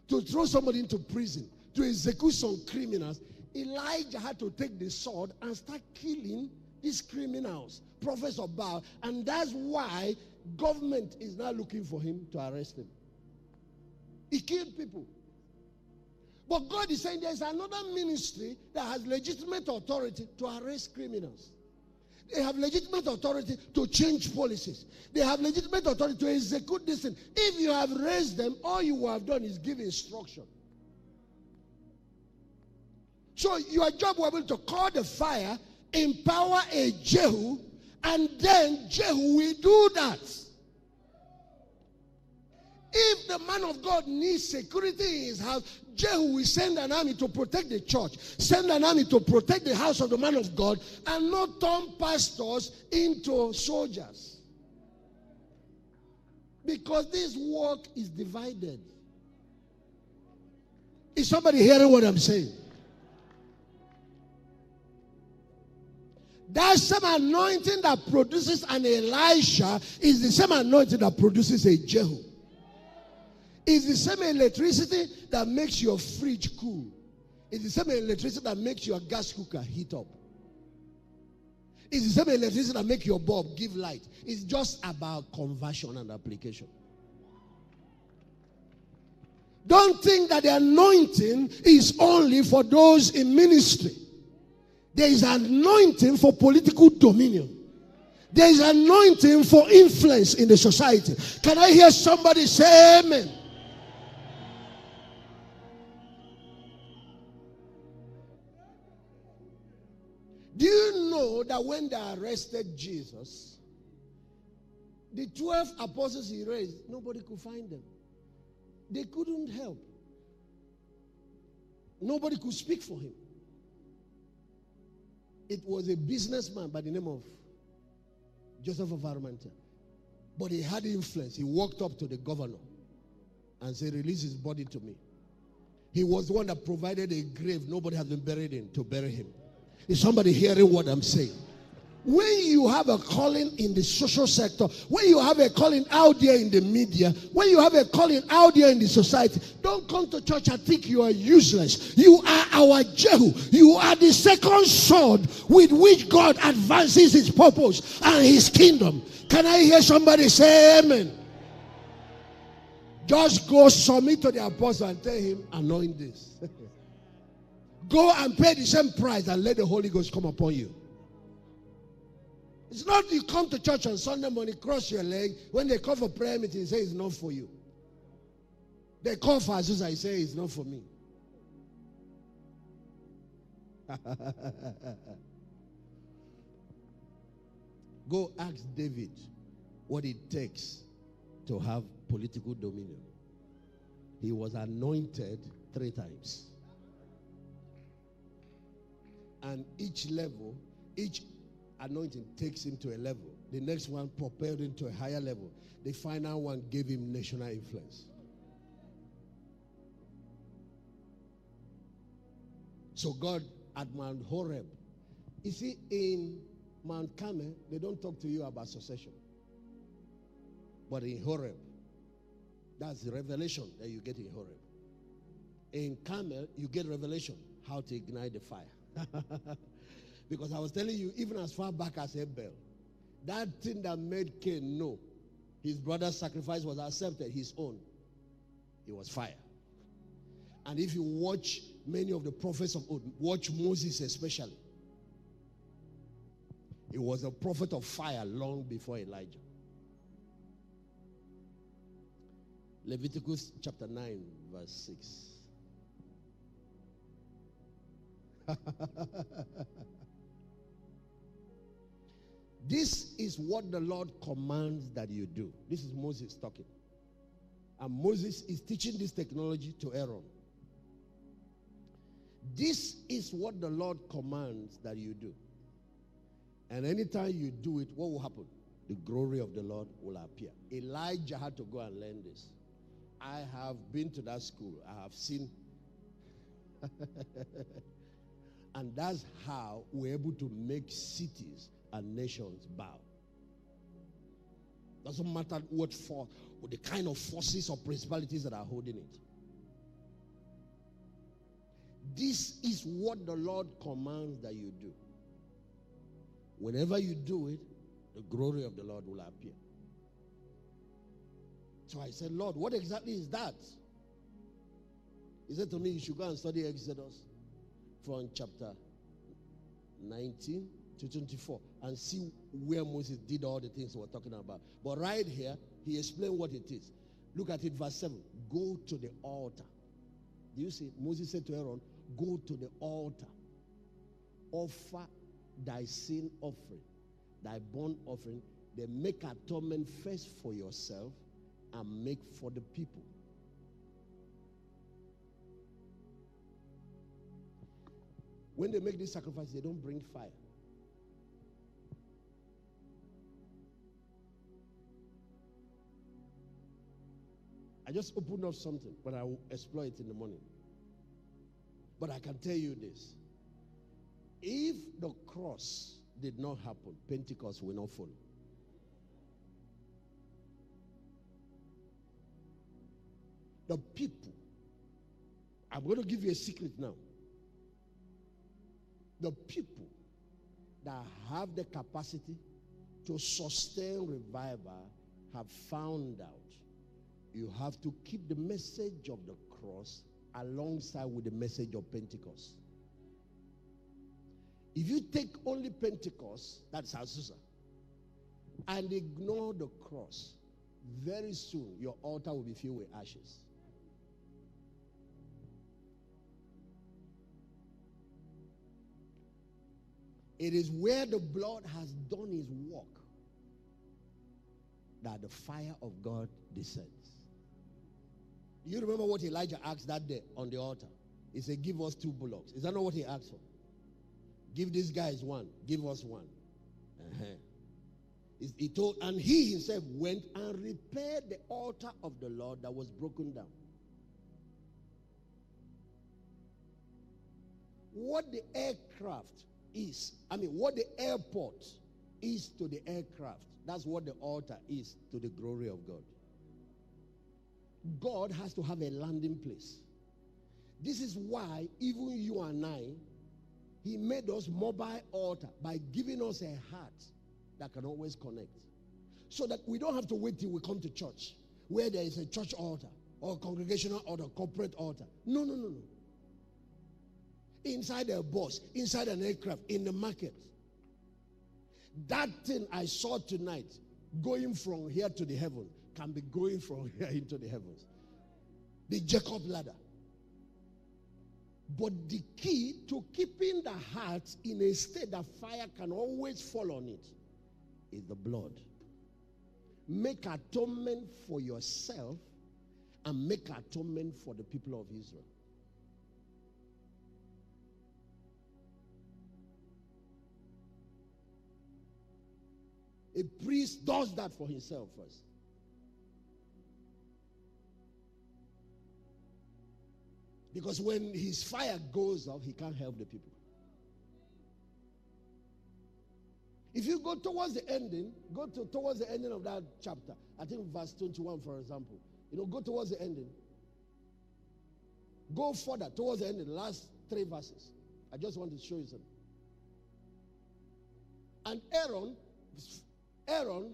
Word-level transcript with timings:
to 0.08 0.20
throw 0.20 0.44
somebody 0.44 0.80
into 0.80 0.98
prison, 0.98 1.48
to 1.74 1.84
execute 1.84 2.34
some 2.34 2.60
criminals, 2.66 3.20
Elijah 3.54 4.18
had 4.18 4.38
to 4.38 4.50
take 4.58 4.78
the 4.78 4.90
sword 4.90 5.32
and 5.42 5.56
start 5.56 5.80
killing 5.94 6.50
these 6.82 7.00
criminals, 7.00 7.80
prophets 8.02 8.38
of 8.38 8.56
Baal. 8.56 8.84
And 9.02 9.24
that's 9.24 9.52
why 9.52 10.16
government 10.56 11.16
is 11.20 11.36
now 11.36 11.52
looking 11.52 11.84
for 11.84 12.00
him 12.00 12.26
to 12.32 12.38
arrest 12.38 12.76
him. 12.76 12.88
He 14.30 14.40
killed 14.40 14.76
people. 14.76 15.06
But 16.48 16.68
God 16.68 16.90
is 16.90 17.02
saying 17.02 17.20
there's 17.20 17.40
another 17.40 17.78
ministry 17.94 18.56
that 18.74 18.84
has 18.84 19.06
legitimate 19.06 19.64
authority 19.68 20.28
to 20.38 20.46
arrest 20.58 20.94
criminals. 20.94 21.50
They 22.34 22.42
have 22.42 22.56
legitimate 22.56 23.06
authority 23.06 23.56
to 23.74 23.86
change 23.86 24.34
policies. 24.34 24.86
They 25.12 25.20
have 25.20 25.40
legitimate 25.40 25.86
authority 25.86 26.18
to 26.18 26.30
execute 26.30 26.86
this 26.86 27.02
thing. 27.02 27.16
If 27.36 27.60
you 27.60 27.70
have 27.70 27.90
raised 27.90 28.36
them, 28.38 28.56
all 28.64 28.82
you 28.82 29.06
have 29.06 29.26
done 29.26 29.44
is 29.44 29.58
give 29.58 29.80
instruction. 29.80 30.44
So 33.34 33.56
your 33.56 33.90
job 33.90 34.18
will 34.18 34.30
be 34.30 34.46
to 34.46 34.56
call 34.56 34.90
the 34.90 35.04
fire, 35.04 35.58
empower 35.92 36.60
a 36.72 36.92
Jehu, 37.02 37.58
and 38.04 38.28
then 38.38 38.86
Jehu 38.88 39.36
will 39.36 39.54
do 39.54 39.90
that. 39.94 40.20
If 42.94 43.28
the 43.28 43.38
man 43.38 43.64
of 43.64 43.82
God 43.82 44.06
needs 44.06 44.48
security 44.48 45.04
in 45.04 45.24
his 45.24 45.40
house, 45.40 45.80
Jehu 45.94 46.34
will 46.34 46.44
send 46.44 46.78
an 46.78 46.92
army 46.92 47.14
to 47.14 47.28
protect 47.28 47.70
the 47.70 47.80
church, 47.80 48.16
send 48.18 48.70
an 48.70 48.84
army 48.84 49.04
to 49.04 49.20
protect 49.20 49.64
the 49.64 49.74
house 49.74 50.00
of 50.00 50.10
the 50.10 50.18
man 50.18 50.34
of 50.36 50.54
God, 50.54 50.78
and 51.06 51.30
not 51.30 51.60
turn 51.60 51.94
pastors 51.98 52.82
into 52.90 53.52
soldiers. 53.52 54.40
Because 56.64 57.10
this 57.10 57.36
work 57.36 57.80
is 57.96 58.08
divided. 58.08 58.80
Is 61.16 61.28
somebody 61.28 61.58
hearing 61.58 61.90
what 61.90 62.04
I'm 62.04 62.18
saying? 62.18 62.52
That 66.52 66.76
same 66.76 67.00
anointing 67.02 67.80
that 67.82 67.98
produces 68.10 68.62
an 68.68 68.84
Elisha 68.84 69.80
is 70.00 70.20
the 70.20 70.30
same 70.30 70.52
anointing 70.52 70.98
that 70.98 71.16
produces 71.16 71.64
a 71.64 71.78
Jehu. 71.78 72.18
It's 73.64 73.86
the 73.86 73.96
same 73.96 74.22
electricity 74.22 75.04
that 75.30 75.48
makes 75.48 75.80
your 75.80 75.98
fridge 75.98 76.56
cool. 76.58 76.86
It's 77.50 77.64
the 77.64 77.70
same 77.70 77.90
electricity 77.90 78.44
that 78.44 78.58
makes 78.58 78.86
your 78.86 79.00
gas 79.00 79.32
cooker 79.32 79.62
heat 79.62 79.94
up. 79.94 80.06
It's 81.90 82.14
the 82.14 82.24
same 82.24 82.34
electricity 82.34 82.72
that 82.78 82.84
makes 82.84 83.06
your 83.06 83.20
bulb 83.20 83.56
give 83.56 83.74
light. 83.74 84.06
It's 84.26 84.42
just 84.42 84.84
about 84.84 85.32
conversion 85.32 85.96
and 85.96 86.10
application. 86.10 86.66
Don't 89.66 90.02
think 90.02 90.28
that 90.30 90.42
the 90.42 90.56
anointing 90.56 91.50
is 91.64 91.96
only 91.98 92.42
for 92.42 92.62
those 92.62 93.14
in 93.14 93.34
ministry. 93.34 93.92
There 94.94 95.08
is 95.08 95.22
anointing 95.22 96.18
for 96.18 96.32
political 96.32 96.90
dominion. 96.90 97.58
There 98.32 98.48
is 98.48 98.60
anointing 98.60 99.44
for 99.44 99.68
influence 99.70 100.34
in 100.34 100.48
the 100.48 100.56
society. 100.56 101.14
Can 101.42 101.58
I 101.58 101.70
hear 101.70 101.90
somebody 101.90 102.46
say 102.46 103.00
amen? 103.00 103.30
Do 110.56 110.66
you 110.66 111.10
know 111.10 111.42
that 111.44 111.62
when 111.64 111.88
they 111.88 112.14
arrested 112.16 112.76
Jesus, 112.76 113.58
the 115.12 115.26
12 115.26 115.68
apostles 115.80 116.30
he 116.30 116.44
raised, 116.44 116.76
nobody 116.88 117.20
could 117.20 117.40
find 117.40 117.68
them. 117.68 117.82
They 118.90 119.04
couldn't 119.04 119.50
help. 119.50 119.82
Nobody 122.00 122.36
could 122.36 122.52
speak 122.52 122.82
for 122.82 122.98
him. 122.98 123.12
It 125.48 125.60
was 125.66 125.88
a 125.88 125.96
businessman 125.96 126.68
by 126.68 126.80
the 126.80 126.90
name 126.90 127.06
of 127.08 127.22
Joseph 128.62 128.92
of. 128.92 129.50
But 130.38 130.50
he 130.50 130.62
had 130.62 130.84
influence. 130.86 131.36
He 131.36 131.44
walked 131.44 131.82
up 131.82 131.98
to 131.98 132.06
the 132.06 132.16
governor 132.16 132.58
and 133.60 133.76
said, 133.76 133.92
Release 133.94 134.22
his 134.22 134.34
body 134.34 134.64
to 134.64 134.80
me. 134.80 134.94
He 135.92 136.04
was 136.04 136.28
the 136.28 136.32
one 136.32 136.46
that 136.46 136.64
provided 136.64 137.12
a 137.12 137.22
grave 137.22 137.68
nobody 137.68 137.96
has 137.96 138.06
been 138.06 138.20
buried 138.20 138.52
in 138.52 138.70
to 138.70 138.82
bury 138.82 139.10
him. 139.10 139.26
Is 139.88 140.00
somebody 140.00 140.32
hearing 140.32 140.72
what 140.72 140.88
I'm 140.88 141.02
saying? 141.02 141.32
When 142.04 142.38
you 142.40 142.66
have 142.66 142.88
a 142.88 142.98
calling 142.98 143.56
in 143.58 143.74
the 143.74 143.82
social 143.82 144.26
sector, 144.26 144.66
when 144.88 145.06
you 145.06 145.20
have 145.20 145.38
a 145.38 145.48
calling 145.48 145.86
out 145.92 146.18
there 146.18 146.34
in 146.34 146.50
the 146.50 146.60
media, 146.60 147.10
when 147.32 147.48
you 147.48 147.60
have 147.60 147.74
a 147.74 147.84
calling 147.84 148.22
out 148.28 148.56
there 148.56 148.70
in 148.70 148.80
the 148.80 148.88
society, 148.88 149.40
don't 149.62 149.88
come 149.88 150.08
to 150.10 150.20
church 150.20 150.48
and 150.48 150.60
think 150.60 150.88
you 150.88 151.02
are 151.02 151.10
useless. 151.10 151.96
You 151.96 152.20
are 152.26 152.46
our 152.50 152.82
Jehu. 152.82 153.32
You 153.50 153.72
are 153.74 153.94
the 153.94 154.12
second 154.12 154.66
sword 154.66 155.28
with 155.48 155.70
which 155.70 156.08
God 156.08 156.36
advances 156.42 157.12
his 157.12 157.30
purpose 157.30 158.00
and 158.02 158.24
his 158.24 158.48
kingdom. 158.48 159.02
Can 159.28 159.46
I 159.46 159.60
hear 159.60 159.80
somebody 159.80 160.28
say 160.28 160.80
amen? 160.80 161.16
Just 163.06 163.48
go 163.48 163.68
submit 163.68 164.22
to 164.22 164.32
the 164.32 164.44
apostle 164.44 164.88
and 164.88 165.00
tell 165.00 165.14
him, 165.14 165.46
anoint 165.52 165.98
this. 165.98 166.36
go 167.88 168.12
and 168.16 168.36
pay 168.36 168.54
the 168.54 168.66
same 168.66 168.92
price 168.92 169.28
and 169.28 169.44
let 169.44 169.56
the 169.56 169.66
Holy 169.66 169.88
Ghost 169.88 170.12
come 170.12 170.24
upon 170.24 170.54
you. 170.54 170.74
It's 172.72 172.86
not 172.86 173.12
you 173.12 173.22
come 173.24 173.50
to 173.50 173.58
church 173.58 173.84
on 173.84 173.98
Sunday 173.98 174.30
morning, 174.30 174.54
cross 174.56 174.90
your 174.90 175.02
leg. 175.02 175.32
When 175.50 175.68
they 175.68 175.76
call 175.76 175.94
for 175.94 176.08
prayer 176.08 176.38
meeting, 176.38 176.64
say 176.64 176.78
it's 176.78 176.92
not 176.92 177.12
for 177.12 177.30
you. 177.30 177.46
They 179.02 179.16
call 179.16 179.40
for 179.40 179.56
Azusa, 179.56 179.84
I 179.84 179.92
say 179.92 180.22
it's 180.22 180.32
not 180.34 180.50
for 180.50 180.64
me. 180.64 180.82
Go 188.08 188.32
ask 188.38 188.64
David 188.74 189.10
what 189.86 190.06
it 190.06 190.30
takes 190.30 190.84
to 191.48 191.58
have 191.58 191.84
political 192.08 192.54
dominion. 192.54 193.02
He 194.22 194.32
was 194.32 194.54
anointed 194.54 195.40
three 195.74 195.90
times. 195.90 196.46
And 199.42 199.66
each 199.76 200.08
level, 200.08 200.54
each 200.96 201.20
anointing 201.82 202.24
takes 202.36 202.64
him 202.64 202.76
to 202.78 202.94
a 202.94 202.98
level. 202.98 203.34
The 203.52 203.60
next 203.60 203.88
one 203.88 204.10
propelled 204.18 204.60
him 204.60 204.74
to 204.74 204.86
a 204.86 204.92
higher 204.92 205.20
level. 205.20 205.50
The 205.84 205.92
final 205.92 206.40
one 206.40 206.62
gave 206.70 206.86
him 206.86 207.12
national 207.12 207.48
influence. 207.48 208.06
So 212.94 213.12
God 213.14 213.42
at 213.76 213.92
Mount 213.94 214.24
Horeb, 214.26 214.66
you 215.42 215.50
see, 215.50 215.76
in 215.90 216.40
Mount 216.84 217.16
Carmel, 217.16 217.56
they 217.70 217.78
don't 217.78 218.00
talk 218.00 218.20
to 218.20 218.28
you 218.28 218.44
about 218.44 218.68
succession. 218.68 219.12
But 220.88 221.02
in 221.02 221.22
Horeb, 221.24 221.56
that's 222.78 223.02
the 223.02 223.10
revelation 223.10 223.70
that 223.80 223.88
you 223.88 224.00
get 224.00 224.18
in 224.18 224.28
Horeb. 224.32 224.58
In 225.72 225.96
Carmel, 226.04 226.46
you 226.56 226.68
get 226.68 226.86
revelation 226.86 227.36
how 227.68 227.80
to 227.80 227.96
ignite 227.96 228.34
the 228.34 228.40
fire. 228.40 229.56
Because 230.30 230.52
I 230.52 230.58
was 230.58 230.72
telling 230.72 230.96
you, 230.96 231.12
even 231.16 231.36
as 231.38 231.52
far 231.52 231.72
back 231.72 231.98
as 231.98 232.16
Abel, 232.16 232.52
that 233.26 233.48
thing 233.62 233.82
that 233.82 233.98
made 233.98 234.40
Cain 234.40 234.78
know 234.78 234.98
his 235.62 235.78
brother's 235.78 236.18
sacrifice 236.18 236.62
was 236.64 236.78
accepted, 236.78 237.32
his 237.32 237.52
own, 237.56 237.78
it 238.88 238.94
was 238.94 239.08
fire. 239.08 239.34
And 240.66 240.78
if 240.78 240.94
you 240.94 241.02
watch 241.02 241.60
many 241.86 242.12
of 242.12 242.24
the 242.24 242.32
prophets 242.32 242.74
of 242.74 242.84
old, 242.88 243.02
watch 243.18 243.50
Moses 243.50 244.00
especially, 244.00 244.56
He 246.92 246.98
was 246.98 247.24
a 247.24 247.30
prophet 247.30 247.72
of 247.72 247.86
fire 247.86 248.22
long 248.26 248.64
before 248.64 248.98
Elijah. 248.98 249.38
Leviticus 252.84 253.52
chapter 253.62 253.86
9, 253.86 254.20
verse 254.52 254.90
6. 258.46 258.58
this 262.68 263.14
is 263.18 263.38
what 263.38 263.70
the 263.70 263.80
Lord 263.80 264.10
commands 264.22 264.88
that 264.90 265.10
you 265.10 265.26
do. 265.26 265.52
This 265.68 265.84
is 265.84 265.92
Moses 265.94 266.34
talking. 266.34 266.64
And 267.80 268.02
Moses 268.02 268.42
is 268.42 268.60
teaching 268.60 268.98
this 268.98 269.10
technology 269.10 269.74
to 269.80 269.92
Aaron. 269.94 270.22
This 272.56 272.96
is 273.08 273.32
what 273.32 273.60
the 273.60 273.68
Lord 273.68 273.98
commands 274.08 274.78
that 274.84 274.96
you 274.96 275.14
do. 275.14 275.34
And 276.70 276.86
anytime 276.86 277.32
you 277.34 277.50
do 277.50 277.80
it, 277.80 277.88
what 277.96 278.10
will 278.10 278.20
happen? 278.20 278.46
The 278.88 278.94
glory 278.94 279.40
of 279.40 279.54
the 279.54 279.62
Lord 279.62 279.88
will 280.00 280.16
appear. 280.16 280.50
Elijah 280.72 281.38
had 281.38 281.56
to 281.56 281.64
go 281.64 281.80
and 281.80 281.98
learn 281.98 282.22
this. 282.22 282.48
I 283.20 283.44
have 283.54 283.76
been 283.92 284.10
to 284.10 284.22
that 284.22 284.42
school. 284.42 284.72
I 284.88 285.02
have 285.02 285.14
seen. 285.14 285.50
and 288.74 288.94
that's 288.96 289.24
how 289.46 289.82
we're 289.92 290.14
able 290.14 290.32
to 290.32 290.50
make 290.54 290.84
cities 290.88 291.68
and 291.92 292.16
nations 292.16 292.66
bow. 292.76 292.98
Doesn't 295.04 295.32
matter 295.32 295.60
what 295.70 295.92
for, 295.92 296.28
the 296.70 296.76
kind 296.76 297.08
of 297.08 297.18
forces 297.18 297.68
or 297.68 297.76
principalities 297.76 298.44
that 298.44 298.52
are 298.52 298.64
holding 298.64 298.96
it. 298.96 299.18
This 302.16 302.58
is 302.62 302.84
what 302.84 303.26
the 303.26 303.34
Lord 303.34 303.66
commands 303.80 304.40
that 304.42 304.54
you 304.54 304.72
do. 304.80 304.92
Whenever 306.58 306.98
you 306.98 307.14
do 307.14 307.48
it, 307.48 307.60
the 308.14 308.22
glory 308.22 308.64
of 308.64 308.76
the 308.76 308.84
Lord 308.84 309.06
will 309.06 309.20
appear. 309.20 309.52
So 311.86 312.00
I 312.00 312.10
said, 312.10 312.30
Lord, 312.30 312.56
what 312.56 312.72
exactly 312.72 313.14
is 313.14 313.28
that? 313.30 313.54
He 315.48 315.54
said 315.54 315.70
to 315.70 315.78
me, 315.78 315.90
You 315.90 316.00
should 316.00 316.16
go 316.16 316.28
and 316.28 316.38
study 316.38 316.66
Exodus 316.66 317.22
from 318.04 318.30
chapter 318.34 318.70
19 320.00 320.68
to 321.00 321.08
24 321.08 321.60
and 321.82 321.98
see 321.98 322.32
where 322.52 322.84
Moses 322.84 323.18
did 323.18 323.44
all 323.44 323.60
the 323.60 323.68
things 323.68 323.96
we're 323.96 324.06
talking 324.06 324.32
about. 324.32 324.60
But 324.84 325.00
right 325.00 325.26
here, 325.26 325.56
he 325.84 325.98
explained 325.98 326.38
what 326.38 326.52
it 326.52 326.70
is. 326.70 326.92
Look 327.34 327.50
at 327.50 327.64
it, 327.64 327.72
verse 327.72 327.96
7. 327.96 328.16
Go 328.52 328.78
to 328.86 328.96
the 328.96 329.10
altar. 329.22 329.64
Do 330.56 330.62
you 330.62 330.70
see? 330.70 330.92
Moses 331.00 331.32
said 331.32 331.46
to 331.46 331.54
Aaron, 331.54 331.80
Go 332.16 332.40
to 332.46 332.56
the 332.56 332.68
altar, 332.80 333.26
offer 334.52 335.06
thy 335.64 335.84
sin 335.84 336.30
offering, 336.40 336.80
thy 337.42 337.58
burnt 337.74 337.96
offering, 338.06 338.42
then 338.76 339.02
make 339.02 339.22
atonement 339.24 339.88
first 340.04 340.28
for 340.42 340.52
yourself 340.52 341.12
and 341.74 342.04
make 342.04 342.18
for 342.40 342.50
the 342.50 342.60
people. 342.60 343.02
When 348.56 348.70
they 348.70 348.80
make 348.80 348.98
this 348.98 349.14
sacrifice, 349.14 349.50
they 349.52 349.60
don't 349.60 349.82
bring 349.82 350.02
fire. 350.12 350.28
I 357.92 357.94
just 357.94 358.14
opened 358.16 358.42
up 358.42 358.54
something, 358.54 358.94
but 359.04 359.12
I 359.12 359.22
will 359.22 359.38
explore 359.50 359.84
it 359.84 360.00
in 360.00 360.08
the 360.08 360.14
morning. 360.14 360.40
But 362.00 362.08
I 362.08 362.20
can 362.20 362.38
tell 362.38 362.56
you 362.56 362.74
this 362.74 363.12
if 364.40 364.76
the 364.98 365.10
cross 365.26 365.96
did 366.22 366.38
not 366.38 366.56
happen, 366.64 366.96
Pentecost 367.06 367.62
will 367.62 367.74
not 367.74 367.90
follow. 367.90 368.08
The 373.68 373.76
people, 373.76 374.32
I'm 375.70 375.84
going 375.84 376.00
to 376.00 376.08
give 376.08 376.24
you 376.24 376.30
a 376.30 376.34
secret 376.34 376.72
now. 376.78 376.94
The 379.20 379.32
people 379.32 379.86
that 380.86 381.04
have 381.28 381.54
the 381.54 381.64
capacity 381.64 382.38
to 383.04 383.18
sustain 383.18 384.06
revival 384.06 384.90
have 385.34 385.50
found 385.68 386.22
out 386.22 386.41
you 387.34 387.52
have 387.58 387.80
to 387.82 387.94
keep 388.04 388.28
the 388.28 388.34
message 388.36 389.08
of 389.08 389.18
the 389.26 389.34
cross 389.60 390.02
alongside 390.34 391.06
with 391.06 391.24
the 391.24 391.30
message 391.30 391.74
of 391.74 391.90
Pentecost. 391.92 392.54
If 394.74 394.88
you 394.88 395.00
take 395.12 395.30
only 395.44 395.70
Pentecost, 395.70 396.60
that's 396.72 396.94
Azusa, 396.94 397.32
and 398.68 398.92
ignore 398.92 399.52
the 399.52 399.68
cross, 399.88 400.34
very 401.04 401.32
soon 401.32 401.76
your 401.78 401.94
altar 402.02 402.30
will 402.32 402.42
be 402.42 402.54
filled 402.54 402.78
with 402.78 402.88
ashes. 402.94 403.38
It 410.38 410.54
is 410.54 410.70
where 410.70 411.06
the 411.06 411.20
blood 411.20 411.64
has 411.78 411.92
done 412.10 412.32
his 412.32 412.50
work 412.68 412.84
that 415.04 415.22
the 415.22 415.28
fire 415.28 415.74
of 415.82 415.92
God 416.02 416.28
descends. 416.56 417.12
You 418.64 418.80
remember 418.80 419.04
what 419.04 419.22
Elijah 419.22 419.58
asked 419.64 419.88
that 419.88 420.06
day 420.08 420.22
on 420.36 420.50
the 420.50 420.58
altar? 420.58 420.86
He 421.32 421.40
said, 421.40 421.62
Give 421.62 421.80
us 421.80 421.94
two 421.94 422.12
bullocks. 422.12 422.52
Is 422.52 422.62
that 422.62 422.74
not 422.74 422.84
what 422.84 422.94
he 422.94 423.04
asked 423.04 423.30
for? 423.30 423.38
Give 424.54 424.72
these 424.72 424.90
guys 424.90 425.22
one. 425.22 425.48
Give 425.66 425.84
us 425.86 426.04
one. 426.04 426.26
Uh-huh. 427.00 427.24
He 428.56 428.68
told, 428.68 428.96
and 429.00 429.20
he 429.20 429.52
himself 429.52 429.84
went 429.92 430.24
and 430.34 430.62
repaired 430.62 431.24
the 431.28 431.38
altar 431.48 431.90
of 432.02 432.12
the 432.20 432.28
Lord 432.28 432.60
that 432.62 432.74
was 432.74 432.88
broken 432.90 433.32
down. 433.32 433.46
What 437.92 438.32
the 438.32 438.42
aircraft 438.54 439.44
is, 439.74 440.12
I 440.30 440.36
mean, 440.36 440.50
what 440.50 440.74
the 440.74 440.86
airport 440.98 441.64
is 442.20 442.48
to 442.58 442.66
the 442.66 442.80
aircraft, 442.86 443.38
that's 443.66 443.86
what 443.86 444.04
the 444.06 444.12
altar 444.20 444.58
is 444.68 444.96
to 445.12 445.20
the 445.20 445.28
glory 445.28 445.68
of 445.68 445.86
God. 445.86 446.02
God 448.00 448.32
has 448.32 448.54
to 448.54 448.62
have 448.62 448.80
a 448.80 448.90
landing 448.90 449.36
place. 449.36 449.78
This 450.80 451.00
is 451.00 451.16
why 451.16 451.66
even 451.80 452.10
you 452.16 452.42
and 452.42 452.64
I, 452.64 452.80
He 453.82 453.96
made 453.96 454.28
us 454.30 454.48
mobile 454.48 455.00
altar 455.12 455.48
by 455.62 455.78
giving 455.92 456.22
us 456.22 456.42
a 456.42 456.58
heart 456.74 456.92
that 457.58 457.72
can 457.72 457.84
always 457.84 458.16
connect. 458.16 458.48
So 459.28 459.46
that 459.46 459.60
we 459.66 459.78
don't 459.78 459.94
have 459.94 460.06
to 460.08 460.14
wait 460.14 460.38
till 460.38 460.50
we 460.50 460.60
come 460.60 460.80
to 460.80 460.90
church 460.90 461.34
where 461.68 461.88
there 461.88 462.02
is 462.02 462.18
a 462.18 462.26
church 462.26 462.52
altar 462.54 462.88
or 463.20 463.38
congregational 463.38 464.02
or 464.06 464.18
corporate 464.30 464.74
altar. 464.74 465.04
No, 465.24 465.44
no, 465.44 465.54
no, 465.54 465.68
no. 465.68 465.82
Inside 467.64 468.10
a 468.10 468.22
bus, 468.22 468.60
inside 468.74 469.08
an 469.08 469.22
aircraft, 469.22 469.60
in 469.68 469.84
the 469.84 469.92
market. 469.92 470.34
That 472.08 472.28
thing 472.44 472.66
I 472.72 472.84
saw 472.86 473.18
tonight 473.18 473.72
going 474.20 474.54
from 474.54 474.90
here 474.90 475.08
to 475.08 475.24
the 475.24 475.36
heaven 475.36 475.68
can 475.94 476.12
be 476.12 476.20
going 476.20 476.60
from 476.60 476.90
here 476.98 477.08
into 477.08 477.38
the 477.38 477.48
heavens. 477.48 477.86
The 478.88 479.00
Jacob 479.00 479.42
ladder. 479.46 479.74
But 481.78 481.92
the 482.08 482.22
key 482.36 482.80
to 482.88 483.02
keeping 483.12 483.62
the 483.64 483.72
heart 483.94 484.28
in 484.44 484.60
a 484.60 484.74
state 484.74 485.10
that 485.12 485.24
fire 485.40 485.66
can 485.78 485.90
always 485.90 486.40
fall 486.40 486.70
on 486.72 486.86
it 486.88 487.06
is 487.90 488.04
the 488.04 488.14
blood. 488.14 488.52
Make 489.88 490.26
atonement 490.26 491.08
for 491.26 491.40
yourself 491.40 492.18
and 493.04 493.28
make 493.28 493.48
atonement 493.48 494.14
for 494.22 494.34
the 494.34 494.44
people 494.44 494.80
of 494.80 494.86
Israel. 494.90 495.24
A 503.16 503.22
priest 503.44 503.84
does 503.84 504.14
that 504.14 504.32
for 504.32 504.48
himself 504.48 504.88
first. 504.96 505.22
Because 510.54 510.80
when 510.80 511.14
his 511.14 511.42
fire 511.42 511.78
goes 511.92 512.28
off, 512.28 512.42
he 512.44 512.52
can't 512.52 512.76
help 512.76 512.98
the 512.98 513.06
people. 513.06 513.32
If 516.74 516.86
you 516.86 516.98
go 517.00 517.14
towards 517.16 517.54
the 517.54 517.68
ending, 517.68 518.12
go 518.32 518.46
to 518.46 518.64
towards 518.66 519.00
the 519.00 519.10
ending 519.10 519.32
of 519.32 519.44
that 519.44 519.62
chapter. 519.82 520.14
I 520.40 520.44
think 520.44 520.66
verse 520.72 520.94
21, 520.94 521.40
for 521.40 521.58
example. 521.58 521.98
You 522.30 522.38
know, 522.38 522.46
go 522.46 522.60
towards 522.60 522.90
the 522.90 523.00
ending. 523.00 523.28
Go 525.34 525.52
further 525.52 525.90
towards 525.94 526.20
the 526.20 526.28
ending, 526.28 526.48
the 526.48 526.54
last 526.54 526.88
three 527.08 527.24
verses. 527.24 527.70
I 528.12 528.16
just 528.16 528.38
want 528.38 528.52
to 528.52 528.58
show 528.58 528.76
you 528.76 528.86
something. 528.86 529.06
And 531.44 531.60
Aaron, 531.72 532.16
Aaron 533.28 533.72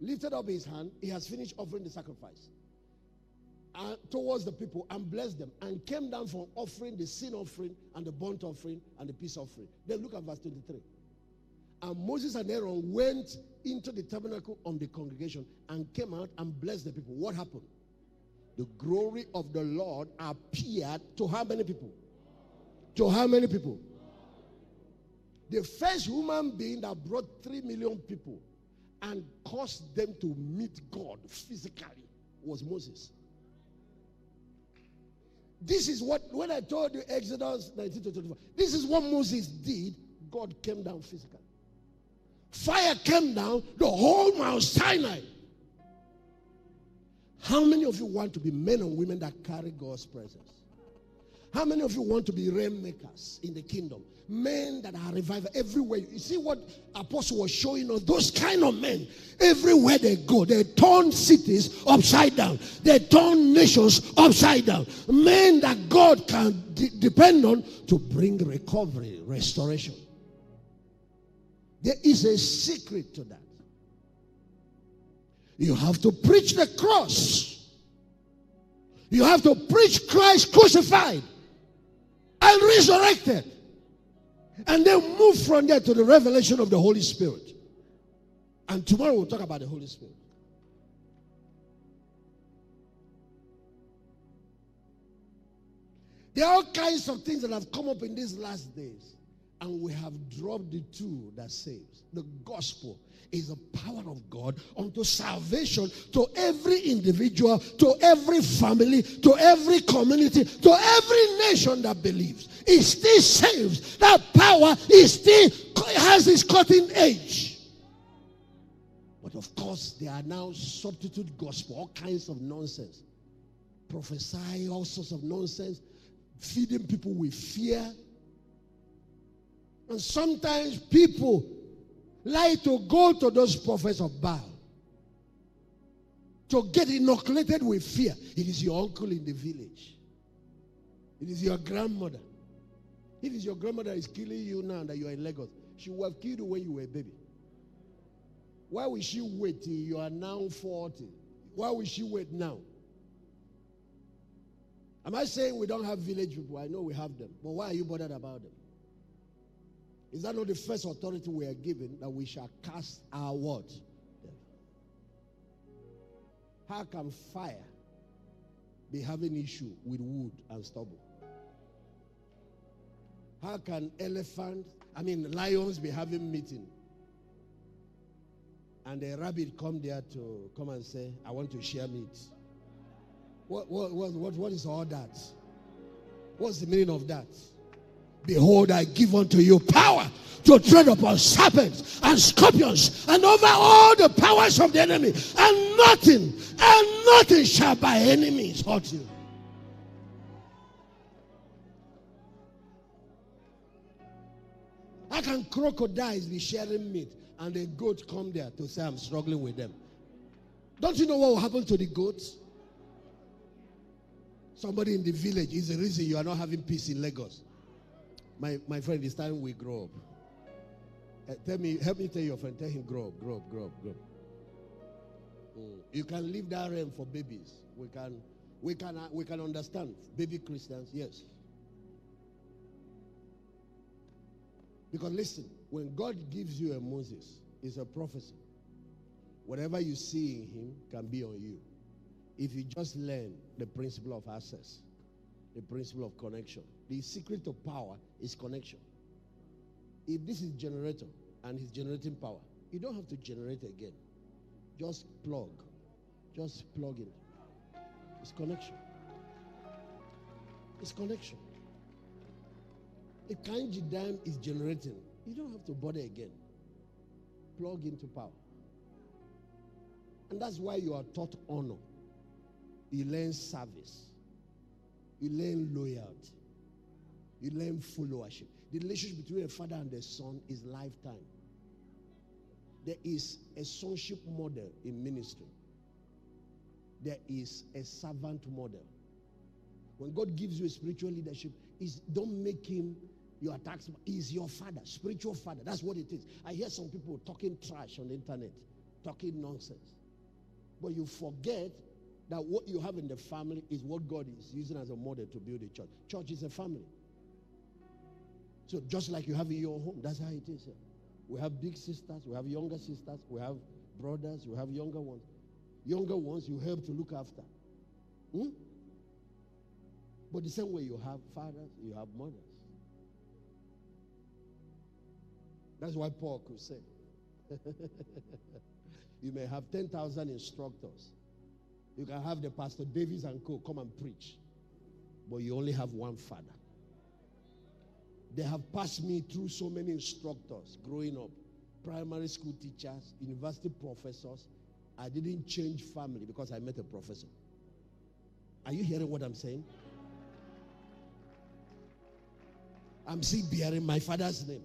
lifted 0.00 0.32
up 0.32 0.48
his 0.48 0.64
hand. 0.64 0.90
He 1.00 1.08
has 1.10 1.26
finished 1.28 1.54
offering 1.58 1.84
the 1.84 1.90
sacrifice 1.90 2.48
uh, 3.78 3.96
towards 4.10 4.44
the 4.44 4.52
people 4.52 4.86
and 4.90 5.10
blessed 5.10 5.38
them 5.38 5.50
and 5.62 5.84
came 5.86 6.10
down 6.10 6.26
from 6.26 6.46
offering 6.54 6.96
the 6.96 7.06
sin 7.06 7.34
offering 7.34 7.74
and 7.94 8.06
the 8.06 8.12
burnt 8.12 8.42
offering 8.42 8.80
and 8.98 9.08
the 9.08 9.12
peace 9.12 9.36
offering. 9.36 9.68
Then 9.86 10.02
look 10.02 10.14
at 10.14 10.22
verse 10.22 10.38
23. 10.38 10.76
And 11.82 12.06
Moses 12.06 12.34
and 12.34 12.50
Aaron 12.50 12.92
went 12.92 13.36
into 13.64 13.92
the 13.92 14.02
tabernacle 14.02 14.58
of 14.64 14.78
the 14.78 14.86
congregation 14.86 15.44
and 15.68 15.92
came 15.92 16.14
out 16.14 16.30
and 16.38 16.58
blessed 16.60 16.86
the 16.86 16.92
people. 16.92 17.14
What 17.14 17.34
happened? 17.34 17.62
The 18.56 18.64
glory 18.78 19.26
of 19.34 19.52
the 19.52 19.62
Lord 19.62 20.08
appeared 20.18 21.02
to 21.18 21.26
how 21.26 21.44
many 21.44 21.64
people? 21.64 21.92
To 22.94 23.10
how 23.10 23.26
many 23.26 23.46
people? 23.46 23.78
The 25.50 25.62
first 25.62 26.06
human 26.06 26.56
being 26.56 26.80
that 26.80 26.96
brought 27.04 27.28
three 27.42 27.60
million 27.60 27.98
people 27.98 28.40
and 29.02 29.22
caused 29.44 29.94
them 29.94 30.14
to 30.20 30.34
meet 30.34 30.80
God 30.90 31.18
physically 31.28 32.08
was 32.42 32.64
Moses. 32.64 33.10
This 35.66 35.88
is 35.88 36.00
what, 36.00 36.22
when 36.30 36.52
I 36.52 36.60
told 36.60 36.94
you 36.94 37.02
Exodus 37.08 37.72
19 37.76 38.04
to 38.04 38.12
24, 38.12 38.36
this 38.56 38.72
is 38.72 38.86
what 38.86 39.02
Moses 39.02 39.48
did. 39.48 39.94
God 40.30 40.54
came 40.62 40.82
down 40.82 41.02
physically. 41.02 41.40
Fire 42.52 42.94
came 43.04 43.34
down 43.34 43.64
the 43.76 43.86
whole 43.86 44.32
Mount 44.36 44.62
Sinai. 44.62 45.20
How 47.42 47.64
many 47.64 47.84
of 47.84 47.96
you 47.96 48.06
want 48.06 48.32
to 48.34 48.40
be 48.40 48.50
men 48.50 48.80
and 48.80 48.96
women 48.96 49.18
that 49.18 49.32
carry 49.44 49.72
God's 49.72 50.06
presence? 50.06 50.52
How 51.52 51.64
many 51.64 51.82
of 51.82 51.92
you 51.92 52.02
want 52.02 52.26
to 52.26 52.32
be 52.32 52.48
rainmakers 52.48 53.40
in 53.42 53.54
the 53.54 53.62
kingdom? 53.62 54.02
Men 54.28 54.82
that 54.82 54.94
are 54.94 55.12
revived 55.12 55.48
everywhere. 55.54 56.00
You 56.00 56.18
see 56.18 56.36
what 56.36 56.58
Apostle 56.94 57.38
was 57.38 57.50
showing 57.50 57.90
us? 57.92 58.02
Those 58.02 58.32
kind 58.32 58.64
of 58.64 58.74
men, 58.74 59.06
everywhere 59.38 59.98
they 59.98 60.16
go, 60.16 60.44
they 60.44 60.64
turn 60.64 61.12
cities 61.12 61.84
upside 61.86 62.34
down. 62.34 62.58
They 62.82 62.98
turn 62.98 63.52
nations 63.52 64.12
upside 64.16 64.66
down. 64.66 64.86
Men 65.08 65.60
that 65.60 65.88
God 65.88 66.26
can 66.26 66.74
de- 66.74 66.90
depend 66.90 67.44
on 67.44 67.62
to 67.86 67.98
bring 67.98 68.38
recovery, 68.38 69.20
restoration. 69.24 69.94
There 71.82 71.94
is 72.02 72.24
a 72.24 72.36
secret 72.36 73.14
to 73.14 73.24
that. 73.24 73.38
You 75.56 75.74
have 75.76 76.00
to 76.02 76.10
preach 76.10 76.54
the 76.54 76.66
cross. 76.66 77.64
You 79.08 79.22
have 79.24 79.42
to 79.44 79.54
preach 79.54 80.08
Christ 80.08 80.52
crucified 80.52 81.22
and 82.42 82.62
resurrected. 82.62 83.52
And 84.66 84.84
then 84.84 85.18
move 85.18 85.38
from 85.42 85.66
there 85.66 85.80
to 85.80 85.94
the 85.94 86.04
revelation 86.04 86.60
of 86.60 86.70
the 86.70 86.80
Holy 86.80 87.02
Spirit. 87.02 87.52
And 88.68 88.86
tomorrow 88.86 89.14
we'll 89.14 89.26
talk 89.26 89.40
about 89.42 89.60
the 89.60 89.66
Holy 89.66 89.86
Spirit. 89.86 90.14
There 96.34 96.44
are 96.44 96.54
all 96.54 96.64
kinds 96.64 97.08
of 97.08 97.22
things 97.22 97.42
that 97.42 97.50
have 97.50 97.70
come 97.72 97.88
up 97.88 98.02
in 98.02 98.14
these 98.14 98.36
last 98.36 98.74
days. 98.76 99.16
And 99.60 99.80
we 99.80 99.92
have 99.94 100.12
dropped 100.38 100.70
the 100.70 100.80
two 100.92 101.32
that 101.36 101.50
saves. 101.50 102.02
The 102.12 102.22
gospel 102.44 102.98
is 103.32 103.48
the 103.48 103.56
power 103.78 104.02
of 104.06 104.28
God 104.30 104.60
unto 104.76 105.04
salvation 105.04 105.90
to 106.12 106.26
every 106.36 106.80
individual, 106.80 107.58
to 107.58 107.94
every 108.02 108.40
family, 108.40 109.02
to 109.02 109.36
every 109.38 109.80
community, 109.80 110.44
to 110.44 110.70
every 110.70 111.38
nation 111.48 111.82
that 111.82 112.02
believes. 112.02 112.62
It 112.66 112.82
still 112.82 113.20
saves. 113.20 113.96
That 113.98 114.22
power 114.34 114.76
is 114.90 115.14
still 115.14 115.50
has 115.98 116.26
its 116.28 116.42
cutting 116.42 116.90
edge. 116.92 117.58
But 119.22 119.34
of 119.34 119.54
course, 119.56 119.96
there 120.00 120.12
are 120.12 120.22
now 120.22 120.52
substitute 120.52 121.36
gospel, 121.36 121.76
all 121.76 121.90
kinds 121.94 122.28
of 122.28 122.40
nonsense. 122.40 123.02
Prophesy 123.88 124.68
all 124.68 124.84
sorts 124.84 125.12
of 125.12 125.22
nonsense, 125.22 125.80
feeding 126.38 126.86
people 126.86 127.12
with 127.12 127.34
fear. 127.34 127.84
And 129.88 130.00
sometimes 130.00 130.78
people 130.78 131.44
like 132.26 132.62
to 132.64 132.80
go 132.88 133.12
to 133.12 133.30
those 133.30 133.54
prophets 133.54 134.00
of 134.00 134.20
Baal 134.20 134.52
to 136.48 136.68
get 136.72 136.88
inoculated 136.88 137.62
with 137.62 137.84
fear. 137.84 138.14
It 138.36 138.48
is 138.48 138.62
your 138.62 138.82
uncle 138.82 139.10
in 139.10 139.24
the 139.24 139.32
village, 139.32 139.94
it 141.20 141.28
is 141.30 141.42
your 141.42 141.58
grandmother. 141.58 142.18
It's 143.22 143.44
your 143.44 143.56
grandmother 143.56 143.92
is 143.92 144.06
killing 144.06 144.38
you 144.38 144.62
now 144.62 144.84
that 144.84 144.96
you 144.98 145.08
are 145.08 145.12
in 145.12 145.24
Lagos, 145.24 145.48
she 145.76 145.90
would 145.90 146.12
have 146.12 146.20
killed 146.20 146.38
you 146.38 146.44
when 146.44 146.64
you 146.64 146.72
were 146.72 146.82
a 146.82 146.86
baby. 146.86 147.12
Why 148.68 148.86
will 148.86 149.00
she 149.00 149.20
wait 149.20 149.62
till 149.62 149.72
you 149.72 149.98
are 149.98 150.10
now 150.10 150.48
40? 150.48 151.08
Why 151.54 151.70
will 151.70 151.84
she 151.84 152.02
wait 152.02 152.30
now? 152.30 152.58
Am 155.04 155.14
I 155.14 155.24
saying 155.24 155.58
we 155.58 155.66
don't 155.66 155.84
have 155.84 156.00
village 156.00 156.34
people? 156.34 156.58
I 156.58 156.66
know 156.66 156.82
we 156.82 156.92
have 156.94 157.16
them. 157.16 157.30
But 157.42 157.50
why 157.50 157.70
are 157.70 157.72
you 157.72 157.84
bothered 157.84 158.10
about 158.10 158.42
them? 158.42 158.50
Is 160.12 160.22
that 160.22 160.34
not 160.34 160.46
the 160.46 160.54
first 160.54 160.84
authority 160.84 161.30
we 161.30 161.46
are 161.46 161.54
given 161.54 161.96
that 162.00 162.08
we 162.08 162.24
shall 162.24 162.50
cast 162.62 163.00
our 163.12 163.34
word? 163.34 163.64
How 166.68 166.84
can 166.84 167.12
fire 167.32 167.64
be 168.92 169.00
having 169.00 169.36
issue 169.36 169.70
with 169.84 170.00
wood 170.00 170.32
and 170.50 170.64
stubble? 170.64 170.98
How 173.42 173.58
can 173.58 173.90
elephants, 174.00 174.68
I 174.96 175.02
mean 175.02 175.30
lions 175.32 175.78
be 175.78 175.90
having 175.90 176.30
meeting? 176.30 176.66
And 178.84 179.02
a 179.02 179.16
rabbit 179.16 179.58
come 179.58 179.80
there 179.80 180.02
to 180.12 180.50
come 180.56 180.68
and 180.68 180.84
say, 180.84 181.12
I 181.24 181.32
want 181.32 181.50
to 181.52 181.62
share 181.62 181.88
meat. 181.88 182.18
What, 183.48 183.70
what, 183.70 183.92
what, 183.92 184.12
what, 184.12 184.32
what 184.34 184.52
is 184.52 184.64
all 184.64 184.84
that? 184.84 185.18
What's 186.38 186.60
the 186.60 186.66
meaning 186.66 186.90
of 186.90 187.06
that? 187.08 187.26
Behold, 188.26 188.70
I 188.70 188.84
give 188.84 189.14
unto 189.14 189.38
you 189.38 189.60
power 189.60 190.10
to 190.44 190.58
tread 190.58 190.88
upon 190.88 191.18
serpents 191.18 192.00
and 192.02 192.18
scorpions 192.18 193.06
and 193.08 193.24
over 193.24 193.46
all 193.46 193.96
the 193.96 194.08
powers 194.08 194.60
of 194.60 194.72
the 194.72 194.80
enemy, 194.80 195.12
and 195.38 195.76
nothing, 195.76 196.32
and 196.58 197.06
nothing 197.06 197.44
shall 197.44 197.76
by 197.76 197.96
enemies 197.98 198.64
hurt 198.64 198.92
you. 198.92 199.06
How 205.10 205.20
can 205.22 205.44
crocodiles 205.44 206.26
be 206.26 206.38
sharing 206.38 206.92
meat 206.92 207.12
and 207.38 207.54
the 207.54 207.66
goat 207.66 208.02
come 208.08 208.32
there 208.32 208.50
to 208.56 208.68
say, 208.68 208.82
I'm 208.82 208.98
struggling 208.98 209.40
with 209.40 209.56
them? 209.56 209.72
Don't 210.80 210.96
you 210.98 211.06
know 211.06 211.16
what 211.16 211.28
will 211.28 211.40
happen 211.40 211.64
to 211.64 211.76
the 211.76 211.86
goats? 211.86 212.36
Somebody 214.54 214.94
in 214.94 215.02
the 215.02 215.12
village 215.12 215.52
is 215.52 215.68
the 215.68 215.76
reason 215.76 216.06
you 216.06 216.16
are 216.16 216.24
not 216.24 216.38
having 216.38 216.62
peace 216.62 216.88
in 216.88 217.00
Lagos. 217.00 217.42
My, 218.38 218.58
my 218.68 218.80
friend, 218.80 219.02
it's 219.04 219.14
time 219.14 219.40
we 219.40 219.52
grow 219.52 219.84
up. 219.84 219.90
Uh, 221.28 221.34
tell 221.46 221.58
me, 221.58 221.78
help 221.78 221.98
me 221.98 222.08
tell 222.08 222.22
your 222.22 222.36
friend, 222.36 222.56
tell 222.58 222.68
him 222.68 222.82
grow 222.82 223.08
up, 223.08 223.20
grow 223.20 223.36
up, 223.36 223.50
grow 223.50 223.64
up, 223.64 223.82
grow 223.82 223.90
up. 223.92 223.96
Mm. 225.58 225.78
You 225.92 226.04
can 226.04 226.30
leave 226.30 226.48
that 226.50 226.70
realm 226.70 226.92
for 226.96 227.06
babies. 227.06 227.54
We 227.76 227.88
can, 227.88 228.20
we 228.62 228.74
can, 228.74 228.96
uh, 228.96 229.08
we 229.10 229.24
can 229.24 229.40
understand 229.40 229.94
baby 230.16 230.38
Christians, 230.38 230.90
yes. 230.92 231.22
Because 234.92 235.12
listen, 235.12 235.50
when 235.70 235.94
God 235.94 236.16
gives 236.30 236.60
you 236.60 236.74
a 236.74 236.80
Moses, 236.80 237.40
it's 237.62 237.76
a 237.76 237.84
prophecy. 237.84 238.34
Whatever 239.44 239.80
you 239.80 239.94
see 239.94 240.36
in 240.36 240.42
him 240.42 240.74
can 240.90 241.06
be 241.06 241.24
on 241.24 241.40
you. 241.40 241.58
If 242.38 242.54
you 242.54 242.64
just 242.64 242.96
learn 242.96 243.34
the 243.58 243.66
principle 243.66 244.16
of 244.16 244.22
access, 244.34 244.78
the 245.54 245.62
principle 245.62 246.06
of 246.06 246.16
connection. 246.18 246.62
The 246.88 247.00
secret 247.02 247.46
of 247.46 247.62
power 247.64 247.96
is 248.20 248.34
connection. 248.34 248.78
If 250.06 250.24
this 250.24 250.40
is 250.40 250.50
generator 250.52 251.06
and 251.44 251.58
he's 251.58 251.70
generating 251.70 252.14
power, 252.14 252.38
you 252.70 252.78
don't 252.78 252.94
have 252.94 253.08
to 253.08 253.16
generate 253.16 253.62
again. 253.64 253.92
Just 254.78 255.06
plug. 255.24 255.50
Just 256.34 256.64
plug 256.74 256.98
in. 257.00 257.08
It's 258.20 258.32
connection. 258.32 258.74
It's 260.80 260.92
connection. 260.92 261.38
If 263.28 263.42
Kainji 263.42 263.90
Dam 263.90 264.18
is 264.24 264.36
generating, 264.36 264.96
you 265.26 265.34
don't 265.34 265.50
have 265.50 265.64
to 265.64 265.72
bother 265.72 266.00
again. 266.00 266.30
Plug 267.58 267.84
into 267.84 268.06
power. 268.06 268.30
And 270.30 270.40
that's 270.40 270.58
why 270.58 270.76
you 270.76 270.94
are 270.94 271.04
taught 271.14 271.34
honor. 271.48 271.74
You 272.90 273.04
learn 273.06 273.32
service. 273.32 274.06
You 275.20 275.30
learn 275.30 275.70
loyalty. 275.74 276.35
You 277.40 277.50
learn 277.50 277.78
followership. 277.78 278.46
The 278.72 278.78
relationship 278.78 279.26
between 279.26 279.44
a 279.44 279.48
father 279.48 279.76
and 279.76 279.92
a 279.92 280.02
son 280.02 280.40
is 280.48 280.64
lifetime. 280.64 281.24
There 282.84 282.96
is 283.04 283.38
a 283.56 283.64
sonship 283.64 284.20
model 284.26 284.72
in 284.84 285.02
ministry. 285.02 285.46
There 287.02 287.18
is 287.28 287.64
a 287.74 287.84
servant 287.84 288.46
model. 288.48 288.84
When 289.98 290.12
God 290.12 290.36
gives 290.36 290.60
you 290.60 290.66
a 290.66 290.68
spiritual 290.68 291.10
leadership, 291.10 291.52
is 291.80 291.96
don't 292.12 292.42
make 292.42 292.66
him 292.66 292.96
your 293.40 293.58
tax. 293.58 293.90
He's 294.04 294.32
your 294.32 294.48
father, 294.48 294.80
spiritual 294.84 295.34
father. 295.34 295.60
That's 295.64 295.82
what 295.82 295.96
it 295.96 296.12
is. 296.12 296.26
I 296.44 296.52
hear 296.52 296.68
some 296.68 296.88
people 296.88 297.20
talking 297.26 297.58
trash 297.66 297.98
on 297.98 298.08
the 298.08 298.14
internet, 298.14 298.50
talking 299.04 299.40
nonsense. 299.40 299.94
But 300.80 300.96
you 300.96 301.06
forget 301.06 301.70
that 302.28 302.44
what 302.44 302.66
you 302.68 302.80
have 302.80 302.96
in 302.96 303.08
the 303.08 303.16
family 303.16 303.62
is 303.70 303.82
what 303.82 304.08
God 304.08 304.26
is 304.38 304.52
using 304.52 304.76
as 304.76 304.90
a 304.90 304.96
model 304.96 305.26
to 305.26 305.38
build 305.38 305.62
a 305.62 305.68
church. 305.68 305.88
Church 306.08 306.30
is 306.30 306.42
a 306.42 306.50
family. 306.50 306.84
So 308.66 308.80
just 308.88 309.10
like 309.10 309.28
you 309.28 309.34
have 309.34 309.46
in 309.50 309.58
your 309.60 309.78
home, 309.80 310.00
that's 310.02 310.18
how 310.18 310.28
it 310.28 310.48
is. 310.48 310.68
We 311.28 311.40
have 311.40 311.60
big 311.60 311.76
sisters, 311.76 312.22
we 312.24 312.34
have 312.34 312.46
younger 312.46 312.78
sisters, 312.78 313.20
we 313.28 313.40
have 313.40 313.56
brothers, 314.00 314.44
we 314.46 314.56
have 314.56 314.70
younger 314.70 315.00
ones. 315.00 315.22
Younger 315.84 316.16
ones 316.16 316.48
you 316.48 316.58
help 316.58 316.84
to 316.86 316.92
look 316.92 317.12
after. 317.12 317.42
Hmm? 318.32 318.48
But 320.32 320.42
the 320.42 320.50
same 320.50 320.72
way 320.72 320.82
you 320.82 321.00
have 321.04 321.20
fathers, 321.34 321.70
you 321.82 321.94
have 321.94 322.08
mothers. 322.16 322.34
That's 325.80 325.94
why 325.94 326.08
Paul 326.08 326.40
could 326.46 326.60
say, 326.60 326.80
you 329.22 329.32
may 329.32 329.46
have 329.46 329.70
10,000 329.70 330.30
instructors. 330.30 331.10
You 331.96 332.04
can 332.04 332.22
have 332.22 332.42
the 332.42 332.50
Pastor 332.50 332.84
Davis 332.84 333.24
and 333.24 333.42
Co. 333.44 333.62
come 333.64 333.78
and 333.78 333.96
preach. 333.98 334.36
But 335.30 335.38
you 335.38 335.56
only 335.56 335.72
have 335.72 335.92
one 335.92 336.16
father. 336.16 336.55
They 338.34 338.42
have 338.42 338.60
passed 338.72 339.02
me 339.02 339.24
through 339.32 339.48
so 339.48 339.70
many 339.70 339.92
instructors 339.92 340.78
growing 340.84 341.16
up 341.16 341.30
primary 341.84 342.28
school 342.28 342.52
teachers, 342.60 343.14
university 343.20 343.70
professors. 343.80 344.48
I 344.98 345.08
didn't 345.08 345.46
change 345.46 345.82
family 345.94 346.24
because 346.26 346.52
I 346.52 346.58
met 346.58 346.78
a 346.78 346.82
professor. 346.82 347.28
Are 348.64 348.72
you 348.72 348.82
hearing 348.82 349.08
what 349.08 349.22
I'm 349.22 349.34
saying? 349.34 349.64
I'm 353.06 353.22
still 353.22 353.46
bearing 353.52 353.86
my 353.86 354.00
father's 354.00 354.46
name. 354.48 354.64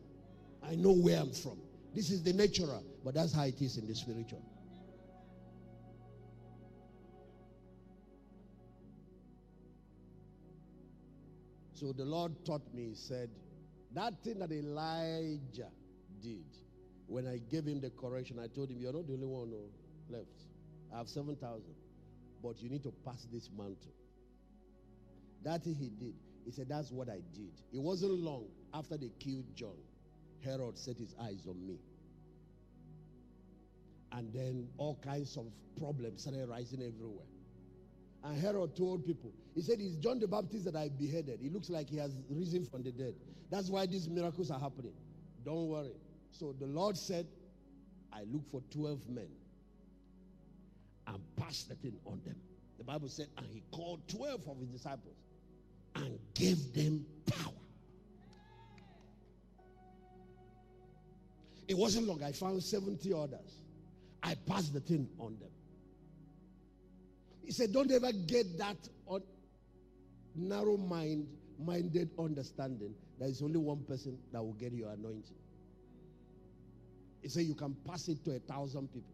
I 0.68 0.76
know 0.76 0.94
where 0.94 1.20
I'm 1.20 1.32
from. 1.32 1.60
This 1.94 2.10
is 2.10 2.24
the 2.24 2.34
natural, 2.34 2.84
but 3.04 3.14
that's 3.14 3.34
how 3.34 3.44
it 3.44 3.62
is 3.62 3.78
in 3.78 3.86
the 3.88 3.94
spiritual. 3.94 4.42
So 11.74 11.92
the 11.92 12.06
Lord 12.06 12.34
taught 12.46 12.62
me, 12.74 12.90
he 12.90 12.96
said, 12.96 13.30
that 13.94 14.14
thing 14.24 14.40
that 14.40 14.52
Elijah 14.52 15.70
did, 16.22 16.46
when 17.08 17.28
I 17.28 17.40
gave 17.52 17.66
him 17.66 17.82
the 17.82 17.90
correction, 17.90 18.40
I 18.40 18.48
told 18.48 18.70
him, 18.70 18.78
You're 18.80 18.94
not 18.94 19.08
the 19.08 19.14
only 19.14 19.28
one 19.28 19.52
oh, 19.54 19.70
left. 20.10 20.28
I 20.94 20.98
have 20.98 21.10
7,000. 21.10 21.62
But 22.44 22.62
you 22.62 22.70
need 22.70 22.84
to 22.84 22.94
pass 23.06 23.28
this 23.32 23.50
mantle. 23.56 23.94
That 25.44 25.64
thing 25.64 25.76
he 25.76 25.90
did. 25.90 26.16
He 26.46 26.52
said, 26.52 26.68
That's 26.70 26.92
what 26.92 27.10
I 27.10 27.20
did. 27.34 27.52
It 27.74 27.82
wasn't 27.82 28.14
long 28.14 28.46
after 28.74 28.98
they 28.98 29.12
killed 29.20 29.46
John. 29.56 29.78
Herod 30.44 30.78
set 30.78 30.98
his 30.98 31.14
eyes 31.22 31.46
on 31.48 31.68
me. 31.68 31.78
And 34.12 34.34
then 34.34 34.68
all 34.78 35.00
kinds 35.04 35.38
of 35.38 35.46
problems 35.78 36.22
started 36.24 36.50
rising 36.50 36.82
everywhere. 36.82 37.31
And 38.24 38.40
Herod 38.40 38.76
told 38.76 39.06
people, 39.06 39.32
he 39.56 39.62
said, 39.62 39.78
It's 39.80 39.96
John 39.96 40.20
the 40.20 40.28
Baptist 40.28 40.66
that 40.66 40.76
I 40.76 40.90
beheaded. 40.90 41.40
It 41.42 41.52
looks 41.52 41.70
like 41.70 41.90
he 41.90 41.98
has 41.98 42.12
risen 42.30 42.66
from 42.66 42.84
the 42.84 42.92
dead. 42.92 43.16
That's 43.50 43.70
why 43.70 43.86
these 43.86 44.08
miracles 44.08 44.52
are 44.52 44.60
happening. 44.60 44.94
Don't 45.44 45.68
worry. 45.68 45.94
So 46.32 46.54
the 46.60 46.68
Lord 46.68 46.98
said, 46.98 47.28
I 48.14 48.24
look 48.32 48.44
for 48.52 48.62
12 48.72 49.10
men 49.10 49.28
and 51.08 51.18
passed 51.36 51.70
the 51.70 51.76
thing 51.76 51.98
on 52.06 52.22
them. 52.26 52.36
The 52.78 52.84
Bible 52.84 53.10
said, 53.10 53.28
and 53.38 53.48
he 53.48 53.64
called 53.72 54.08
12 54.08 54.48
of 54.48 54.60
his 54.60 54.70
disciples 54.70 55.16
and 55.96 56.18
gave 56.34 56.74
them 56.74 57.06
power. 57.26 57.54
It 61.68 61.78
wasn't 61.78 62.08
long. 62.08 62.24
I 62.24 62.32
found 62.32 62.62
70 62.62 63.14
others. 63.14 63.62
I 64.24 64.36
passed 64.46 64.74
the 64.74 64.80
thing 64.80 65.08
on 65.20 65.38
them. 65.40 65.50
He 67.52 67.56
said, 67.56 67.74
Don't 67.74 67.92
ever 67.92 68.14
get 68.14 68.58
that 68.60 68.78
narrow 70.36 70.78
mind, 70.78 71.28
minded 71.60 72.10
understanding. 72.18 72.96
There 73.20 73.28
is 73.28 73.42
only 73.42 73.58
one 73.58 73.84
person 73.84 74.18
that 74.32 74.42
will 74.42 74.54
get 74.54 74.72
your 74.72 74.90
anointing. 74.90 75.36
He 77.22 77.28
said, 77.28 77.44
You 77.44 77.54
can 77.54 77.76
pass 77.86 78.08
it 78.08 78.24
to 78.24 78.38
a 78.38 78.40
thousand 78.40 78.88
people, 78.94 79.14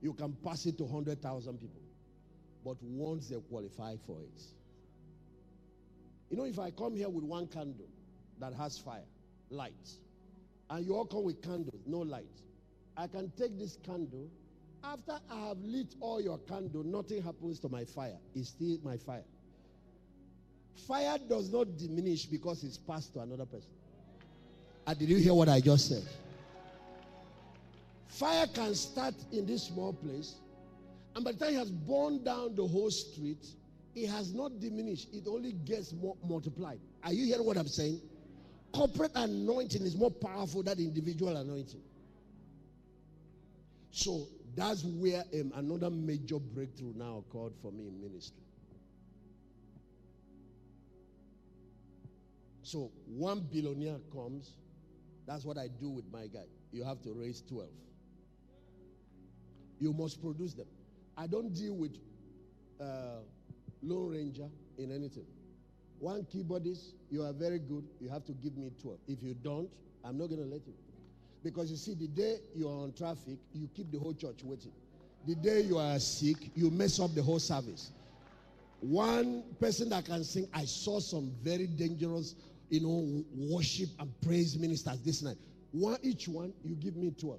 you 0.00 0.12
can 0.14 0.34
pass 0.44 0.66
it 0.66 0.78
to 0.78 0.84
100,000 0.84 1.58
people. 1.58 1.80
But 2.64 2.76
once 2.80 3.26
they 3.26 3.40
qualify 3.50 3.96
for 4.06 4.20
it, 4.20 4.40
you 6.30 6.36
know, 6.36 6.44
if 6.44 6.60
I 6.60 6.70
come 6.70 6.94
here 6.94 7.08
with 7.08 7.24
one 7.24 7.48
candle 7.48 7.88
that 8.38 8.54
has 8.54 8.78
fire, 8.78 9.02
light, 9.50 9.72
and 10.70 10.86
you 10.86 10.94
all 10.94 11.06
come 11.06 11.24
with 11.24 11.42
candles, 11.42 11.82
no 11.86 11.98
light, 11.98 12.40
I 12.96 13.08
can 13.08 13.32
take 13.36 13.58
this 13.58 13.78
candle. 13.84 14.30
After 14.84 15.18
I 15.30 15.48
have 15.48 15.58
lit 15.60 15.94
all 16.00 16.20
your 16.20 16.38
candle, 16.38 16.84
nothing 16.84 17.22
happens 17.22 17.58
to 17.60 17.68
my 17.68 17.84
fire. 17.84 18.16
It's 18.34 18.50
still 18.50 18.78
my 18.82 18.96
fire. 18.96 19.24
Fire 20.86 21.18
does 21.28 21.50
not 21.52 21.76
diminish 21.76 22.26
because 22.26 22.62
it's 22.62 22.78
passed 22.78 23.12
to 23.14 23.20
another 23.20 23.46
person. 23.46 23.70
And 24.86 24.96
ah, 24.96 24.98
did 24.98 25.08
you 25.08 25.16
hear 25.18 25.34
what 25.34 25.48
I 25.48 25.60
just 25.60 25.88
said? 25.88 26.04
Fire 28.06 28.46
can 28.46 28.74
start 28.74 29.14
in 29.32 29.44
this 29.44 29.64
small 29.64 29.92
place, 29.92 30.36
and 31.14 31.24
by 31.24 31.32
the 31.32 31.38
time 31.38 31.54
it 31.54 31.58
has 31.58 31.70
burned 31.70 32.24
down 32.24 32.54
the 32.54 32.66
whole 32.66 32.90
street, 32.90 33.44
it 33.94 34.08
has 34.08 34.32
not 34.32 34.60
diminished. 34.60 35.08
It 35.12 35.24
only 35.28 35.52
gets 35.52 35.92
more 35.92 36.16
multiplied. 36.26 36.80
Are 37.04 37.12
you 37.12 37.26
hearing 37.26 37.44
what 37.44 37.56
I'm 37.56 37.68
saying? 37.68 38.00
Corporate 38.72 39.12
anointing 39.14 39.82
is 39.82 39.96
more 39.96 40.10
powerful 40.10 40.62
than 40.62 40.78
individual 40.78 41.36
anointing. 41.36 41.82
So 43.90 44.26
that's 44.58 44.84
where 44.84 45.22
um, 45.34 45.52
another 45.54 45.90
major 45.90 46.38
breakthrough 46.38 46.92
now 46.96 47.22
occurred 47.28 47.52
for 47.62 47.70
me 47.70 47.86
in 47.86 48.00
ministry. 48.00 48.42
So 52.62 52.90
one 53.06 53.46
billionaire 53.52 53.98
comes. 54.12 54.54
That's 55.26 55.44
what 55.44 55.58
I 55.58 55.68
do 55.68 55.88
with 55.88 56.04
my 56.12 56.26
guy. 56.26 56.44
You 56.72 56.84
have 56.84 57.00
to 57.02 57.12
raise 57.14 57.42
12. 57.48 57.68
You 59.78 59.92
must 59.92 60.20
produce 60.20 60.54
them. 60.54 60.66
I 61.16 61.26
don't 61.26 61.54
deal 61.54 61.76
with 61.76 61.96
uh, 62.80 63.20
Lone 63.80 64.10
Ranger 64.10 64.48
in 64.76 64.90
anything. 64.90 65.26
One 65.98 66.24
keyboardist, 66.24 66.92
you 67.10 67.22
are 67.22 67.32
very 67.32 67.58
good. 67.58 67.84
You 68.00 68.08
have 68.08 68.24
to 68.26 68.32
give 68.32 68.56
me 68.56 68.70
12. 68.82 68.98
If 69.06 69.22
you 69.22 69.34
don't, 69.34 69.68
I'm 70.04 70.18
not 70.18 70.28
going 70.28 70.42
to 70.42 70.48
let 70.48 70.66
you. 70.66 70.74
Because 71.48 71.70
you 71.70 71.78
see, 71.78 71.94
the 71.94 72.08
day 72.08 72.40
you 72.54 72.68
are 72.68 72.82
on 72.82 72.92
traffic, 72.92 73.38
you 73.54 73.70
keep 73.74 73.90
the 73.90 73.98
whole 73.98 74.12
church 74.12 74.40
waiting. 74.44 74.72
The 75.26 75.34
day 75.34 75.62
you 75.62 75.78
are 75.78 75.98
sick, 75.98 76.36
you 76.54 76.70
mess 76.70 77.00
up 77.00 77.14
the 77.14 77.22
whole 77.22 77.38
service. 77.38 77.90
One 78.80 79.42
person 79.58 79.88
that 79.88 80.04
can 80.04 80.24
sing, 80.24 80.46
I 80.52 80.66
saw 80.66 81.00
some 81.00 81.32
very 81.42 81.66
dangerous, 81.66 82.34
you 82.68 82.80
know, 82.80 83.24
worship 83.34 83.88
and 83.98 84.12
praise 84.20 84.58
ministers 84.58 85.00
this 85.00 85.22
night. 85.22 85.38
One 85.72 85.96
each 86.02 86.28
one, 86.28 86.52
you 86.62 86.74
give 86.74 86.96
me 86.96 87.14
12. 87.18 87.38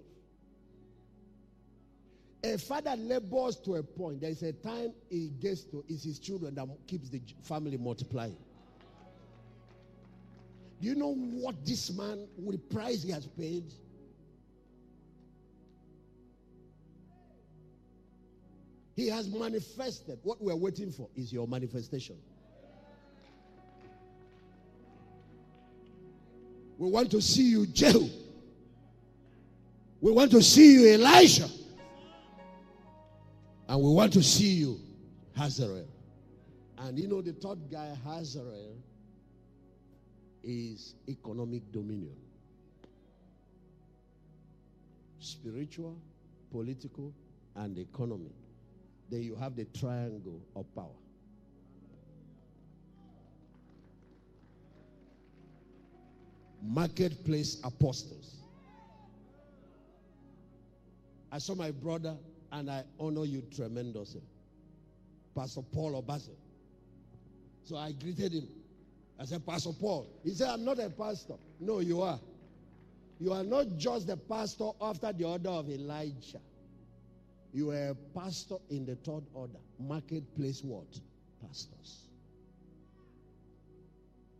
A 2.46 2.58
father 2.58 2.96
labors 2.98 3.58
to 3.58 3.76
a 3.76 3.84
point. 3.84 4.22
There 4.22 4.32
is 4.32 4.42
a 4.42 4.54
time 4.54 4.92
he 5.12 5.30
gets 5.40 5.66
to, 5.66 5.86
it's 5.88 6.04
his 6.04 6.18
children 6.18 6.56
that 6.56 6.68
keeps 6.88 7.10
the 7.10 7.22
family 7.44 7.78
multiplying. 7.78 8.38
Do 10.82 10.88
you 10.88 10.96
know 10.96 11.14
what 11.14 11.64
this 11.64 11.96
man, 11.96 12.28
with 12.38 12.56
the 12.56 12.76
price 12.76 13.04
he 13.04 13.12
has 13.12 13.28
paid? 13.28 13.66
He 19.00 19.08
has 19.08 19.30
manifested. 19.30 20.20
What 20.24 20.42
we're 20.42 20.58
waiting 20.58 20.92
for 20.92 21.08
is 21.16 21.32
your 21.32 21.48
manifestation. 21.48 22.18
We 26.78 26.90
want 26.90 27.10
to 27.12 27.22
see 27.22 27.44
you, 27.44 27.66
Jehu. 27.68 28.10
We 30.02 30.12
want 30.12 30.32
to 30.32 30.42
see 30.42 30.74
you, 30.74 30.96
Elijah. 30.96 31.48
And 33.70 33.82
we 33.82 33.90
want 33.90 34.12
to 34.14 34.22
see 34.22 34.50
you, 34.50 34.82
Hazael. 35.34 35.86
And 36.80 37.00
you 37.00 37.08
know, 37.08 37.22
the 37.22 37.32
third 37.32 37.72
guy, 37.72 37.96
Hazael, 38.04 38.76
is 40.44 40.96
economic 41.08 41.72
dominion 41.72 42.18
spiritual, 45.22 45.96
political, 46.52 47.14
and 47.56 47.78
economy. 47.78 48.34
Then 49.10 49.24
you 49.24 49.36
have 49.36 49.56
the 49.56 49.66
triangle 49.66 50.42
of 50.56 50.66
power. 50.76 50.86
Marketplace 56.62 57.60
apostles. 57.64 58.36
I 61.32 61.38
saw 61.38 61.56
my 61.56 61.72
brother 61.72 62.16
and 62.52 62.70
I 62.70 62.84
honor 63.00 63.26
you 63.26 63.44
tremendously. 63.56 64.22
Pastor 65.36 65.62
Paul 65.72 66.02
Obasa. 66.02 66.36
So 67.64 67.78
I 67.78 67.92
greeted 67.92 68.34
him. 68.34 68.48
I 69.20 69.26
said, 69.26 69.46
Pastor 69.46 69.72
Paul. 69.80 70.08
He 70.24 70.32
said, 70.32 70.50
I'm 70.50 70.66
not 70.66 70.80
a 70.80 70.90
pastor. 70.90 71.36
No, 71.60 71.80
you 71.80 72.02
are. 72.02 72.20
You 73.20 73.34
are 73.34 73.44
not 73.44 73.78
just 73.78 74.08
the 74.08 74.18
pastor 74.18 74.70
after 74.82 75.12
the 75.12 75.26
order 75.26 75.50
of 75.50 75.70
Elijah. 75.70 76.40
You 77.54 77.72
are 77.72 77.90
a 77.90 77.96
pastor 78.18 78.56
in 78.70 78.86
the 78.86 78.96
third 78.96 79.24
order. 79.34 79.58
Marketplace 79.80 80.64
what? 80.64 81.00
Pastors. 81.42 82.10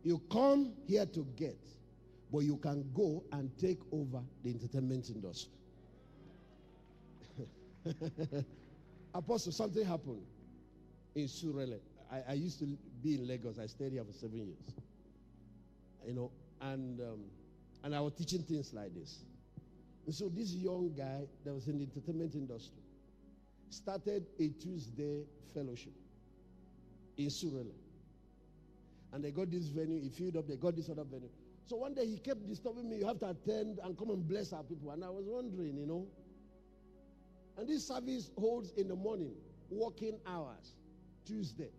You 0.02 0.20
come 0.30 0.72
here 0.86 1.06
to 1.06 1.26
get, 1.36 1.58
but 2.32 2.40
you 2.40 2.56
can 2.56 2.88
go 2.94 3.22
and 3.32 3.50
take 3.58 3.80
over 3.92 4.20
the 4.44 4.50
entertainment 4.50 5.10
industry. 5.10 5.52
Apostle, 9.14 9.52
something 9.52 9.84
happened 9.84 10.22
in 11.14 11.24
Surulere. 11.24 11.80
I, 12.12 12.22
I, 12.30 12.32
used 12.34 12.58
to 12.60 12.66
be 13.02 13.14
in 13.16 13.26
Lagos. 13.26 13.58
I 13.58 13.66
stayed 13.66 13.92
here 13.92 14.04
for 14.04 14.12
seven 14.12 14.38
years. 14.38 14.74
You 16.06 16.14
know, 16.14 16.30
and 16.60 17.00
um, 17.00 17.20
and 17.84 17.94
I 17.94 18.00
was 18.00 18.14
teaching 18.14 18.42
things 18.42 18.72
like 18.72 18.94
this. 18.94 19.18
And 20.06 20.14
so 20.14 20.28
this 20.28 20.54
young 20.54 20.92
guy 20.96 21.26
that 21.44 21.52
was 21.52 21.68
in 21.68 21.78
the 21.78 21.84
entertainment 21.84 22.34
industry 22.34 22.82
started 23.70 24.26
a 24.38 24.48
Tuesday 24.48 25.24
fellowship 25.54 25.92
in 27.16 27.26
Surulere. 27.26 27.72
And 29.12 29.24
they 29.24 29.30
got 29.30 29.50
this 29.50 29.66
venue, 29.68 30.00
he 30.00 30.08
filled 30.08 30.36
up, 30.36 30.46
they 30.46 30.56
got 30.56 30.76
this 30.76 30.88
other 30.88 31.04
venue. 31.04 31.28
So 31.66 31.76
one 31.76 31.94
day 31.94 32.06
he 32.06 32.18
kept 32.18 32.46
disturbing 32.48 32.88
me, 32.88 32.98
you 32.98 33.06
have 33.06 33.18
to 33.20 33.30
attend 33.30 33.78
and 33.82 33.96
come 33.96 34.10
and 34.10 34.26
bless 34.26 34.52
our 34.52 34.62
people. 34.62 34.90
And 34.90 35.04
I 35.04 35.10
was 35.10 35.24
wondering, 35.26 35.76
you 35.76 35.86
know. 35.86 36.06
And 37.56 37.68
this 37.68 37.86
service 37.86 38.30
holds 38.38 38.72
in 38.72 38.88
the 38.88 38.96
morning, 38.96 39.34
working 39.70 40.18
hours, 40.26 40.74
Tuesday. 41.26 41.70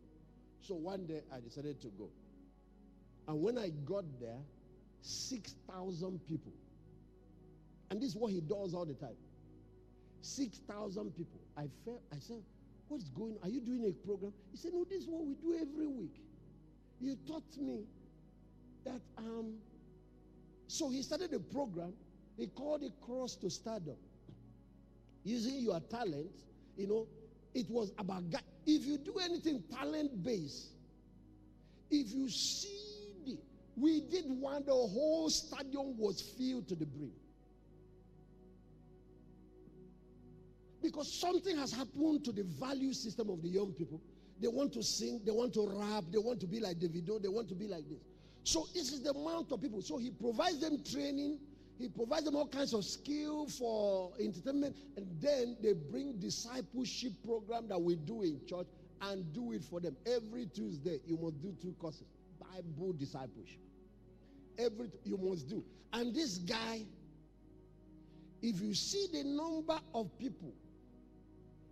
So 0.62 0.76
one 0.76 1.06
day 1.08 1.22
I 1.34 1.39
decided 1.39 1.82
to 1.82 1.88
go. 1.98 2.10
And 3.28 3.42
when 3.42 3.58
I 3.58 3.70
got 3.86 4.06
there, 4.20 4.39
6,000 5.02 6.20
people. 6.28 6.54
And 7.89 8.02
this 8.02 8.10
is 8.10 8.16
what 8.16 8.32
he 8.32 8.42
does 8.42 8.74
all 8.74 8.86
the 8.86 8.94
time. 8.94 9.16
6,000 10.22 11.12
people. 11.16 11.39
I 11.62 11.68
felt, 11.86 12.01
I 12.12 12.18
said, 12.18 12.41
what's 12.88 13.09
going 13.09 13.34
on? 13.34 13.47
Are 13.47 13.49
you 13.49 13.62
doing 13.62 13.86
a 13.86 14.07
program? 14.07 14.34
He 14.51 14.57
said, 14.57 14.72
no, 14.74 14.84
this 14.84 15.03
is 15.03 15.07
what 15.07 15.26
we 15.26 15.36
do 15.36 15.53
every 15.62 15.86
week. 15.86 16.16
You 16.99 17.16
taught 17.28 17.43
me 17.59 17.84
that, 18.84 19.01
um, 19.18 19.53
so 20.68 20.89
he 20.89 21.03
started 21.03 21.34
a 21.34 21.39
program. 21.39 21.93
He 22.38 22.47
called 22.47 22.82
it 22.82 22.93
Cross 23.05 23.36
to 23.38 23.49
Stardom. 23.51 23.95
Using 25.24 25.59
your 25.59 25.80
talent, 25.82 26.32
you 26.76 26.88
know, 26.88 27.07
it 27.53 27.70
was 27.70 27.91
about, 27.99 28.24
if 28.66 28.86
you 28.86 28.97
do 28.97 29.20
anything 29.24 29.64
talent 29.72 30.24
based, 30.24 30.70
if 31.91 32.12
you 32.12 32.28
see 32.28 33.14
the, 33.26 33.38
we 33.78 34.01
did 34.01 34.26
one, 34.28 34.64
the 34.66 34.72
whole 34.72 35.30
stadium 35.30 35.95
was 35.99 36.22
filled 36.22 36.68
to 36.70 36.76
the 36.76 36.88
brim. 36.88 37.12
Because 40.82 41.12
something 41.12 41.58
has 41.58 41.72
happened 41.72 42.26
to 42.26 42.32
the 42.32 42.44
value 42.44 42.94
system 42.94 43.30
of 43.30 43.42
the 43.42 43.50
young 43.50 43.72
people. 43.74 44.02
They 44.40 44.48
want 44.48 44.74
to 44.74 44.84
sing, 44.84 45.22
they 45.24 45.32
want 45.32 45.54
to 45.54 45.68
rap, 45.68 46.06
they 46.12 46.18
want 46.18 46.40
to 46.40 46.48
be 46.48 46.60
like 46.60 46.80
Davido, 46.80 47.22
they 47.22 47.28
want 47.28 47.48
to 47.50 47.56
be 47.56 47.68
like 47.68 47.88
this. 47.88 48.00
So 48.44 48.66
this 48.74 48.92
is 48.92 49.04
the 49.04 49.12
amount 49.12 49.52
of 49.52 49.62
people. 49.62 49.82
So 49.82 49.98
he 49.98 50.10
provides 50.10 50.60
them 50.60 50.84
training, 50.84 51.38
he 51.78 51.88
provides 51.88 52.26
them 52.26 52.36
all 52.36 52.48
kinds 52.48 52.74
of 52.74 52.84
skill 52.84 53.48
for 53.48 54.12
entertainment, 54.20 54.76
and 54.98 55.06
then 55.22 55.58
they 55.62 55.74
bring 55.74 56.14
discipleship 56.20 57.14
program 57.24 57.68
that 57.68 57.80
we 57.80 57.96
do 57.96 58.24
in 58.24 58.42
church 58.48 58.68
and 59.02 59.32
do 59.34 59.52
it 59.52 59.64
for 59.64 59.80
them. 59.80 59.96
Every 60.08 60.48
Tuesday, 60.48 61.00
you 61.06 61.18
must 61.22 61.40
do 61.42 61.54
two 61.62 61.76
courses. 61.80 62.08
Bible 62.40 62.94
discipleship. 62.94 63.60
Every 64.58 64.90
you 65.04 65.18
must 65.18 65.48
do. 65.48 65.64
And 65.94 66.16
this 66.16 66.38
guy, 66.40 66.82
if 68.42 68.60
you 68.60 68.74
see 68.74 69.08
the 69.12 69.24
number 69.24 69.80
of 69.94 70.18
people 70.18 70.54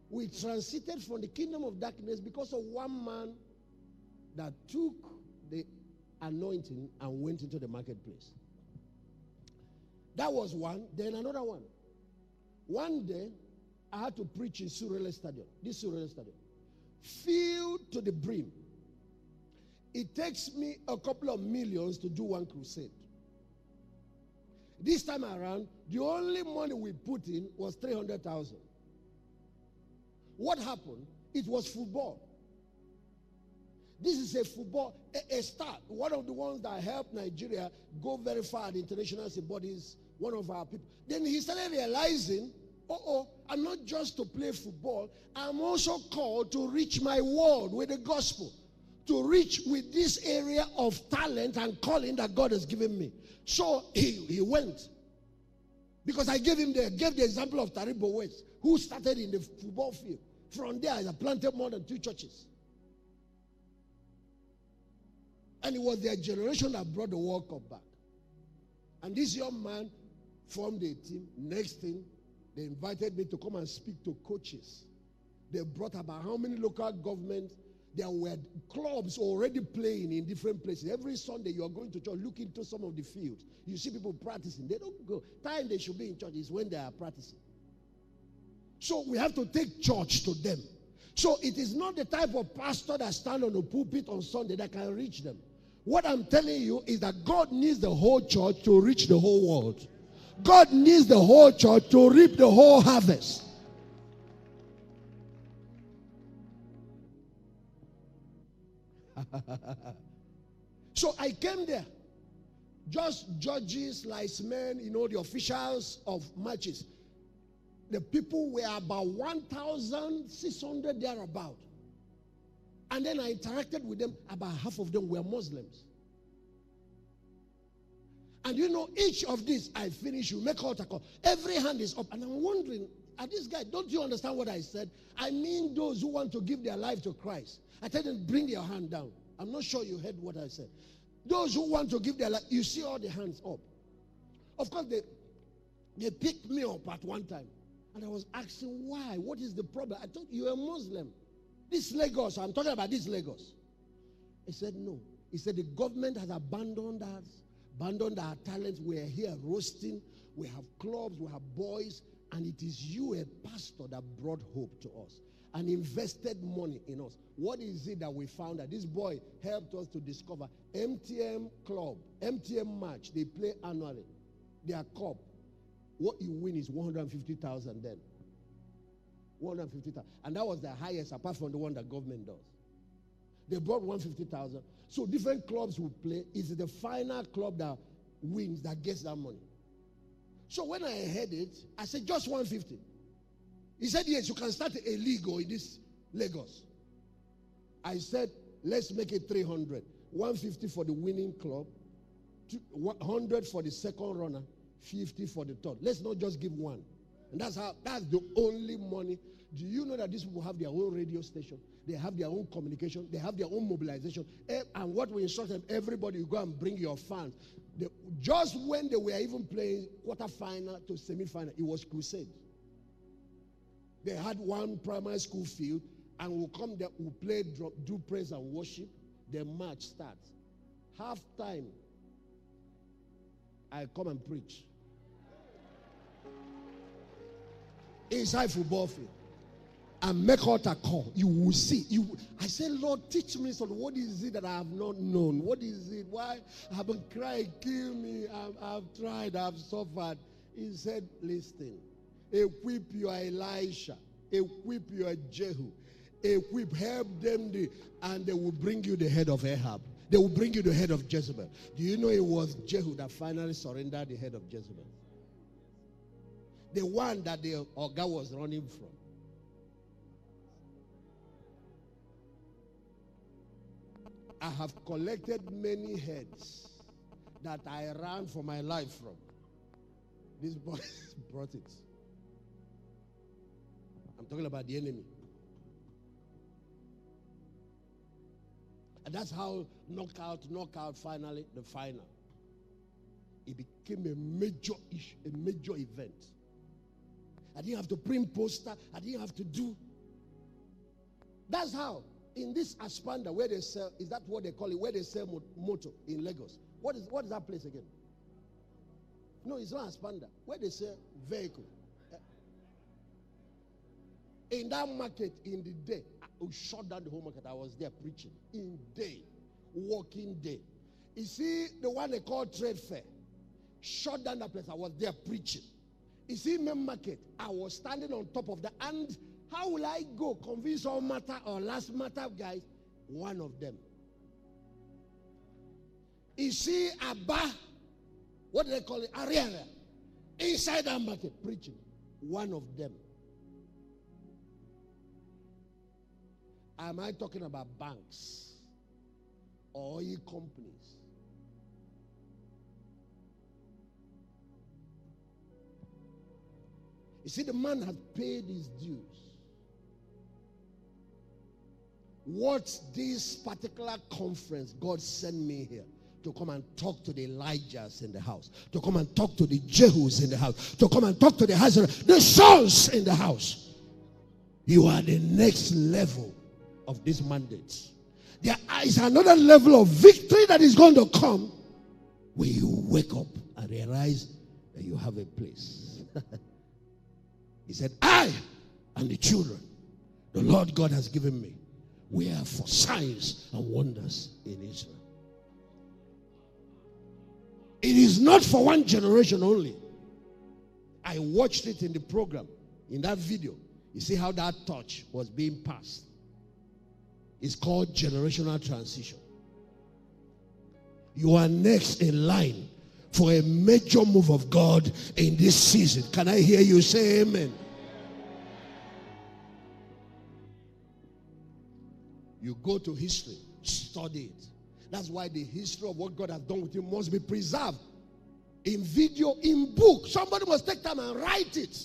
we 0.10 0.28
transited 0.28 1.04
from 1.04 1.22
the 1.22 1.28
kingdom 1.28 1.64
of 1.64 1.80
darkness 1.80 2.20
because 2.20 2.52
of 2.54 2.60
one 2.60 3.06
man 3.06 3.34
that 4.36 4.54
took 4.68 4.94
the 5.52 5.66
anointing 6.22 6.90
and 7.00 7.22
went 7.22 7.42
into 7.42 7.60
the 7.60 7.68
marketplace. 7.68 8.32
That 10.16 10.32
was 10.32 10.56
one. 10.56 10.86
Then 10.98 11.16
another 11.16 11.44
one. 11.44 11.62
One 12.68 13.06
day, 13.06 13.30
I 13.92 14.04
had 14.04 14.16
to 14.18 14.26
preach 14.26 14.62
in 14.62 14.68
Surulere 14.68 15.14
Stadium, 15.14 15.48
this 15.64 15.84
Surulere 15.84 16.10
Stadium, 16.10 16.36
filled 17.02 17.92
to 17.92 18.02
the 18.02 18.12
brim. 18.12 18.52
It 19.94 20.16
takes 20.16 20.52
me 20.56 20.78
a 20.88 20.98
couple 20.98 21.30
of 21.34 21.40
millions 21.40 21.98
to 22.00 22.10
do 22.10 22.24
one 22.24 22.46
crusade. 22.46 22.92
This 24.80 25.04
time 25.04 25.26
around, 25.26 25.68
the 25.90 26.00
only 26.00 26.44
money 26.44 26.74
we 26.74 26.92
put 26.92 27.28
in 27.28 27.50
was 27.58 27.76
300,000. 27.76 28.58
What 30.40 30.58
happened? 30.58 31.06
It 31.34 31.46
was 31.48 31.68
football. 31.68 32.22
This 34.00 34.16
is 34.16 34.34
a 34.38 34.46
football, 34.46 34.96
a, 35.14 35.36
a 35.38 35.44
start. 35.44 35.82
One 35.90 36.14
of 36.14 36.26
the 36.26 36.32
ones 36.32 36.62
that 36.62 36.82
helped 36.82 37.14
Nigeria 37.14 37.70
go 38.02 38.16
very 38.16 38.42
far 38.42 38.70
at 38.70 38.76
international 38.78 39.30
bodies, 39.42 39.98
one 40.18 40.34
of 40.34 40.50
our 40.50 40.64
people. 40.64 40.86
Then 41.10 41.26
he 41.26 41.42
started 41.42 41.70
realizing, 41.74 42.54
oh, 42.90 43.02
oh, 43.06 43.28
I'm 43.50 43.66
not 43.66 43.80
just 43.84 44.16
to 44.16 44.24
play 44.24 44.54
football, 44.54 45.10
I'm 45.36 45.60
also 45.60 46.00
called 46.10 46.54
to 46.54 46.70
reach 46.70 47.02
my 47.02 47.20
world 47.20 47.74
with 47.74 47.90
the 47.90 47.98
gospel, 47.98 48.50
to 49.08 49.28
reach 49.28 49.64
with 49.68 49.94
this 49.94 50.26
area 50.26 50.66
of 50.78 50.98
talent 51.10 51.58
and 51.58 51.82
calling 51.82 52.16
that 52.16 52.34
God 52.34 52.52
has 52.52 52.66
given 52.66 52.98
me. 52.98 53.12
So 53.44 53.84
he, 53.94 54.12
he 54.26 54.40
went. 54.40 54.88
Because 56.06 56.30
I 56.30 56.38
gave 56.38 56.58
him 56.58 56.72
the 56.72 56.90
gave 56.92 57.18
the 57.18 57.26
example 57.26 57.60
of 57.60 57.74
Taribo 57.74 58.14
West, 58.14 58.46
who 58.62 58.78
started 58.78 59.18
in 59.18 59.32
the 59.32 59.40
football 59.42 59.92
field. 59.92 60.20
From 60.52 60.80
there, 60.82 60.94
I 60.94 61.04
planted 61.20 61.54
more 61.54 61.70
than 61.70 61.84
two 61.86 62.00
churches. 62.00 62.46
And 65.64 65.76
it 65.76 65.82
was 65.82 66.02
their 66.02 66.16
generation 66.16 66.72
that 66.72 66.94
brought 66.94 67.10
the 67.10 67.18
World 67.18 67.50
Cup 67.50 67.70
back. 67.70 67.80
And 69.04 69.16
this 69.16 69.36
young 69.36 69.62
man 69.62 69.92
formed 70.48 70.82
a 70.84 70.94
team. 70.96 71.28
Next 71.38 71.82
thing, 71.82 72.04
they 72.56 72.64
invited 72.64 73.18
me 73.18 73.26
to 73.26 73.38
come 73.38 73.56
and 73.56 73.68
speak 73.68 74.04
to 74.06 74.16
coaches. 74.28 74.86
They 75.52 75.64
brought 75.64 75.96
about 75.96 76.24
how 76.24 76.38
many 76.38 76.58
local 76.58 76.92
governments 76.94 77.54
there 77.96 78.10
were 78.10 78.38
clubs 78.72 79.18
already 79.18 79.60
playing 79.60 80.12
in 80.12 80.26
different 80.26 80.64
places. 80.64 80.92
Every 80.92 81.16
Sunday 81.16 81.52
you 81.52 81.64
are 81.66 81.70
going 81.70 81.92
to 81.92 82.00
church, 82.00 82.16
look 82.18 82.40
into 82.40 82.64
some 82.64 82.84
of 82.84 82.96
the 82.96 83.02
fields. 83.02 83.44
You 83.66 83.78
see 83.78 83.90
people 83.90 84.14
practicing. 84.14 84.68
They 84.68 84.78
don't 84.78 85.06
go. 85.08 85.24
Time 85.44 85.68
they 85.68 85.78
should 85.78 85.98
be 85.98 86.08
in 86.08 86.18
church 86.18 86.34
is 86.36 86.52
when 86.52 86.70
they 86.70 86.78
are 86.78 86.92
practicing. 86.92 87.40
So 88.80 89.04
we 89.08 89.18
have 89.18 89.36
to 89.36 89.46
take 89.46 89.82
church 89.82 90.24
to 90.24 90.34
them. 90.36 90.60
So 91.16 91.38
it 91.42 91.58
is 91.58 91.76
not 91.76 91.98
the 91.98 92.06
type 92.06 92.34
of 92.34 92.56
pastor 92.56 92.98
that 92.98 93.14
stand 93.14 93.44
on 93.44 93.52
the 93.52 93.62
pulpit 93.62 94.08
on 94.08 94.22
Sunday 94.22 94.56
that 94.56 94.72
can 94.72 94.96
reach 94.96 95.22
them. 95.22 95.38
What 95.84 96.06
I'm 96.06 96.24
telling 96.26 96.62
you 96.62 96.82
is 96.88 97.02
that 97.02 97.26
God 97.26 97.52
needs 97.52 97.80
the 97.80 97.94
whole 97.94 98.22
church 98.22 98.64
to 98.64 98.80
reach 98.80 99.08
the 99.08 99.20
whole 99.20 99.48
world. 99.48 99.86
God 100.44 100.72
needs 100.72 101.08
the 101.08 101.20
whole 101.20 101.52
church 101.52 101.90
to 101.90 102.10
reap 102.10 102.38
the 102.38 102.50
whole 102.50 102.80
harvest. 102.82 103.44
so 110.94 111.14
I 111.20 111.32
came 111.32 111.66
there. 111.66 111.86
Just 112.90 113.28
judges, 113.40 114.06
linesmen, 114.06 114.80
you 114.82 114.90
know, 114.90 115.08
the 115.08 115.20
officials 115.20 116.00
of 116.08 116.24
matches 116.38 116.86
the 117.92 118.02
people 118.02 118.52
were 118.52 118.78
about 118.78 119.08
1,600 119.08 121.02
thereabout. 121.02 121.56
And 122.92 123.06
then 123.06 123.20
I 123.20 123.34
interacted 123.34 123.84
with 123.84 124.00
them. 124.00 124.16
About 124.30 124.58
half 124.58 124.80
of 124.80 124.92
them 124.92 125.10
were 125.10 125.24
Muslims. 125.24 125.84
And 128.46 128.58
you 128.58 128.70
know, 128.70 128.90
each 128.98 129.24
of 129.26 129.46
these 129.46 129.70
I 129.76 129.90
finish, 129.90 130.32
you 130.32 130.42
make 130.42 130.64
altar 130.64 130.86
call. 130.86 131.04
Every 131.24 131.56
hand 131.56 131.82
is 131.82 131.98
up. 131.98 132.08
And 132.12 132.24
I'm 132.24 132.42
wondering, 132.42 132.88
at 133.20 133.30
this 133.30 133.48
guy, 133.48 133.64
don't 133.70 133.90
you 133.90 134.02
understand 134.02 134.38
what 134.38 134.48
I 134.48 134.62
said? 134.62 134.90
I 135.18 135.30
mean 135.30 135.76
those 135.76 136.02
who 136.02 136.08
want 136.08 136.32
to 136.32 136.42
give 136.42 136.64
their 136.64 136.78
life 136.78 137.04
to 137.04 137.14
Christ. 137.14 137.60
I 137.82 137.90
tell 137.90 138.02
them, 138.02 138.26
bring 138.26 138.48
your 138.48 138.64
hand 138.64 138.92
down. 138.92 139.12
I'm 139.38 139.52
not 139.52 139.64
sure 139.64 139.84
you 139.84 139.98
heard 139.98 140.20
what 140.22 140.38
I 140.38 140.48
said. 140.48 140.70
Those 141.26 141.54
who 141.54 141.70
want 141.70 141.92
to 141.92 142.00
give 142.00 142.18
their 142.18 142.30
life, 142.30 142.44
you 142.50 142.64
see 142.64 142.84
all 142.84 142.98
the 142.98 143.10
hands 143.10 143.42
up. 143.46 143.60
Of 144.58 144.72
course, 144.72 144.86
they, 144.86 145.02
they 145.98 146.10
picked 146.10 146.50
me 146.50 146.64
up 146.64 146.88
at 146.92 147.04
one 147.04 147.26
time. 147.26 147.48
And 147.96 148.04
I 148.04 148.08
was 148.08 148.26
asking 148.34 148.88
why? 148.88 149.16
What 149.18 149.40
is 149.40 149.54
the 149.54 149.64
problem? 149.64 150.00
I 150.02 150.08
thought 150.08 150.28
you 150.30 150.46
were 150.46 150.52
a 150.52 150.56
Muslim. 150.56 151.10
This 151.70 151.94
Lagos, 151.94 152.38
I'm 152.38 152.54
talking 152.54 152.72
about 152.72 152.90
this 152.90 153.08
Lagos. 153.08 153.54
He 154.46 154.52
said, 154.52 154.76
No. 154.76 155.00
He 155.32 155.38
said, 155.38 155.56
The 155.56 155.64
government 155.64 156.18
has 156.18 156.30
abandoned 156.30 157.04
us, 157.04 157.44
abandoned 157.80 158.20
our 158.20 158.36
talents. 158.46 158.80
We 158.80 159.00
are 159.00 159.06
here 159.06 159.36
roasting. 159.44 160.02
We 160.36 160.48
have 160.48 160.64
clubs, 160.80 161.20
we 161.20 161.32
have 161.32 161.42
boys. 161.56 162.02
And 162.32 162.46
it 162.46 162.64
is 162.64 162.82
you, 162.86 163.14
a 163.16 163.26
pastor, 163.48 163.88
that 163.90 164.04
brought 164.22 164.42
hope 164.54 164.80
to 164.82 164.90
us 165.04 165.22
and 165.56 165.68
invested 165.70 166.38
money 166.44 166.80
in 166.88 167.02
us. 167.02 167.18
What 167.36 167.60
is 167.60 167.88
it 167.88 168.00
that 168.02 168.14
we 168.14 168.28
found 168.28 168.60
that 168.60 168.70
this 168.70 168.86
boy 168.86 169.20
helped 169.44 169.74
us 169.74 169.88
to 169.88 170.00
discover? 170.00 170.48
MTN 170.76 171.50
Club, 171.66 171.98
MTN 172.22 172.80
Match, 172.80 173.14
they 173.14 173.26
play 173.26 173.54
annually. 173.64 174.06
Their 174.66 174.84
cup 174.96 175.18
what 176.00 176.20
you 176.20 176.34
win 176.34 176.58
is 176.58 176.70
150,000 176.70 177.84
then. 177.84 177.98
150,000. 179.40 180.10
And 180.26 180.36
that 180.36 180.46
was 180.46 180.62
the 180.62 180.72
highest 180.72 181.12
apart 181.12 181.38
from 181.38 181.52
the 181.52 181.58
one 181.58 181.74
that 181.76 181.90
government 181.90 182.26
does. 182.26 182.44
They 183.50 183.60
brought 183.60 183.84
150,000. 183.84 184.62
So 184.90 185.06
different 185.06 185.48
clubs 185.48 185.80
will 185.80 185.94
play. 186.02 186.24
It's 186.34 186.50
the 186.50 186.68
final 186.68 187.24
club 187.26 187.58
that 187.60 187.78
wins 188.22 188.62
that 188.64 188.82
gets 188.82 189.04
that 189.04 189.16
money. 189.16 189.40
So 190.48 190.66
when 190.66 190.84
I 190.84 190.92
heard 191.08 191.32
it, 191.32 191.58
I 191.78 191.86
said, 191.86 192.08
just 192.08 192.28
150. 192.28 192.80
He 193.80 193.88
said, 193.88 194.06
yes, 194.08 194.28
you 194.28 194.36
can 194.36 194.52
start 194.52 194.74
a 194.76 194.98
league 194.98 195.28
in 195.28 195.50
this 195.50 195.80
Lagos. 196.14 196.64
I 197.84 197.98
said, 197.98 198.30
let's 198.64 198.92
make 198.92 199.12
it 199.12 199.28
300. 199.28 199.84
150 200.12 200.68
for 200.70 200.84
the 200.86 200.94
winning 200.94 201.34
club, 201.34 201.68
100 202.72 203.46
for 203.46 203.62
the 203.62 203.70
second 203.70 204.18
runner, 204.18 204.42
50 204.82 205.26
for 205.28 205.46
the 205.46 205.56
third. 205.56 205.78
Let's 205.82 206.02
not 206.02 206.18
just 206.18 206.40
give 206.40 206.54
one. 206.54 206.82
And 207.32 207.42
that's 207.42 207.56
how 207.56 207.76
that's 207.84 208.06
the 208.06 208.22
only 208.36 208.78
money. 208.78 209.20
Do 209.56 209.66
you 209.66 209.86
know 209.86 209.98
that 209.98 210.12
these 210.12 210.24
people 210.24 210.42
have 210.42 210.60
their 210.60 210.70
own 210.70 210.94
radio 210.94 211.22
station? 211.22 211.60
They 211.88 211.96
have 211.96 212.18
their 212.18 212.28
own 212.28 212.48
communication, 212.52 213.08
they 213.12 213.18
have 213.18 213.38
their 213.38 213.48
own 213.48 213.68
mobilization. 213.68 214.26
Eh, 214.48 214.62
and 214.76 214.94
what 214.94 215.10
we 215.10 215.24
instruct 215.24 215.50
them, 215.50 215.64
everybody, 215.70 216.20
you 216.20 216.26
go 216.28 216.38
and 216.38 216.58
bring 216.58 216.78
your 216.78 216.96
fans. 216.96 217.34
They, 217.80 217.88
just 218.22 218.60
when 218.68 218.90
they 218.90 218.96
were 218.96 219.18
even 219.18 219.46
playing 219.46 219.88
quarterfinal 220.08 220.86
to 220.88 220.98
semi-final, 220.98 221.54
it 221.58 221.64
was 221.64 221.86
crusade. 221.86 222.28
They 224.06 224.16
had 224.16 224.38
one 224.38 224.78
primary 224.84 225.18
school 225.20 225.46
field, 225.46 225.82
and 226.20 226.32
we'll 226.32 226.50
come 226.50 226.78
there, 226.78 226.90
we'll 227.00 227.12
play, 227.12 227.44
do 227.86 228.02
praise 228.08 228.32
and 228.32 228.42
worship. 228.54 228.88
The 229.32 229.46
match 229.46 229.82
starts. 229.82 230.32
Half 230.98 231.20
time, 231.38 231.66
I 233.72 233.88
come 233.96 234.08
and 234.08 234.24
preach. 234.26 234.64
Inside 238.12 238.52
football 238.52 238.88
field. 238.88 239.10
And 240.02 240.26
make 240.26 240.48
altar 240.48 240.76
call. 240.76 241.12
You 241.14 241.28
will 241.28 241.52
see. 241.52 241.84
You 241.90 242.18
I 242.40 242.48
say, 242.48 242.70
Lord, 242.70 243.10
teach 243.10 243.38
me 243.38 243.52
something. 243.52 243.78
What 243.78 243.96
is 243.96 244.24
it 244.24 244.34
that 244.34 244.46
I 244.46 244.58
have 244.58 244.72
not 244.72 244.98
known? 244.98 245.44
What 245.44 245.60
is 245.60 245.92
it? 245.92 246.06
Why 246.10 246.38
I 246.72 246.76
have 246.76 246.88
been 246.88 247.04
crying, 247.14 247.52
kill 247.62 247.94
me. 247.96 248.26
I've, 248.34 248.56
I've 248.62 248.84
tried, 248.98 249.36
I've 249.36 249.58
suffered. 249.58 250.18
He 250.56 250.74
said, 250.76 251.08
Listen, 251.22 251.80
equip 252.32 252.84
your 252.94 253.14
Elisha, 253.14 253.98
equip 254.32 254.84
your 254.90 255.16
Jehu, 255.32 255.72
equip, 256.24 256.74
help 256.76 257.22
them, 257.22 257.52
the, 257.52 257.70
and 258.02 258.26
they 258.26 258.34
will 258.34 258.54
bring 258.54 258.84
you 258.84 258.96
the 258.96 259.10
head 259.10 259.30
of 259.30 259.46
Ahab. 259.46 259.82
They 260.10 260.18
will 260.18 260.30
bring 260.30 260.54
you 260.54 260.62
the 260.62 260.74
head 260.74 260.92
of 260.92 261.12
Jezebel. 261.12 261.52
Do 261.78 261.84
you 261.84 261.98
know 261.98 262.10
it 262.10 262.24
was 262.24 262.56
Jehu 262.66 262.96
that 262.96 263.12
finally 263.12 263.54
surrendered 263.54 264.10
the 264.10 264.16
head 264.16 264.34
of 264.34 264.42
Jezebel? 264.50 264.86
The 266.74 266.82
one 266.86 267.24
that 267.24 267.42
the 267.42 267.66
Oga 267.78 268.08
was 268.08 268.32
running 268.32 268.68
from. 268.68 268.90
I 274.42 274.50
have 274.52 274.74
collected 274.86 275.42
many 275.52 275.98
heads 275.98 276.70
that 277.44 277.60
I 277.68 277.88
ran 278.00 278.28
for 278.28 278.44
my 278.44 278.62
life 278.62 278.94
from. 278.98 279.16
This 280.42 280.54
boy 280.54 280.80
brought 281.32 281.54
it. 281.54 281.72
I'm 284.18 284.26
talking 284.26 284.46
about 284.46 284.68
the 284.68 284.78
enemy. 284.78 285.04
And 289.06 289.14
that's 289.14 289.32
how 289.32 289.66
knockout, 289.88 290.40
knockout, 290.50 290.96
finally, 290.96 291.46
the 291.56 291.64
final. 291.64 292.06
It 293.48 293.58
became 293.58 294.06
a 294.06 294.16
major 294.16 294.76
issue, 294.92 295.16
a 295.26 295.36
major 295.36 295.76
event. 295.76 296.26
I 297.58 297.62
didn't 297.62 297.78
have 297.78 297.88
to 297.90 297.98
print 297.98 298.34
poster. 298.34 298.76
I 298.94 299.00
didn't 299.00 299.22
have 299.22 299.36
to 299.36 299.44
do. 299.44 299.76
That's 301.50 301.74
how. 301.74 302.04
In 302.36 302.54
this 302.54 302.76
Aspamda, 302.76 303.34
where 303.34 303.48
they 303.48 303.60
sell, 303.60 303.92
is 304.00 304.10
that 304.10 304.22
what 304.28 304.44
they 304.44 304.52
call 304.52 304.72
it? 304.72 304.80
Where 304.80 304.92
they 304.92 305.02
sell 305.02 305.42
motor 305.58 305.90
in 306.08 306.24
Lagos. 306.24 306.60
What 306.82 306.96
is 306.96 307.08
what 307.10 307.26
is 307.26 307.32
that 307.32 307.46
place 307.48 307.66
again? 307.66 307.84
No, 309.44 309.58
it's 309.58 309.72
not 309.72 309.88
Aspamda. 309.88 310.28
Where 310.46 310.58
they 310.58 310.70
sell 310.70 310.96
vehicle. 311.30 311.66
Eh. 312.14 312.18
In 314.60 314.70
that 314.70 314.88
market, 314.88 315.34
in 315.44 315.64
the 315.64 315.72
day, 315.72 316.04
who 316.40 316.48
oh, 316.48 316.52
shut 316.52 316.88
down 316.90 317.04
the 317.04 317.10
whole 317.10 317.22
market. 317.22 317.44
I 317.48 317.54
was 317.54 317.76
there 317.80 317.90
preaching 317.90 318.32
in 318.54 318.80
day, 318.96 319.22
working 319.74 320.36
day. 320.36 320.60
You 321.16 321.26
see, 321.26 321.68
the 321.82 321.90
one 321.90 322.12
they 322.12 322.20
call 322.20 322.46
trade 322.46 322.80
fair, 322.80 323.02
shut 323.82 324.24
down 324.24 324.40
that 324.40 324.54
place. 324.54 324.66
I 324.70 324.76
was 324.76 324.92
there 325.00 325.12
preaching. 325.12 325.64
You 326.30 326.36
see, 326.36 326.60
main 326.60 326.86
market, 326.86 327.20
I 327.40 327.48
was 327.48 327.76
standing 327.76 328.14
on 328.14 328.28
top 328.32 328.50
of 328.50 328.62
the 328.62 328.70
And 328.82 329.18
how 329.52 329.68
will 329.68 329.84
I 329.84 330.04
go 330.16 330.36
convince 330.36 330.86
all 330.86 331.02
matter 331.02 331.40
or 331.44 331.60
last 331.60 331.92
matter 331.92 332.28
guys? 332.38 332.62
One 333.08 333.42
of 333.42 333.60
them. 333.60 333.74
You 336.38 336.52
see, 336.52 336.92
Aba, 337.02 337.52
what 338.52 338.68
do 338.68 338.72
they 338.72 338.82
call 338.82 339.02
it? 339.02 339.12
Ariaria. 339.14 339.64
Inside 340.38 340.86
that 340.86 341.02
market, 341.02 341.34
preaching. 341.44 341.74
One 342.20 342.54
of 342.54 342.78
them. 342.78 342.92
Am 346.78 347.00
I 347.00 347.12
talking 347.12 347.42
about 347.42 347.68
banks 347.80 348.52
or 349.74 349.96
oil 349.98 350.18
companies? 350.30 350.99
You 357.30 357.32
see, 357.32 357.44
the 357.44 357.54
man 357.54 357.84
has 357.84 357.96
paid 358.16 358.46
his 358.46 358.66
dues. 358.82 358.98
What's 362.26 362.80
this 362.96 363.36
particular 363.36 363.98
conference 364.10 364.74
God 364.80 365.00
sent 365.00 365.36
me 365.36 365.68
here? 365.70 365.84
to 366.24 366.34
come 366.34 366.50
and 366.50 366.64
talk 366.76 367.02
to 367.04 367.14
the 367.14 367.28
Elijahs 367.28 368.04
in 368.04 368.12
the 368.12 368.20
house, 368.20 368.50
to 368.74 368.82
come 368.82 368.98
and 368.98 369.16
talk 369.16 369.38
to 369.38 369.46
the 369.46 369.60
Jehus 369.60 370.22
in 370.22 370.30
the 370.32 370.38
house, 370.38 370.76
to 370.76 370.90
come 370.90 371.06
and 371.06 371.18
talk 371.18 371.38
to 371.38 371.46
the 371.46 371.54
Hazarah, 371.54 372.06
the 372.08 372.20
sons 372.20 372.90
in 372.90 373.06
the 373.06 373.16
house. 373.16 373.76
You 374.66 374.88
are 374.88 375.02
the 375.02 375.20
next 375.20 375.72
level 375.72 376.36
of 376.90 377.02
these 377.06 377.22
mandates. 377.22 377.92
There 378.42 378.58
is 378.84 378.98
another 378.98 379.36
level 379.36 379.82
of 379.82 379.88
victory 379.88 380.46
that 380.48 380.60
is 380.60 380.76
going 380.76 380.96
to 380.96 381.06
come 381.18 381.54
when 382.34 382.50
you 382.50 382.68
wake 382.90 383.16
up 383.16 383.28
and 383.56 383.70
realize 383.70 384.28
that 384.76 384.84
you 384.84 384.98
have 384.98 385.18
a 385.18 385.26
place. 385.26 386.02
he 387.70 387.76
said, 387.76 387.92
I 388.02 388.34
and 388.96 389.08
the 389.08 389.16
children 389.16 389.60
the 390.34 390.42
Lord 390.42 390.74
God 390.74 390.90
has 390.90 391.08
given 391.08 391.40
me, 391.40 391.54
we 392.10 392.32
are 392.32 392.44
for 392.44 392.68
signs 392.68 393.48
and 393.54 393.64
wonders 393.70 394.30
in 394.44 394.60
Israel. 394.64 394.96
It 397.84 397.96
is 397.96 398.20
not 398.20 398.44
for 398.44 398.66
one 398.66 398.86
generation 398.86 399.44
only. 399.44 399.76
I 401.06 401.20
watched 401.20 401.68
it 401.68 401.84
in 401.84 401.94
the 401.94 402.00
program, 402.00 402.48
in 402.90 403.02
that 403.02 403.20
video. 403.20 403.54
You 403.94 404.02
see 404.02 404.16
how 404.16 404.32
that 404.32 404.56
touch 404.66 405.06
was 405.12 405.30
being 405.30 405.62
passed 405.62 406.06
It's 407.42 407.56
called 407.56 407.94
generational 407.94 408.66
transition. 408.66 409.20
You 411.14 411.36
are 411.36 411.48
next 411.48 412.02
in 412.02 412.26
line 412.26 412.68
for 413.12 413.32
a 413.32 413.42
major 413.42 414.06
move 414.06 414.30
of 414.30 414.50
God 414.50 414.92
in 415.16 415.36
this 415.38 415.56
season. 415.56 416.04
Can 416.12 416.28
I 416.28 416.40
hear 416.40 416.62
you 416.62 416.82
say 416.82 417.22
amen? 417.22 417.54
You 422.42 422.56
go 422.64 422.78
to 422.80 422.94
history, 422.94 423.38
study 423.64 424.32
it. 424.36 424.46
That's 424.92 425.10
why 425.10 425.28
the 425.28 425.44
history 425.44 425.90
of 425.90 425.98
what 425.98 426.16
God 426.16 426.30
has 426.30 426.40
done 426.42 426.62
with 426.62 426.74
you 426.74 426.82
must 426.82 427.12
be 427.12 427.20
preserved 427.20 427.78
in 428.64 428.84
video, 428.84 429.36
in 429.42 429.76
book. 429.76 430.08
Somebody 430.08 430.46
must 430.46 430.68
take 430.68 430.82
time 430.82 431.00
and 431.00 431.16
write 431.20 431.58
it. 431.58 431.78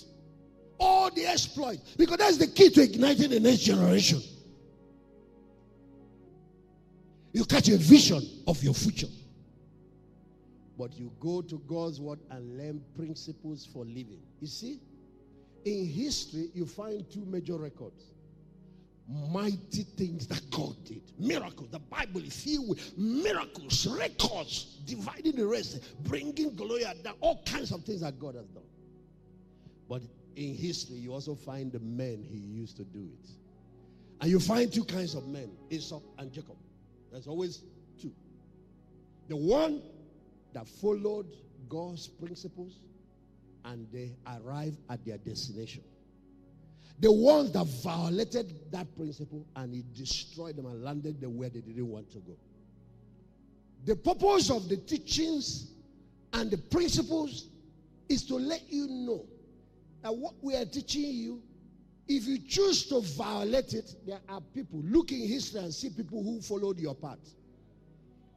All 0.79 1.09
the 1.11 1.25
exploits. 1.25 1.95
Because 1.97 2.17
that's 2.17 2.37
the 2.37 2.47
key 2.47 2.69
to 2.71 2.81
igniting 2.81 3.29
the 3.29 3.39
next 3.39 3.59
generation. 3.59 4.21
You 7.31 7.45
catch 7.45 7.69
a 7.69 7.77
vision 7.77 8.23
of 8.47 8.63
your 8.63 8.73
future. 8.73 9.07
But 10.77 10.97
you 10.97 11.11
go 11.19 11.41
to 11.41 11.57
God's 11.67 12.01
word 12.01 12.19
and 12.31 12.57
learn 12.57 12.81
principles 12.95 13.65
for 13.71 13.85
living. 13.85 14.19
You 14.41 14.47
see, 14.47 14.79
in 15.63 15.87
history, 15.87 16.49
you 16.53 16.65
find 16.65 17.09
two 17.09 17.25
major 17.25 17.55
records. 17.55 18.03
Mighty 19.07 19.83
things 19.83 20.27
that 20.27 20.49
God 20.49 20.75
did. 20.83 21.01
Miracles. 21.19 21.69
The 21.69 21.79
Bible 21.79 22.21
is 22.23 22.43
filled 22.43 22.69
with 22.69 22.97
miracles, 22.97 23.87
records, 23.87 24.79
dividing 24.85 25.35
the 25.35 25.45
rest, 25.45 25.79
bringing 26.03 26.55
glory 26.55 26.83
all 27.21 27.43
kinds 27.45 27.71
of 27.71 27.83
things 27.83 28.01
that 28.01 28.19
God 28.19 28.35
has 28.35 28.47
done. 28.47 28.63
But 29.87 30.01
in 30.35 30.55
history, 30.55 30.97
you 30.97 31.13
also 31.13 31.35
find 31.35 31.71
the 31.71 31.79
men 31.79 32.25
he 32.27 32.37
used 32.37 32.77
to 32.77 32.83
do 32.83 33.07
it. 33.13 33.29
And 34.21 34.31
you 34.31 34.39
find 34.39 34.71
two 34.71 34.83
kinds 34.83 35.13
of 35.13 35.27
men 35.27 35.51
Esau 35.69 36.01
and 36.17 36.31
Jacob. 36.31 36.55
There's 37.11 37.27
always 37.27 37.63
two. 38.01 38.11
The 39.27 39.35
one 39.35 39.81
that 40.55 40.67
followed 40.67 41.27
God's 41.69 42.07
principles 42.07 42.79
and 43.63 43.87
they 43.93 44.11
arrived 44.25 44.77
at 44.89 45.05
their 45.05 45.17
destination. 45.17 45.83
The 46.99 47.11
ones 47.11 47.51
that 47.51 47.65
violated 47.83 48.71
that 48.71 48.87
principle 48.95 49.45
and 49.55 49.75
it 49.75 49.93
destroyed 49.93 50.55
them 50.55 50.65
and 50.65 50.83
landed 50.83 51.21
them 51.21 51.37
where 51.37 51.49
they 51.49 51.61
didn't 51.61 51.87
want 51.87 52.11
to 52.13 52.19
go. 52.19 52.33
The 53.85 53.95
purpose 53.95 54.49
of 54.49 54.67
the 54.67 54.77
teachings 54.77 55.75
And 56.35 56.51
the 56.51 56.57
principles 56.57 57.47
is 58.09 58.25
to 58.25 58.35
let 58.35 58.61
you 58.69 58.87
know 58.87 59.25
that 60.03 60.13
what 60.13 60.33
we 60.41 60.53
are 60.53 60.65
teaching 60.65 61.03
you, 61.03 61.41
if 62.09 62.27
you 62.27 62.39
choose 62.39 62.85
to 62.87 62.99
violate 62.99 63.73
it, 63.73 63.95
there 64.05 64.19
are 64.27 64.41
people. 64.53 64.81
Look 64.83 65.13
in 65.13 65.25
history 65.25 65.61
and 65.61 65.73
see 65.73 65.89
people 65.89 66.21
who 66.21 66.41
followed 66.41 66.77
your 66.77 66.93
path. 66.93 67.19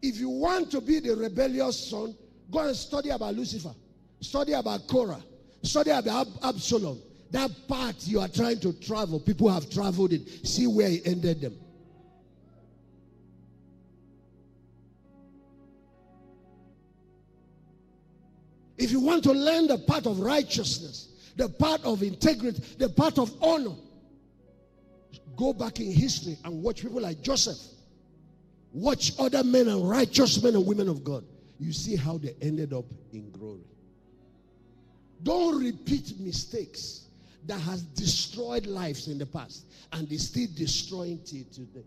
If 0.00 0.18
you 0.18 0.28
want 0.28 0.70
to 0.72 0.80
be 0.80 1.00
the 1.00 1.16
rebellious 1.16 1.90
son, 1.90 2.16
go 2.50 2.60
and 2.60 2.76
study 2.76 3.10
about 3.10 3.34
Lucifer, 3.34 3.74
study 4.20 4.52
about 4.52 4.86
Korah, 4.86 5.22
study 5.62 5.90
about 5.90 6.28
Absalom. 6.42 7.00
That 7.30 7.50
path 7.68 8.06
you 8.06 8.20
are 8.20 8.28
trying 8.28 8.60
to 8.60 8.72
travel, 8.72 9.20
people 9.20 9.48
have 9.48 9.68
traveled 9.68 10.12
it. 10.12 10.46
See 10.46 10.66
where 10.66 10.88
he 10.88 11.04
ended 11.04 11.40
them. 11.40 11.58
If 18.78 18.92
you 18.92 19.00
want 19.00 19.24
to 19.24 19.32
learn 19.32 19.66
the 19.66 19.76
path 19.76 20.06
of 20.06 20.20
righteousness, 20.20 21.08
the 21.36 21.48
path 21.48 21.84
of 21.84 22.02
integrity, 22.02 22.62
the 22.78 22.88
path 22.88 23.18
of 23.18 23.32
honor, 23.42 23.74
go 25.36 25.52
back 25.52 25.80
in 25.80 25.92
history 25.92 26.38
and 26.44 26.62
watch 26.62 26.82
people 26.82 27.00
like 27.02 27.20
Joseph. 27.20 27.58
Watch 28.72 29.12
other 29.18 29.42
men 29.44 29.68
and 29.68 29.88
righteous 29.88 30.42
men 30.42 30.54
and 30.54 30.66
women 30.66 30.88
of 30.88 31.02
God. 31.02 31.24
You 31.58 31.72
see 31.72 31.96
how 31.96 32.18
they 32.18 32.34
ended 32.40 32.72
up 32.72 32.84
in 33.12 33.30
glory. 33.30 33.64
Don't 35.22 35.62
repeat 35.62 36.18
mistakes 36.20 37.06
that 37.46 37.60
has 37.60 37.82
destroyed 37.82 38.66
lives 38.66 39.08
in 39.08 39.18
the 39.18 39.26
past 39.26 39.64
and 39.92 40.10
is 40.12 40.28
still 40.28 40.46
destroying 40.54 41.20
today. 41.24 41.84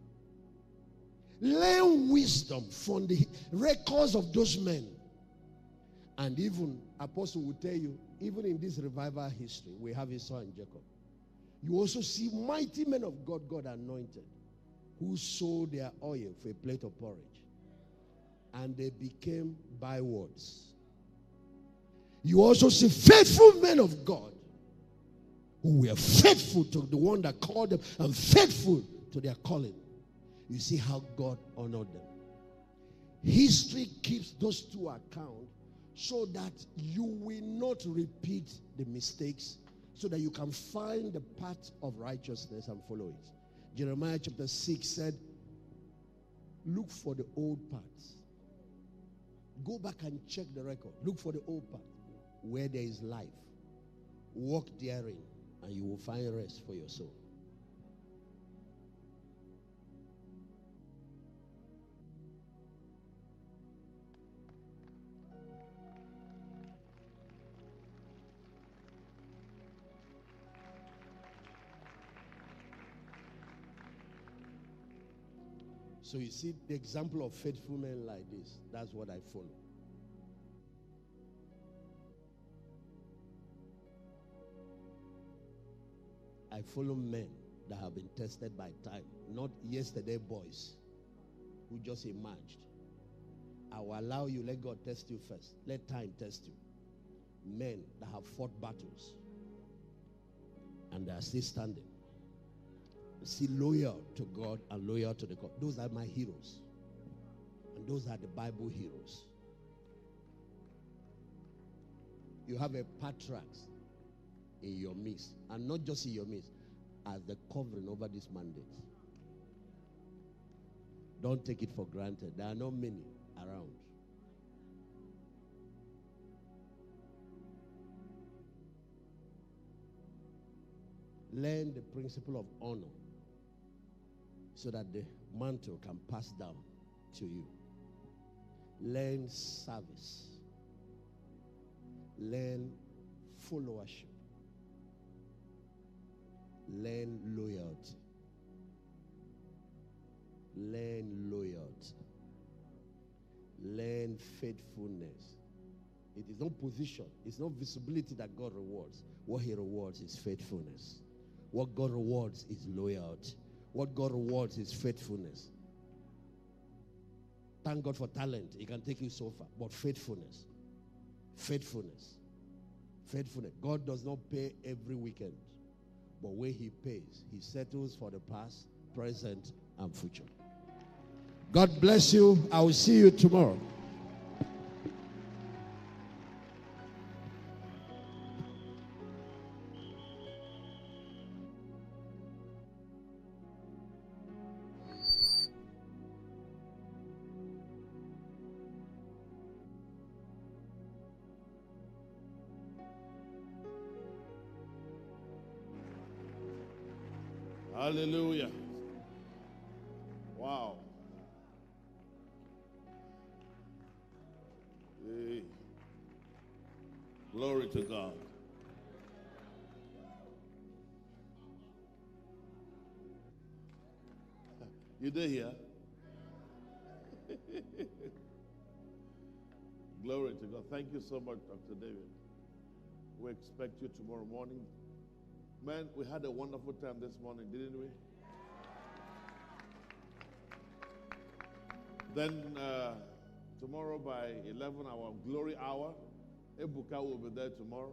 Learn 1.39 2.09
wisdom 2.09 2.65
from 2.69 3.07
the 3.07 3.27
records 3.51 4.15
of 4.15 4.33
those 4.33 4.57
men 4.59 4.87
and 6.21 6.37
even 6.37 6.79
Apostle 6.99 7.41
will 7.41 7.55
tell 7.55 7.73
you, 7.73 7.97
even 8.19 8.45
in 8.45 8.59
this 8.59 8.77
revival 8.77 9.27
history, 9.39 9.73
we 9.79 9.91
have 9.91 10.11
Esau 10.11 10.37
and 10.37 10.55
Jacob. 10.55 10.81
You 11.63 11.77
also 11.77 12.01
see 12.01 12.29
mighty 12.31 12.85
men 12.85 13.03
of 13.03 13.25
God, 13.25 13.47
God 13.49 13.65
anointed, 13.65 14.23
who 15.01 15.17
sold 15.17 15.71
their 15.71 15.91
oil 16.03 16.33
for 16.41 16.49
a 16.49 16.53
plate 16.53 16.83
of 16.83 16.97
porridge. 16.99 17.17
And 18.53 18.77
they 18.77 18.91
became 18.91 19.57
bywords. 19.79 20.67
You 22.23 22.41
also 22.43 22.69
see 22.69 22.87
faithful 22.87 23.53
men 23.61 23.79
of 23.79 24.05
God 24.05 24.33
who 25.63 25.81
were 25.81 25.95
faithful 25.95 26.65
to 26.65 26.81
the 26.81 26.97
one 26.97 27.21
that 27.23 27.39
called 27.39 27.71
them 27.71 27.81
and 27.99 28.15
faithful 28.15 28.83
to 29.11 29.19
their 29.19 29.35
calling. 29.35 29.73
You 30.49 30.59
see 30.59 30.77
how 30.77 31.03
God 31.17 31.39
honored 31.57 31.91
them. 31.93 32.01
History 33.23 33.89
keeps 34.03 34.31
those 34.39 34.61
two 34.61 34.89
accounts 34.89 35.51
so 35.95 36.25
that 36.27 36.51
you 36.75 37.03
will 37.03 37.43
not 37.43 37.83
repeat 37.85 38.51
the 38.77 38.85
mistakes, 38.85 39.57
so 39.93 40.07
that 40.07 40.19
you 40.19 40.29
can 40.29 40.51
find 40.51 41.13
the 41.13 41.21
path 41.39 41.71
of 41.81 41.97
righteousness 41.97 42.67
and 42.67 42.81
follow 42.87 43.07
it. 43.09 43.29
Jeremiah 43.76 44.19
chapter 44.19 44.48
6 44.48 44.88
said, 44.88 45.18
Look 46.65 46.91
for 46.91 47.15
the 47.15 47.26
old 47.35 47.60
paths. 47.72 48.14
Go 49.64 49.80
back 49.80 50.03
and 50.03 50.19
check 50.27 50.45
the 50.56 50.64
record. 50.64 50.91
Look 51.03 51.18
for 51.19 51.31
the 51.31 51.41
old 51.48 51.72
path 51.72 51.81
where 52.41 52.68
there 52.68 52.81
is 52.81 53.02
life. 53.02 53.27
Walk 54.34 54.68
therein, 54.80 55.18
and 55.64 55.72
you 55.72 55.85
will 55.85 55.98
find 55.98 56.35
rest 56.35 56.65
for 56.65 56.73
your 56.73 56.89
soul. 56.89 57.11
So 76.11 76.17
you 76.17 76.29
see 76.29 76.53
the 76.67 76.73
example 76.73 77.25
of 77.25 77.33
faithful 77.33 77.77
men 77.77 78.05
like 78.05 78.29
this. 78.29 78.57
That's 78.73 78.91
what 78.93 79.09
I 79.09 79.19
follow. 79.31 79.45
I 86.51 86.61
follow 86.75 86.95
men 86.95 87.29
that 87.69 87.79
have 87.79 87.95
been 87.95 88.09
tested 88.17 88.57
by 88.57 88.71
time, 88.83 89.05
not 89.33 89.51
yesterday 89.63 90.17
boys 90.17 90.73
who 91.69 91.79
just 91.79 92.05
emerged. 92.05 92.59
I 93.71 93.79
will 93.79 93.97
allow 93.97 94.25
you, 94.25 94.43
let 94.45 94.61
God 94.61 94.83
test 94.83 95.09
you 95.09 95.17
first. 95.29 95.55
Let 95.65 95.88
time 95.88 96.11
test 96.19 96.43
you. 96.45 96.53
Men 97.57 97.85
that 98.01 98.09
have 98.13 98.25
fought 98.25 98.51
battles 98.59 99.13
and 100.91 101.07
they 101.07 101.13
are 101.13 101.21
still 101.21 101.41
standing 101.41 101.85
see 103.23 103.48
loyal 103.48 104.02
to 104.15 104.23
God 104.35 104.60
and 104.69 104.88
loyal 104.88 105.14
to 105.14 105.26
the 105.26 105.35
God. 105.35 105.52
Those 105.60 105.77
are 105.80 105.89
my 105.89 106.06
heroes. 106.06 106.60
And 107.76 107.88
those 107.88 108.07
are 108.07 108.18
the 108.18 108.27
Bible 108.27 108.69
heroes. 108.69 109.26
You 112.48 112.57
have 112.57 112.76
a 112.76 112.84
patriarch 113.02 113.43
in 114.61 114.77
your 114.77 114.95
midst, 114.95 115.30
and 115.49 115.68
not 115.68 115.85
just 115.85 116.06
in 116.06 116.14
your 116.14 116.26
midst, 116.26 116.49
as 117.07 117.23
the 117.23 117.38
covering 117.53 117.88
over 117.89 118.07
this 118.07 118.27
mandate. 118.34 118.64
Don't 121.22 121.43
take 121.45 121.61
it 121.61 121.69
for 121.76 121.85
granted. 121.85 122.34
There 122.35 122.48
are 122.48 122.56
not 122.56 122.73
many 122.73 123.06
around. 123.38 123.72
Learn 131.34 131.73
the 131.73 131.81
principle 131.81 132.39
of 132.39 132.45
honor 132.61 132.91
so 134.55 134.71
that 134.71 134.91
the 134.93 135.03
mantle 135.37 135.79
can 135.81 135.99
pass 136.09 136.31
down 136.39 136.55
to 137.17 137.25
you. 137.25 137.45
Learn 138.81 139.29
service. 139.29 140.27
Learn 142.17 142.71
followership. 143.49 144.05
Learn 146.69 147.19
loyalty. 147.35 147.95
Learn 150.55 151.29
loyalty. 151.31 151.95
Learn 153.63 154.17
faithfulness. 154.39 155.35
It 156.17 156.29
is 156.29 156.39
not 156.39 156.59
position, 156.59 157.05
it's 157.25 157.39
not 157.39 157.51
visibility 157.51 158.15
that 158.15 158.35
God 158.35 158.53
rewards. 158.55 159.03
What 159.25 159.41
He 159.41 159.53
rewards 159.53 160.01
is 160.01 160.17
faithfulness. 160.17 160.99
What 161.51 161.73
God 161.75 161.91
rewards 161.91 162.45
is 162.49 162.67
loyalty. 162.67 163.35
What 163.73 163.95
God 163.95 164.11
rewards 164.11 164.57
is 164.57 164.73
faithfulness. 164.73 165.49
Thank 167.64 167.84
God 167.84 167.95
for 167.95 168.07
talent. 168.07 168.56
He 168.57 168.65
can 168.65 168.81
take 168.81 169.02
you 169.02 169.10
so 169.10 169.31
far. 169.38 169.48
But 169.60 169.72
faithfulness. 169.72 170.45
Faithfulness. 171.35 172.15
Faithfulness. 173.07 173.53
God 173.61 173.85
does 173.85 174.03
not 174.03 174.18
pay 174.31 174.53
every 174.65 174.95
weekend. 174.95 175.34
But 176.22 176.31
when 176.31 176.53
He 176.53 176.72
pays, 176.84 177.23
He 177.31 177.39
settles 177.39 177.95
for 177.95 178.10
the 178.10 178.19
past, 178.19 178.68
present, 178.95 179.53
and 179.80 179.95
future. 179.95 180.23
God 181.52 181.81
bless 181.81 182.14
you. 182.14 182.48
I 182.52 182.61
will 182.61 182.73
see 182.73 182.98
you 182.98 183.11
tomorrow. 183.11 183.60
You 225.13 225.21
did 225.21 225.29
here? 225.29 225.51
Glory 230.05 230.35
to 230.35 230.45
God. 230.45 230.63
Thank 230.69 230.93
you 230.93 231.01
so 231.01 231.19
much, 231.19 231.39
Dr. 231.49 231.75
David. 231.81 232.07
We 233.19 233.31
expect 233.31 233.81
you 233.81 233.89
tomorrow 233.97 234.23
morning. 234.23 234.61
Man, 235.65 235.89
we 235.97 236.05
had 236.05 236.23
a 236.23 236.31
wonderful 236.31 236.71
time 236.73 237.01
this 237.01 237.11
morning, 237.21 237.45
didn't 237.51 237.73
we? 237.73 237.88
Then 242.15 242.57
uh, 242.57 242.93
tomorrow 243.59 243.97
by 243.97 244.29
11, 244.49 244.85
our 244.89 245.11
glory 245.27 245.57
hour. 245.61 245.93
Ebuka 246.57 247.03
will 247.03 247.17
be 247.17 247.35
there 247.35 247.49
tomorrow. 247.49 247.91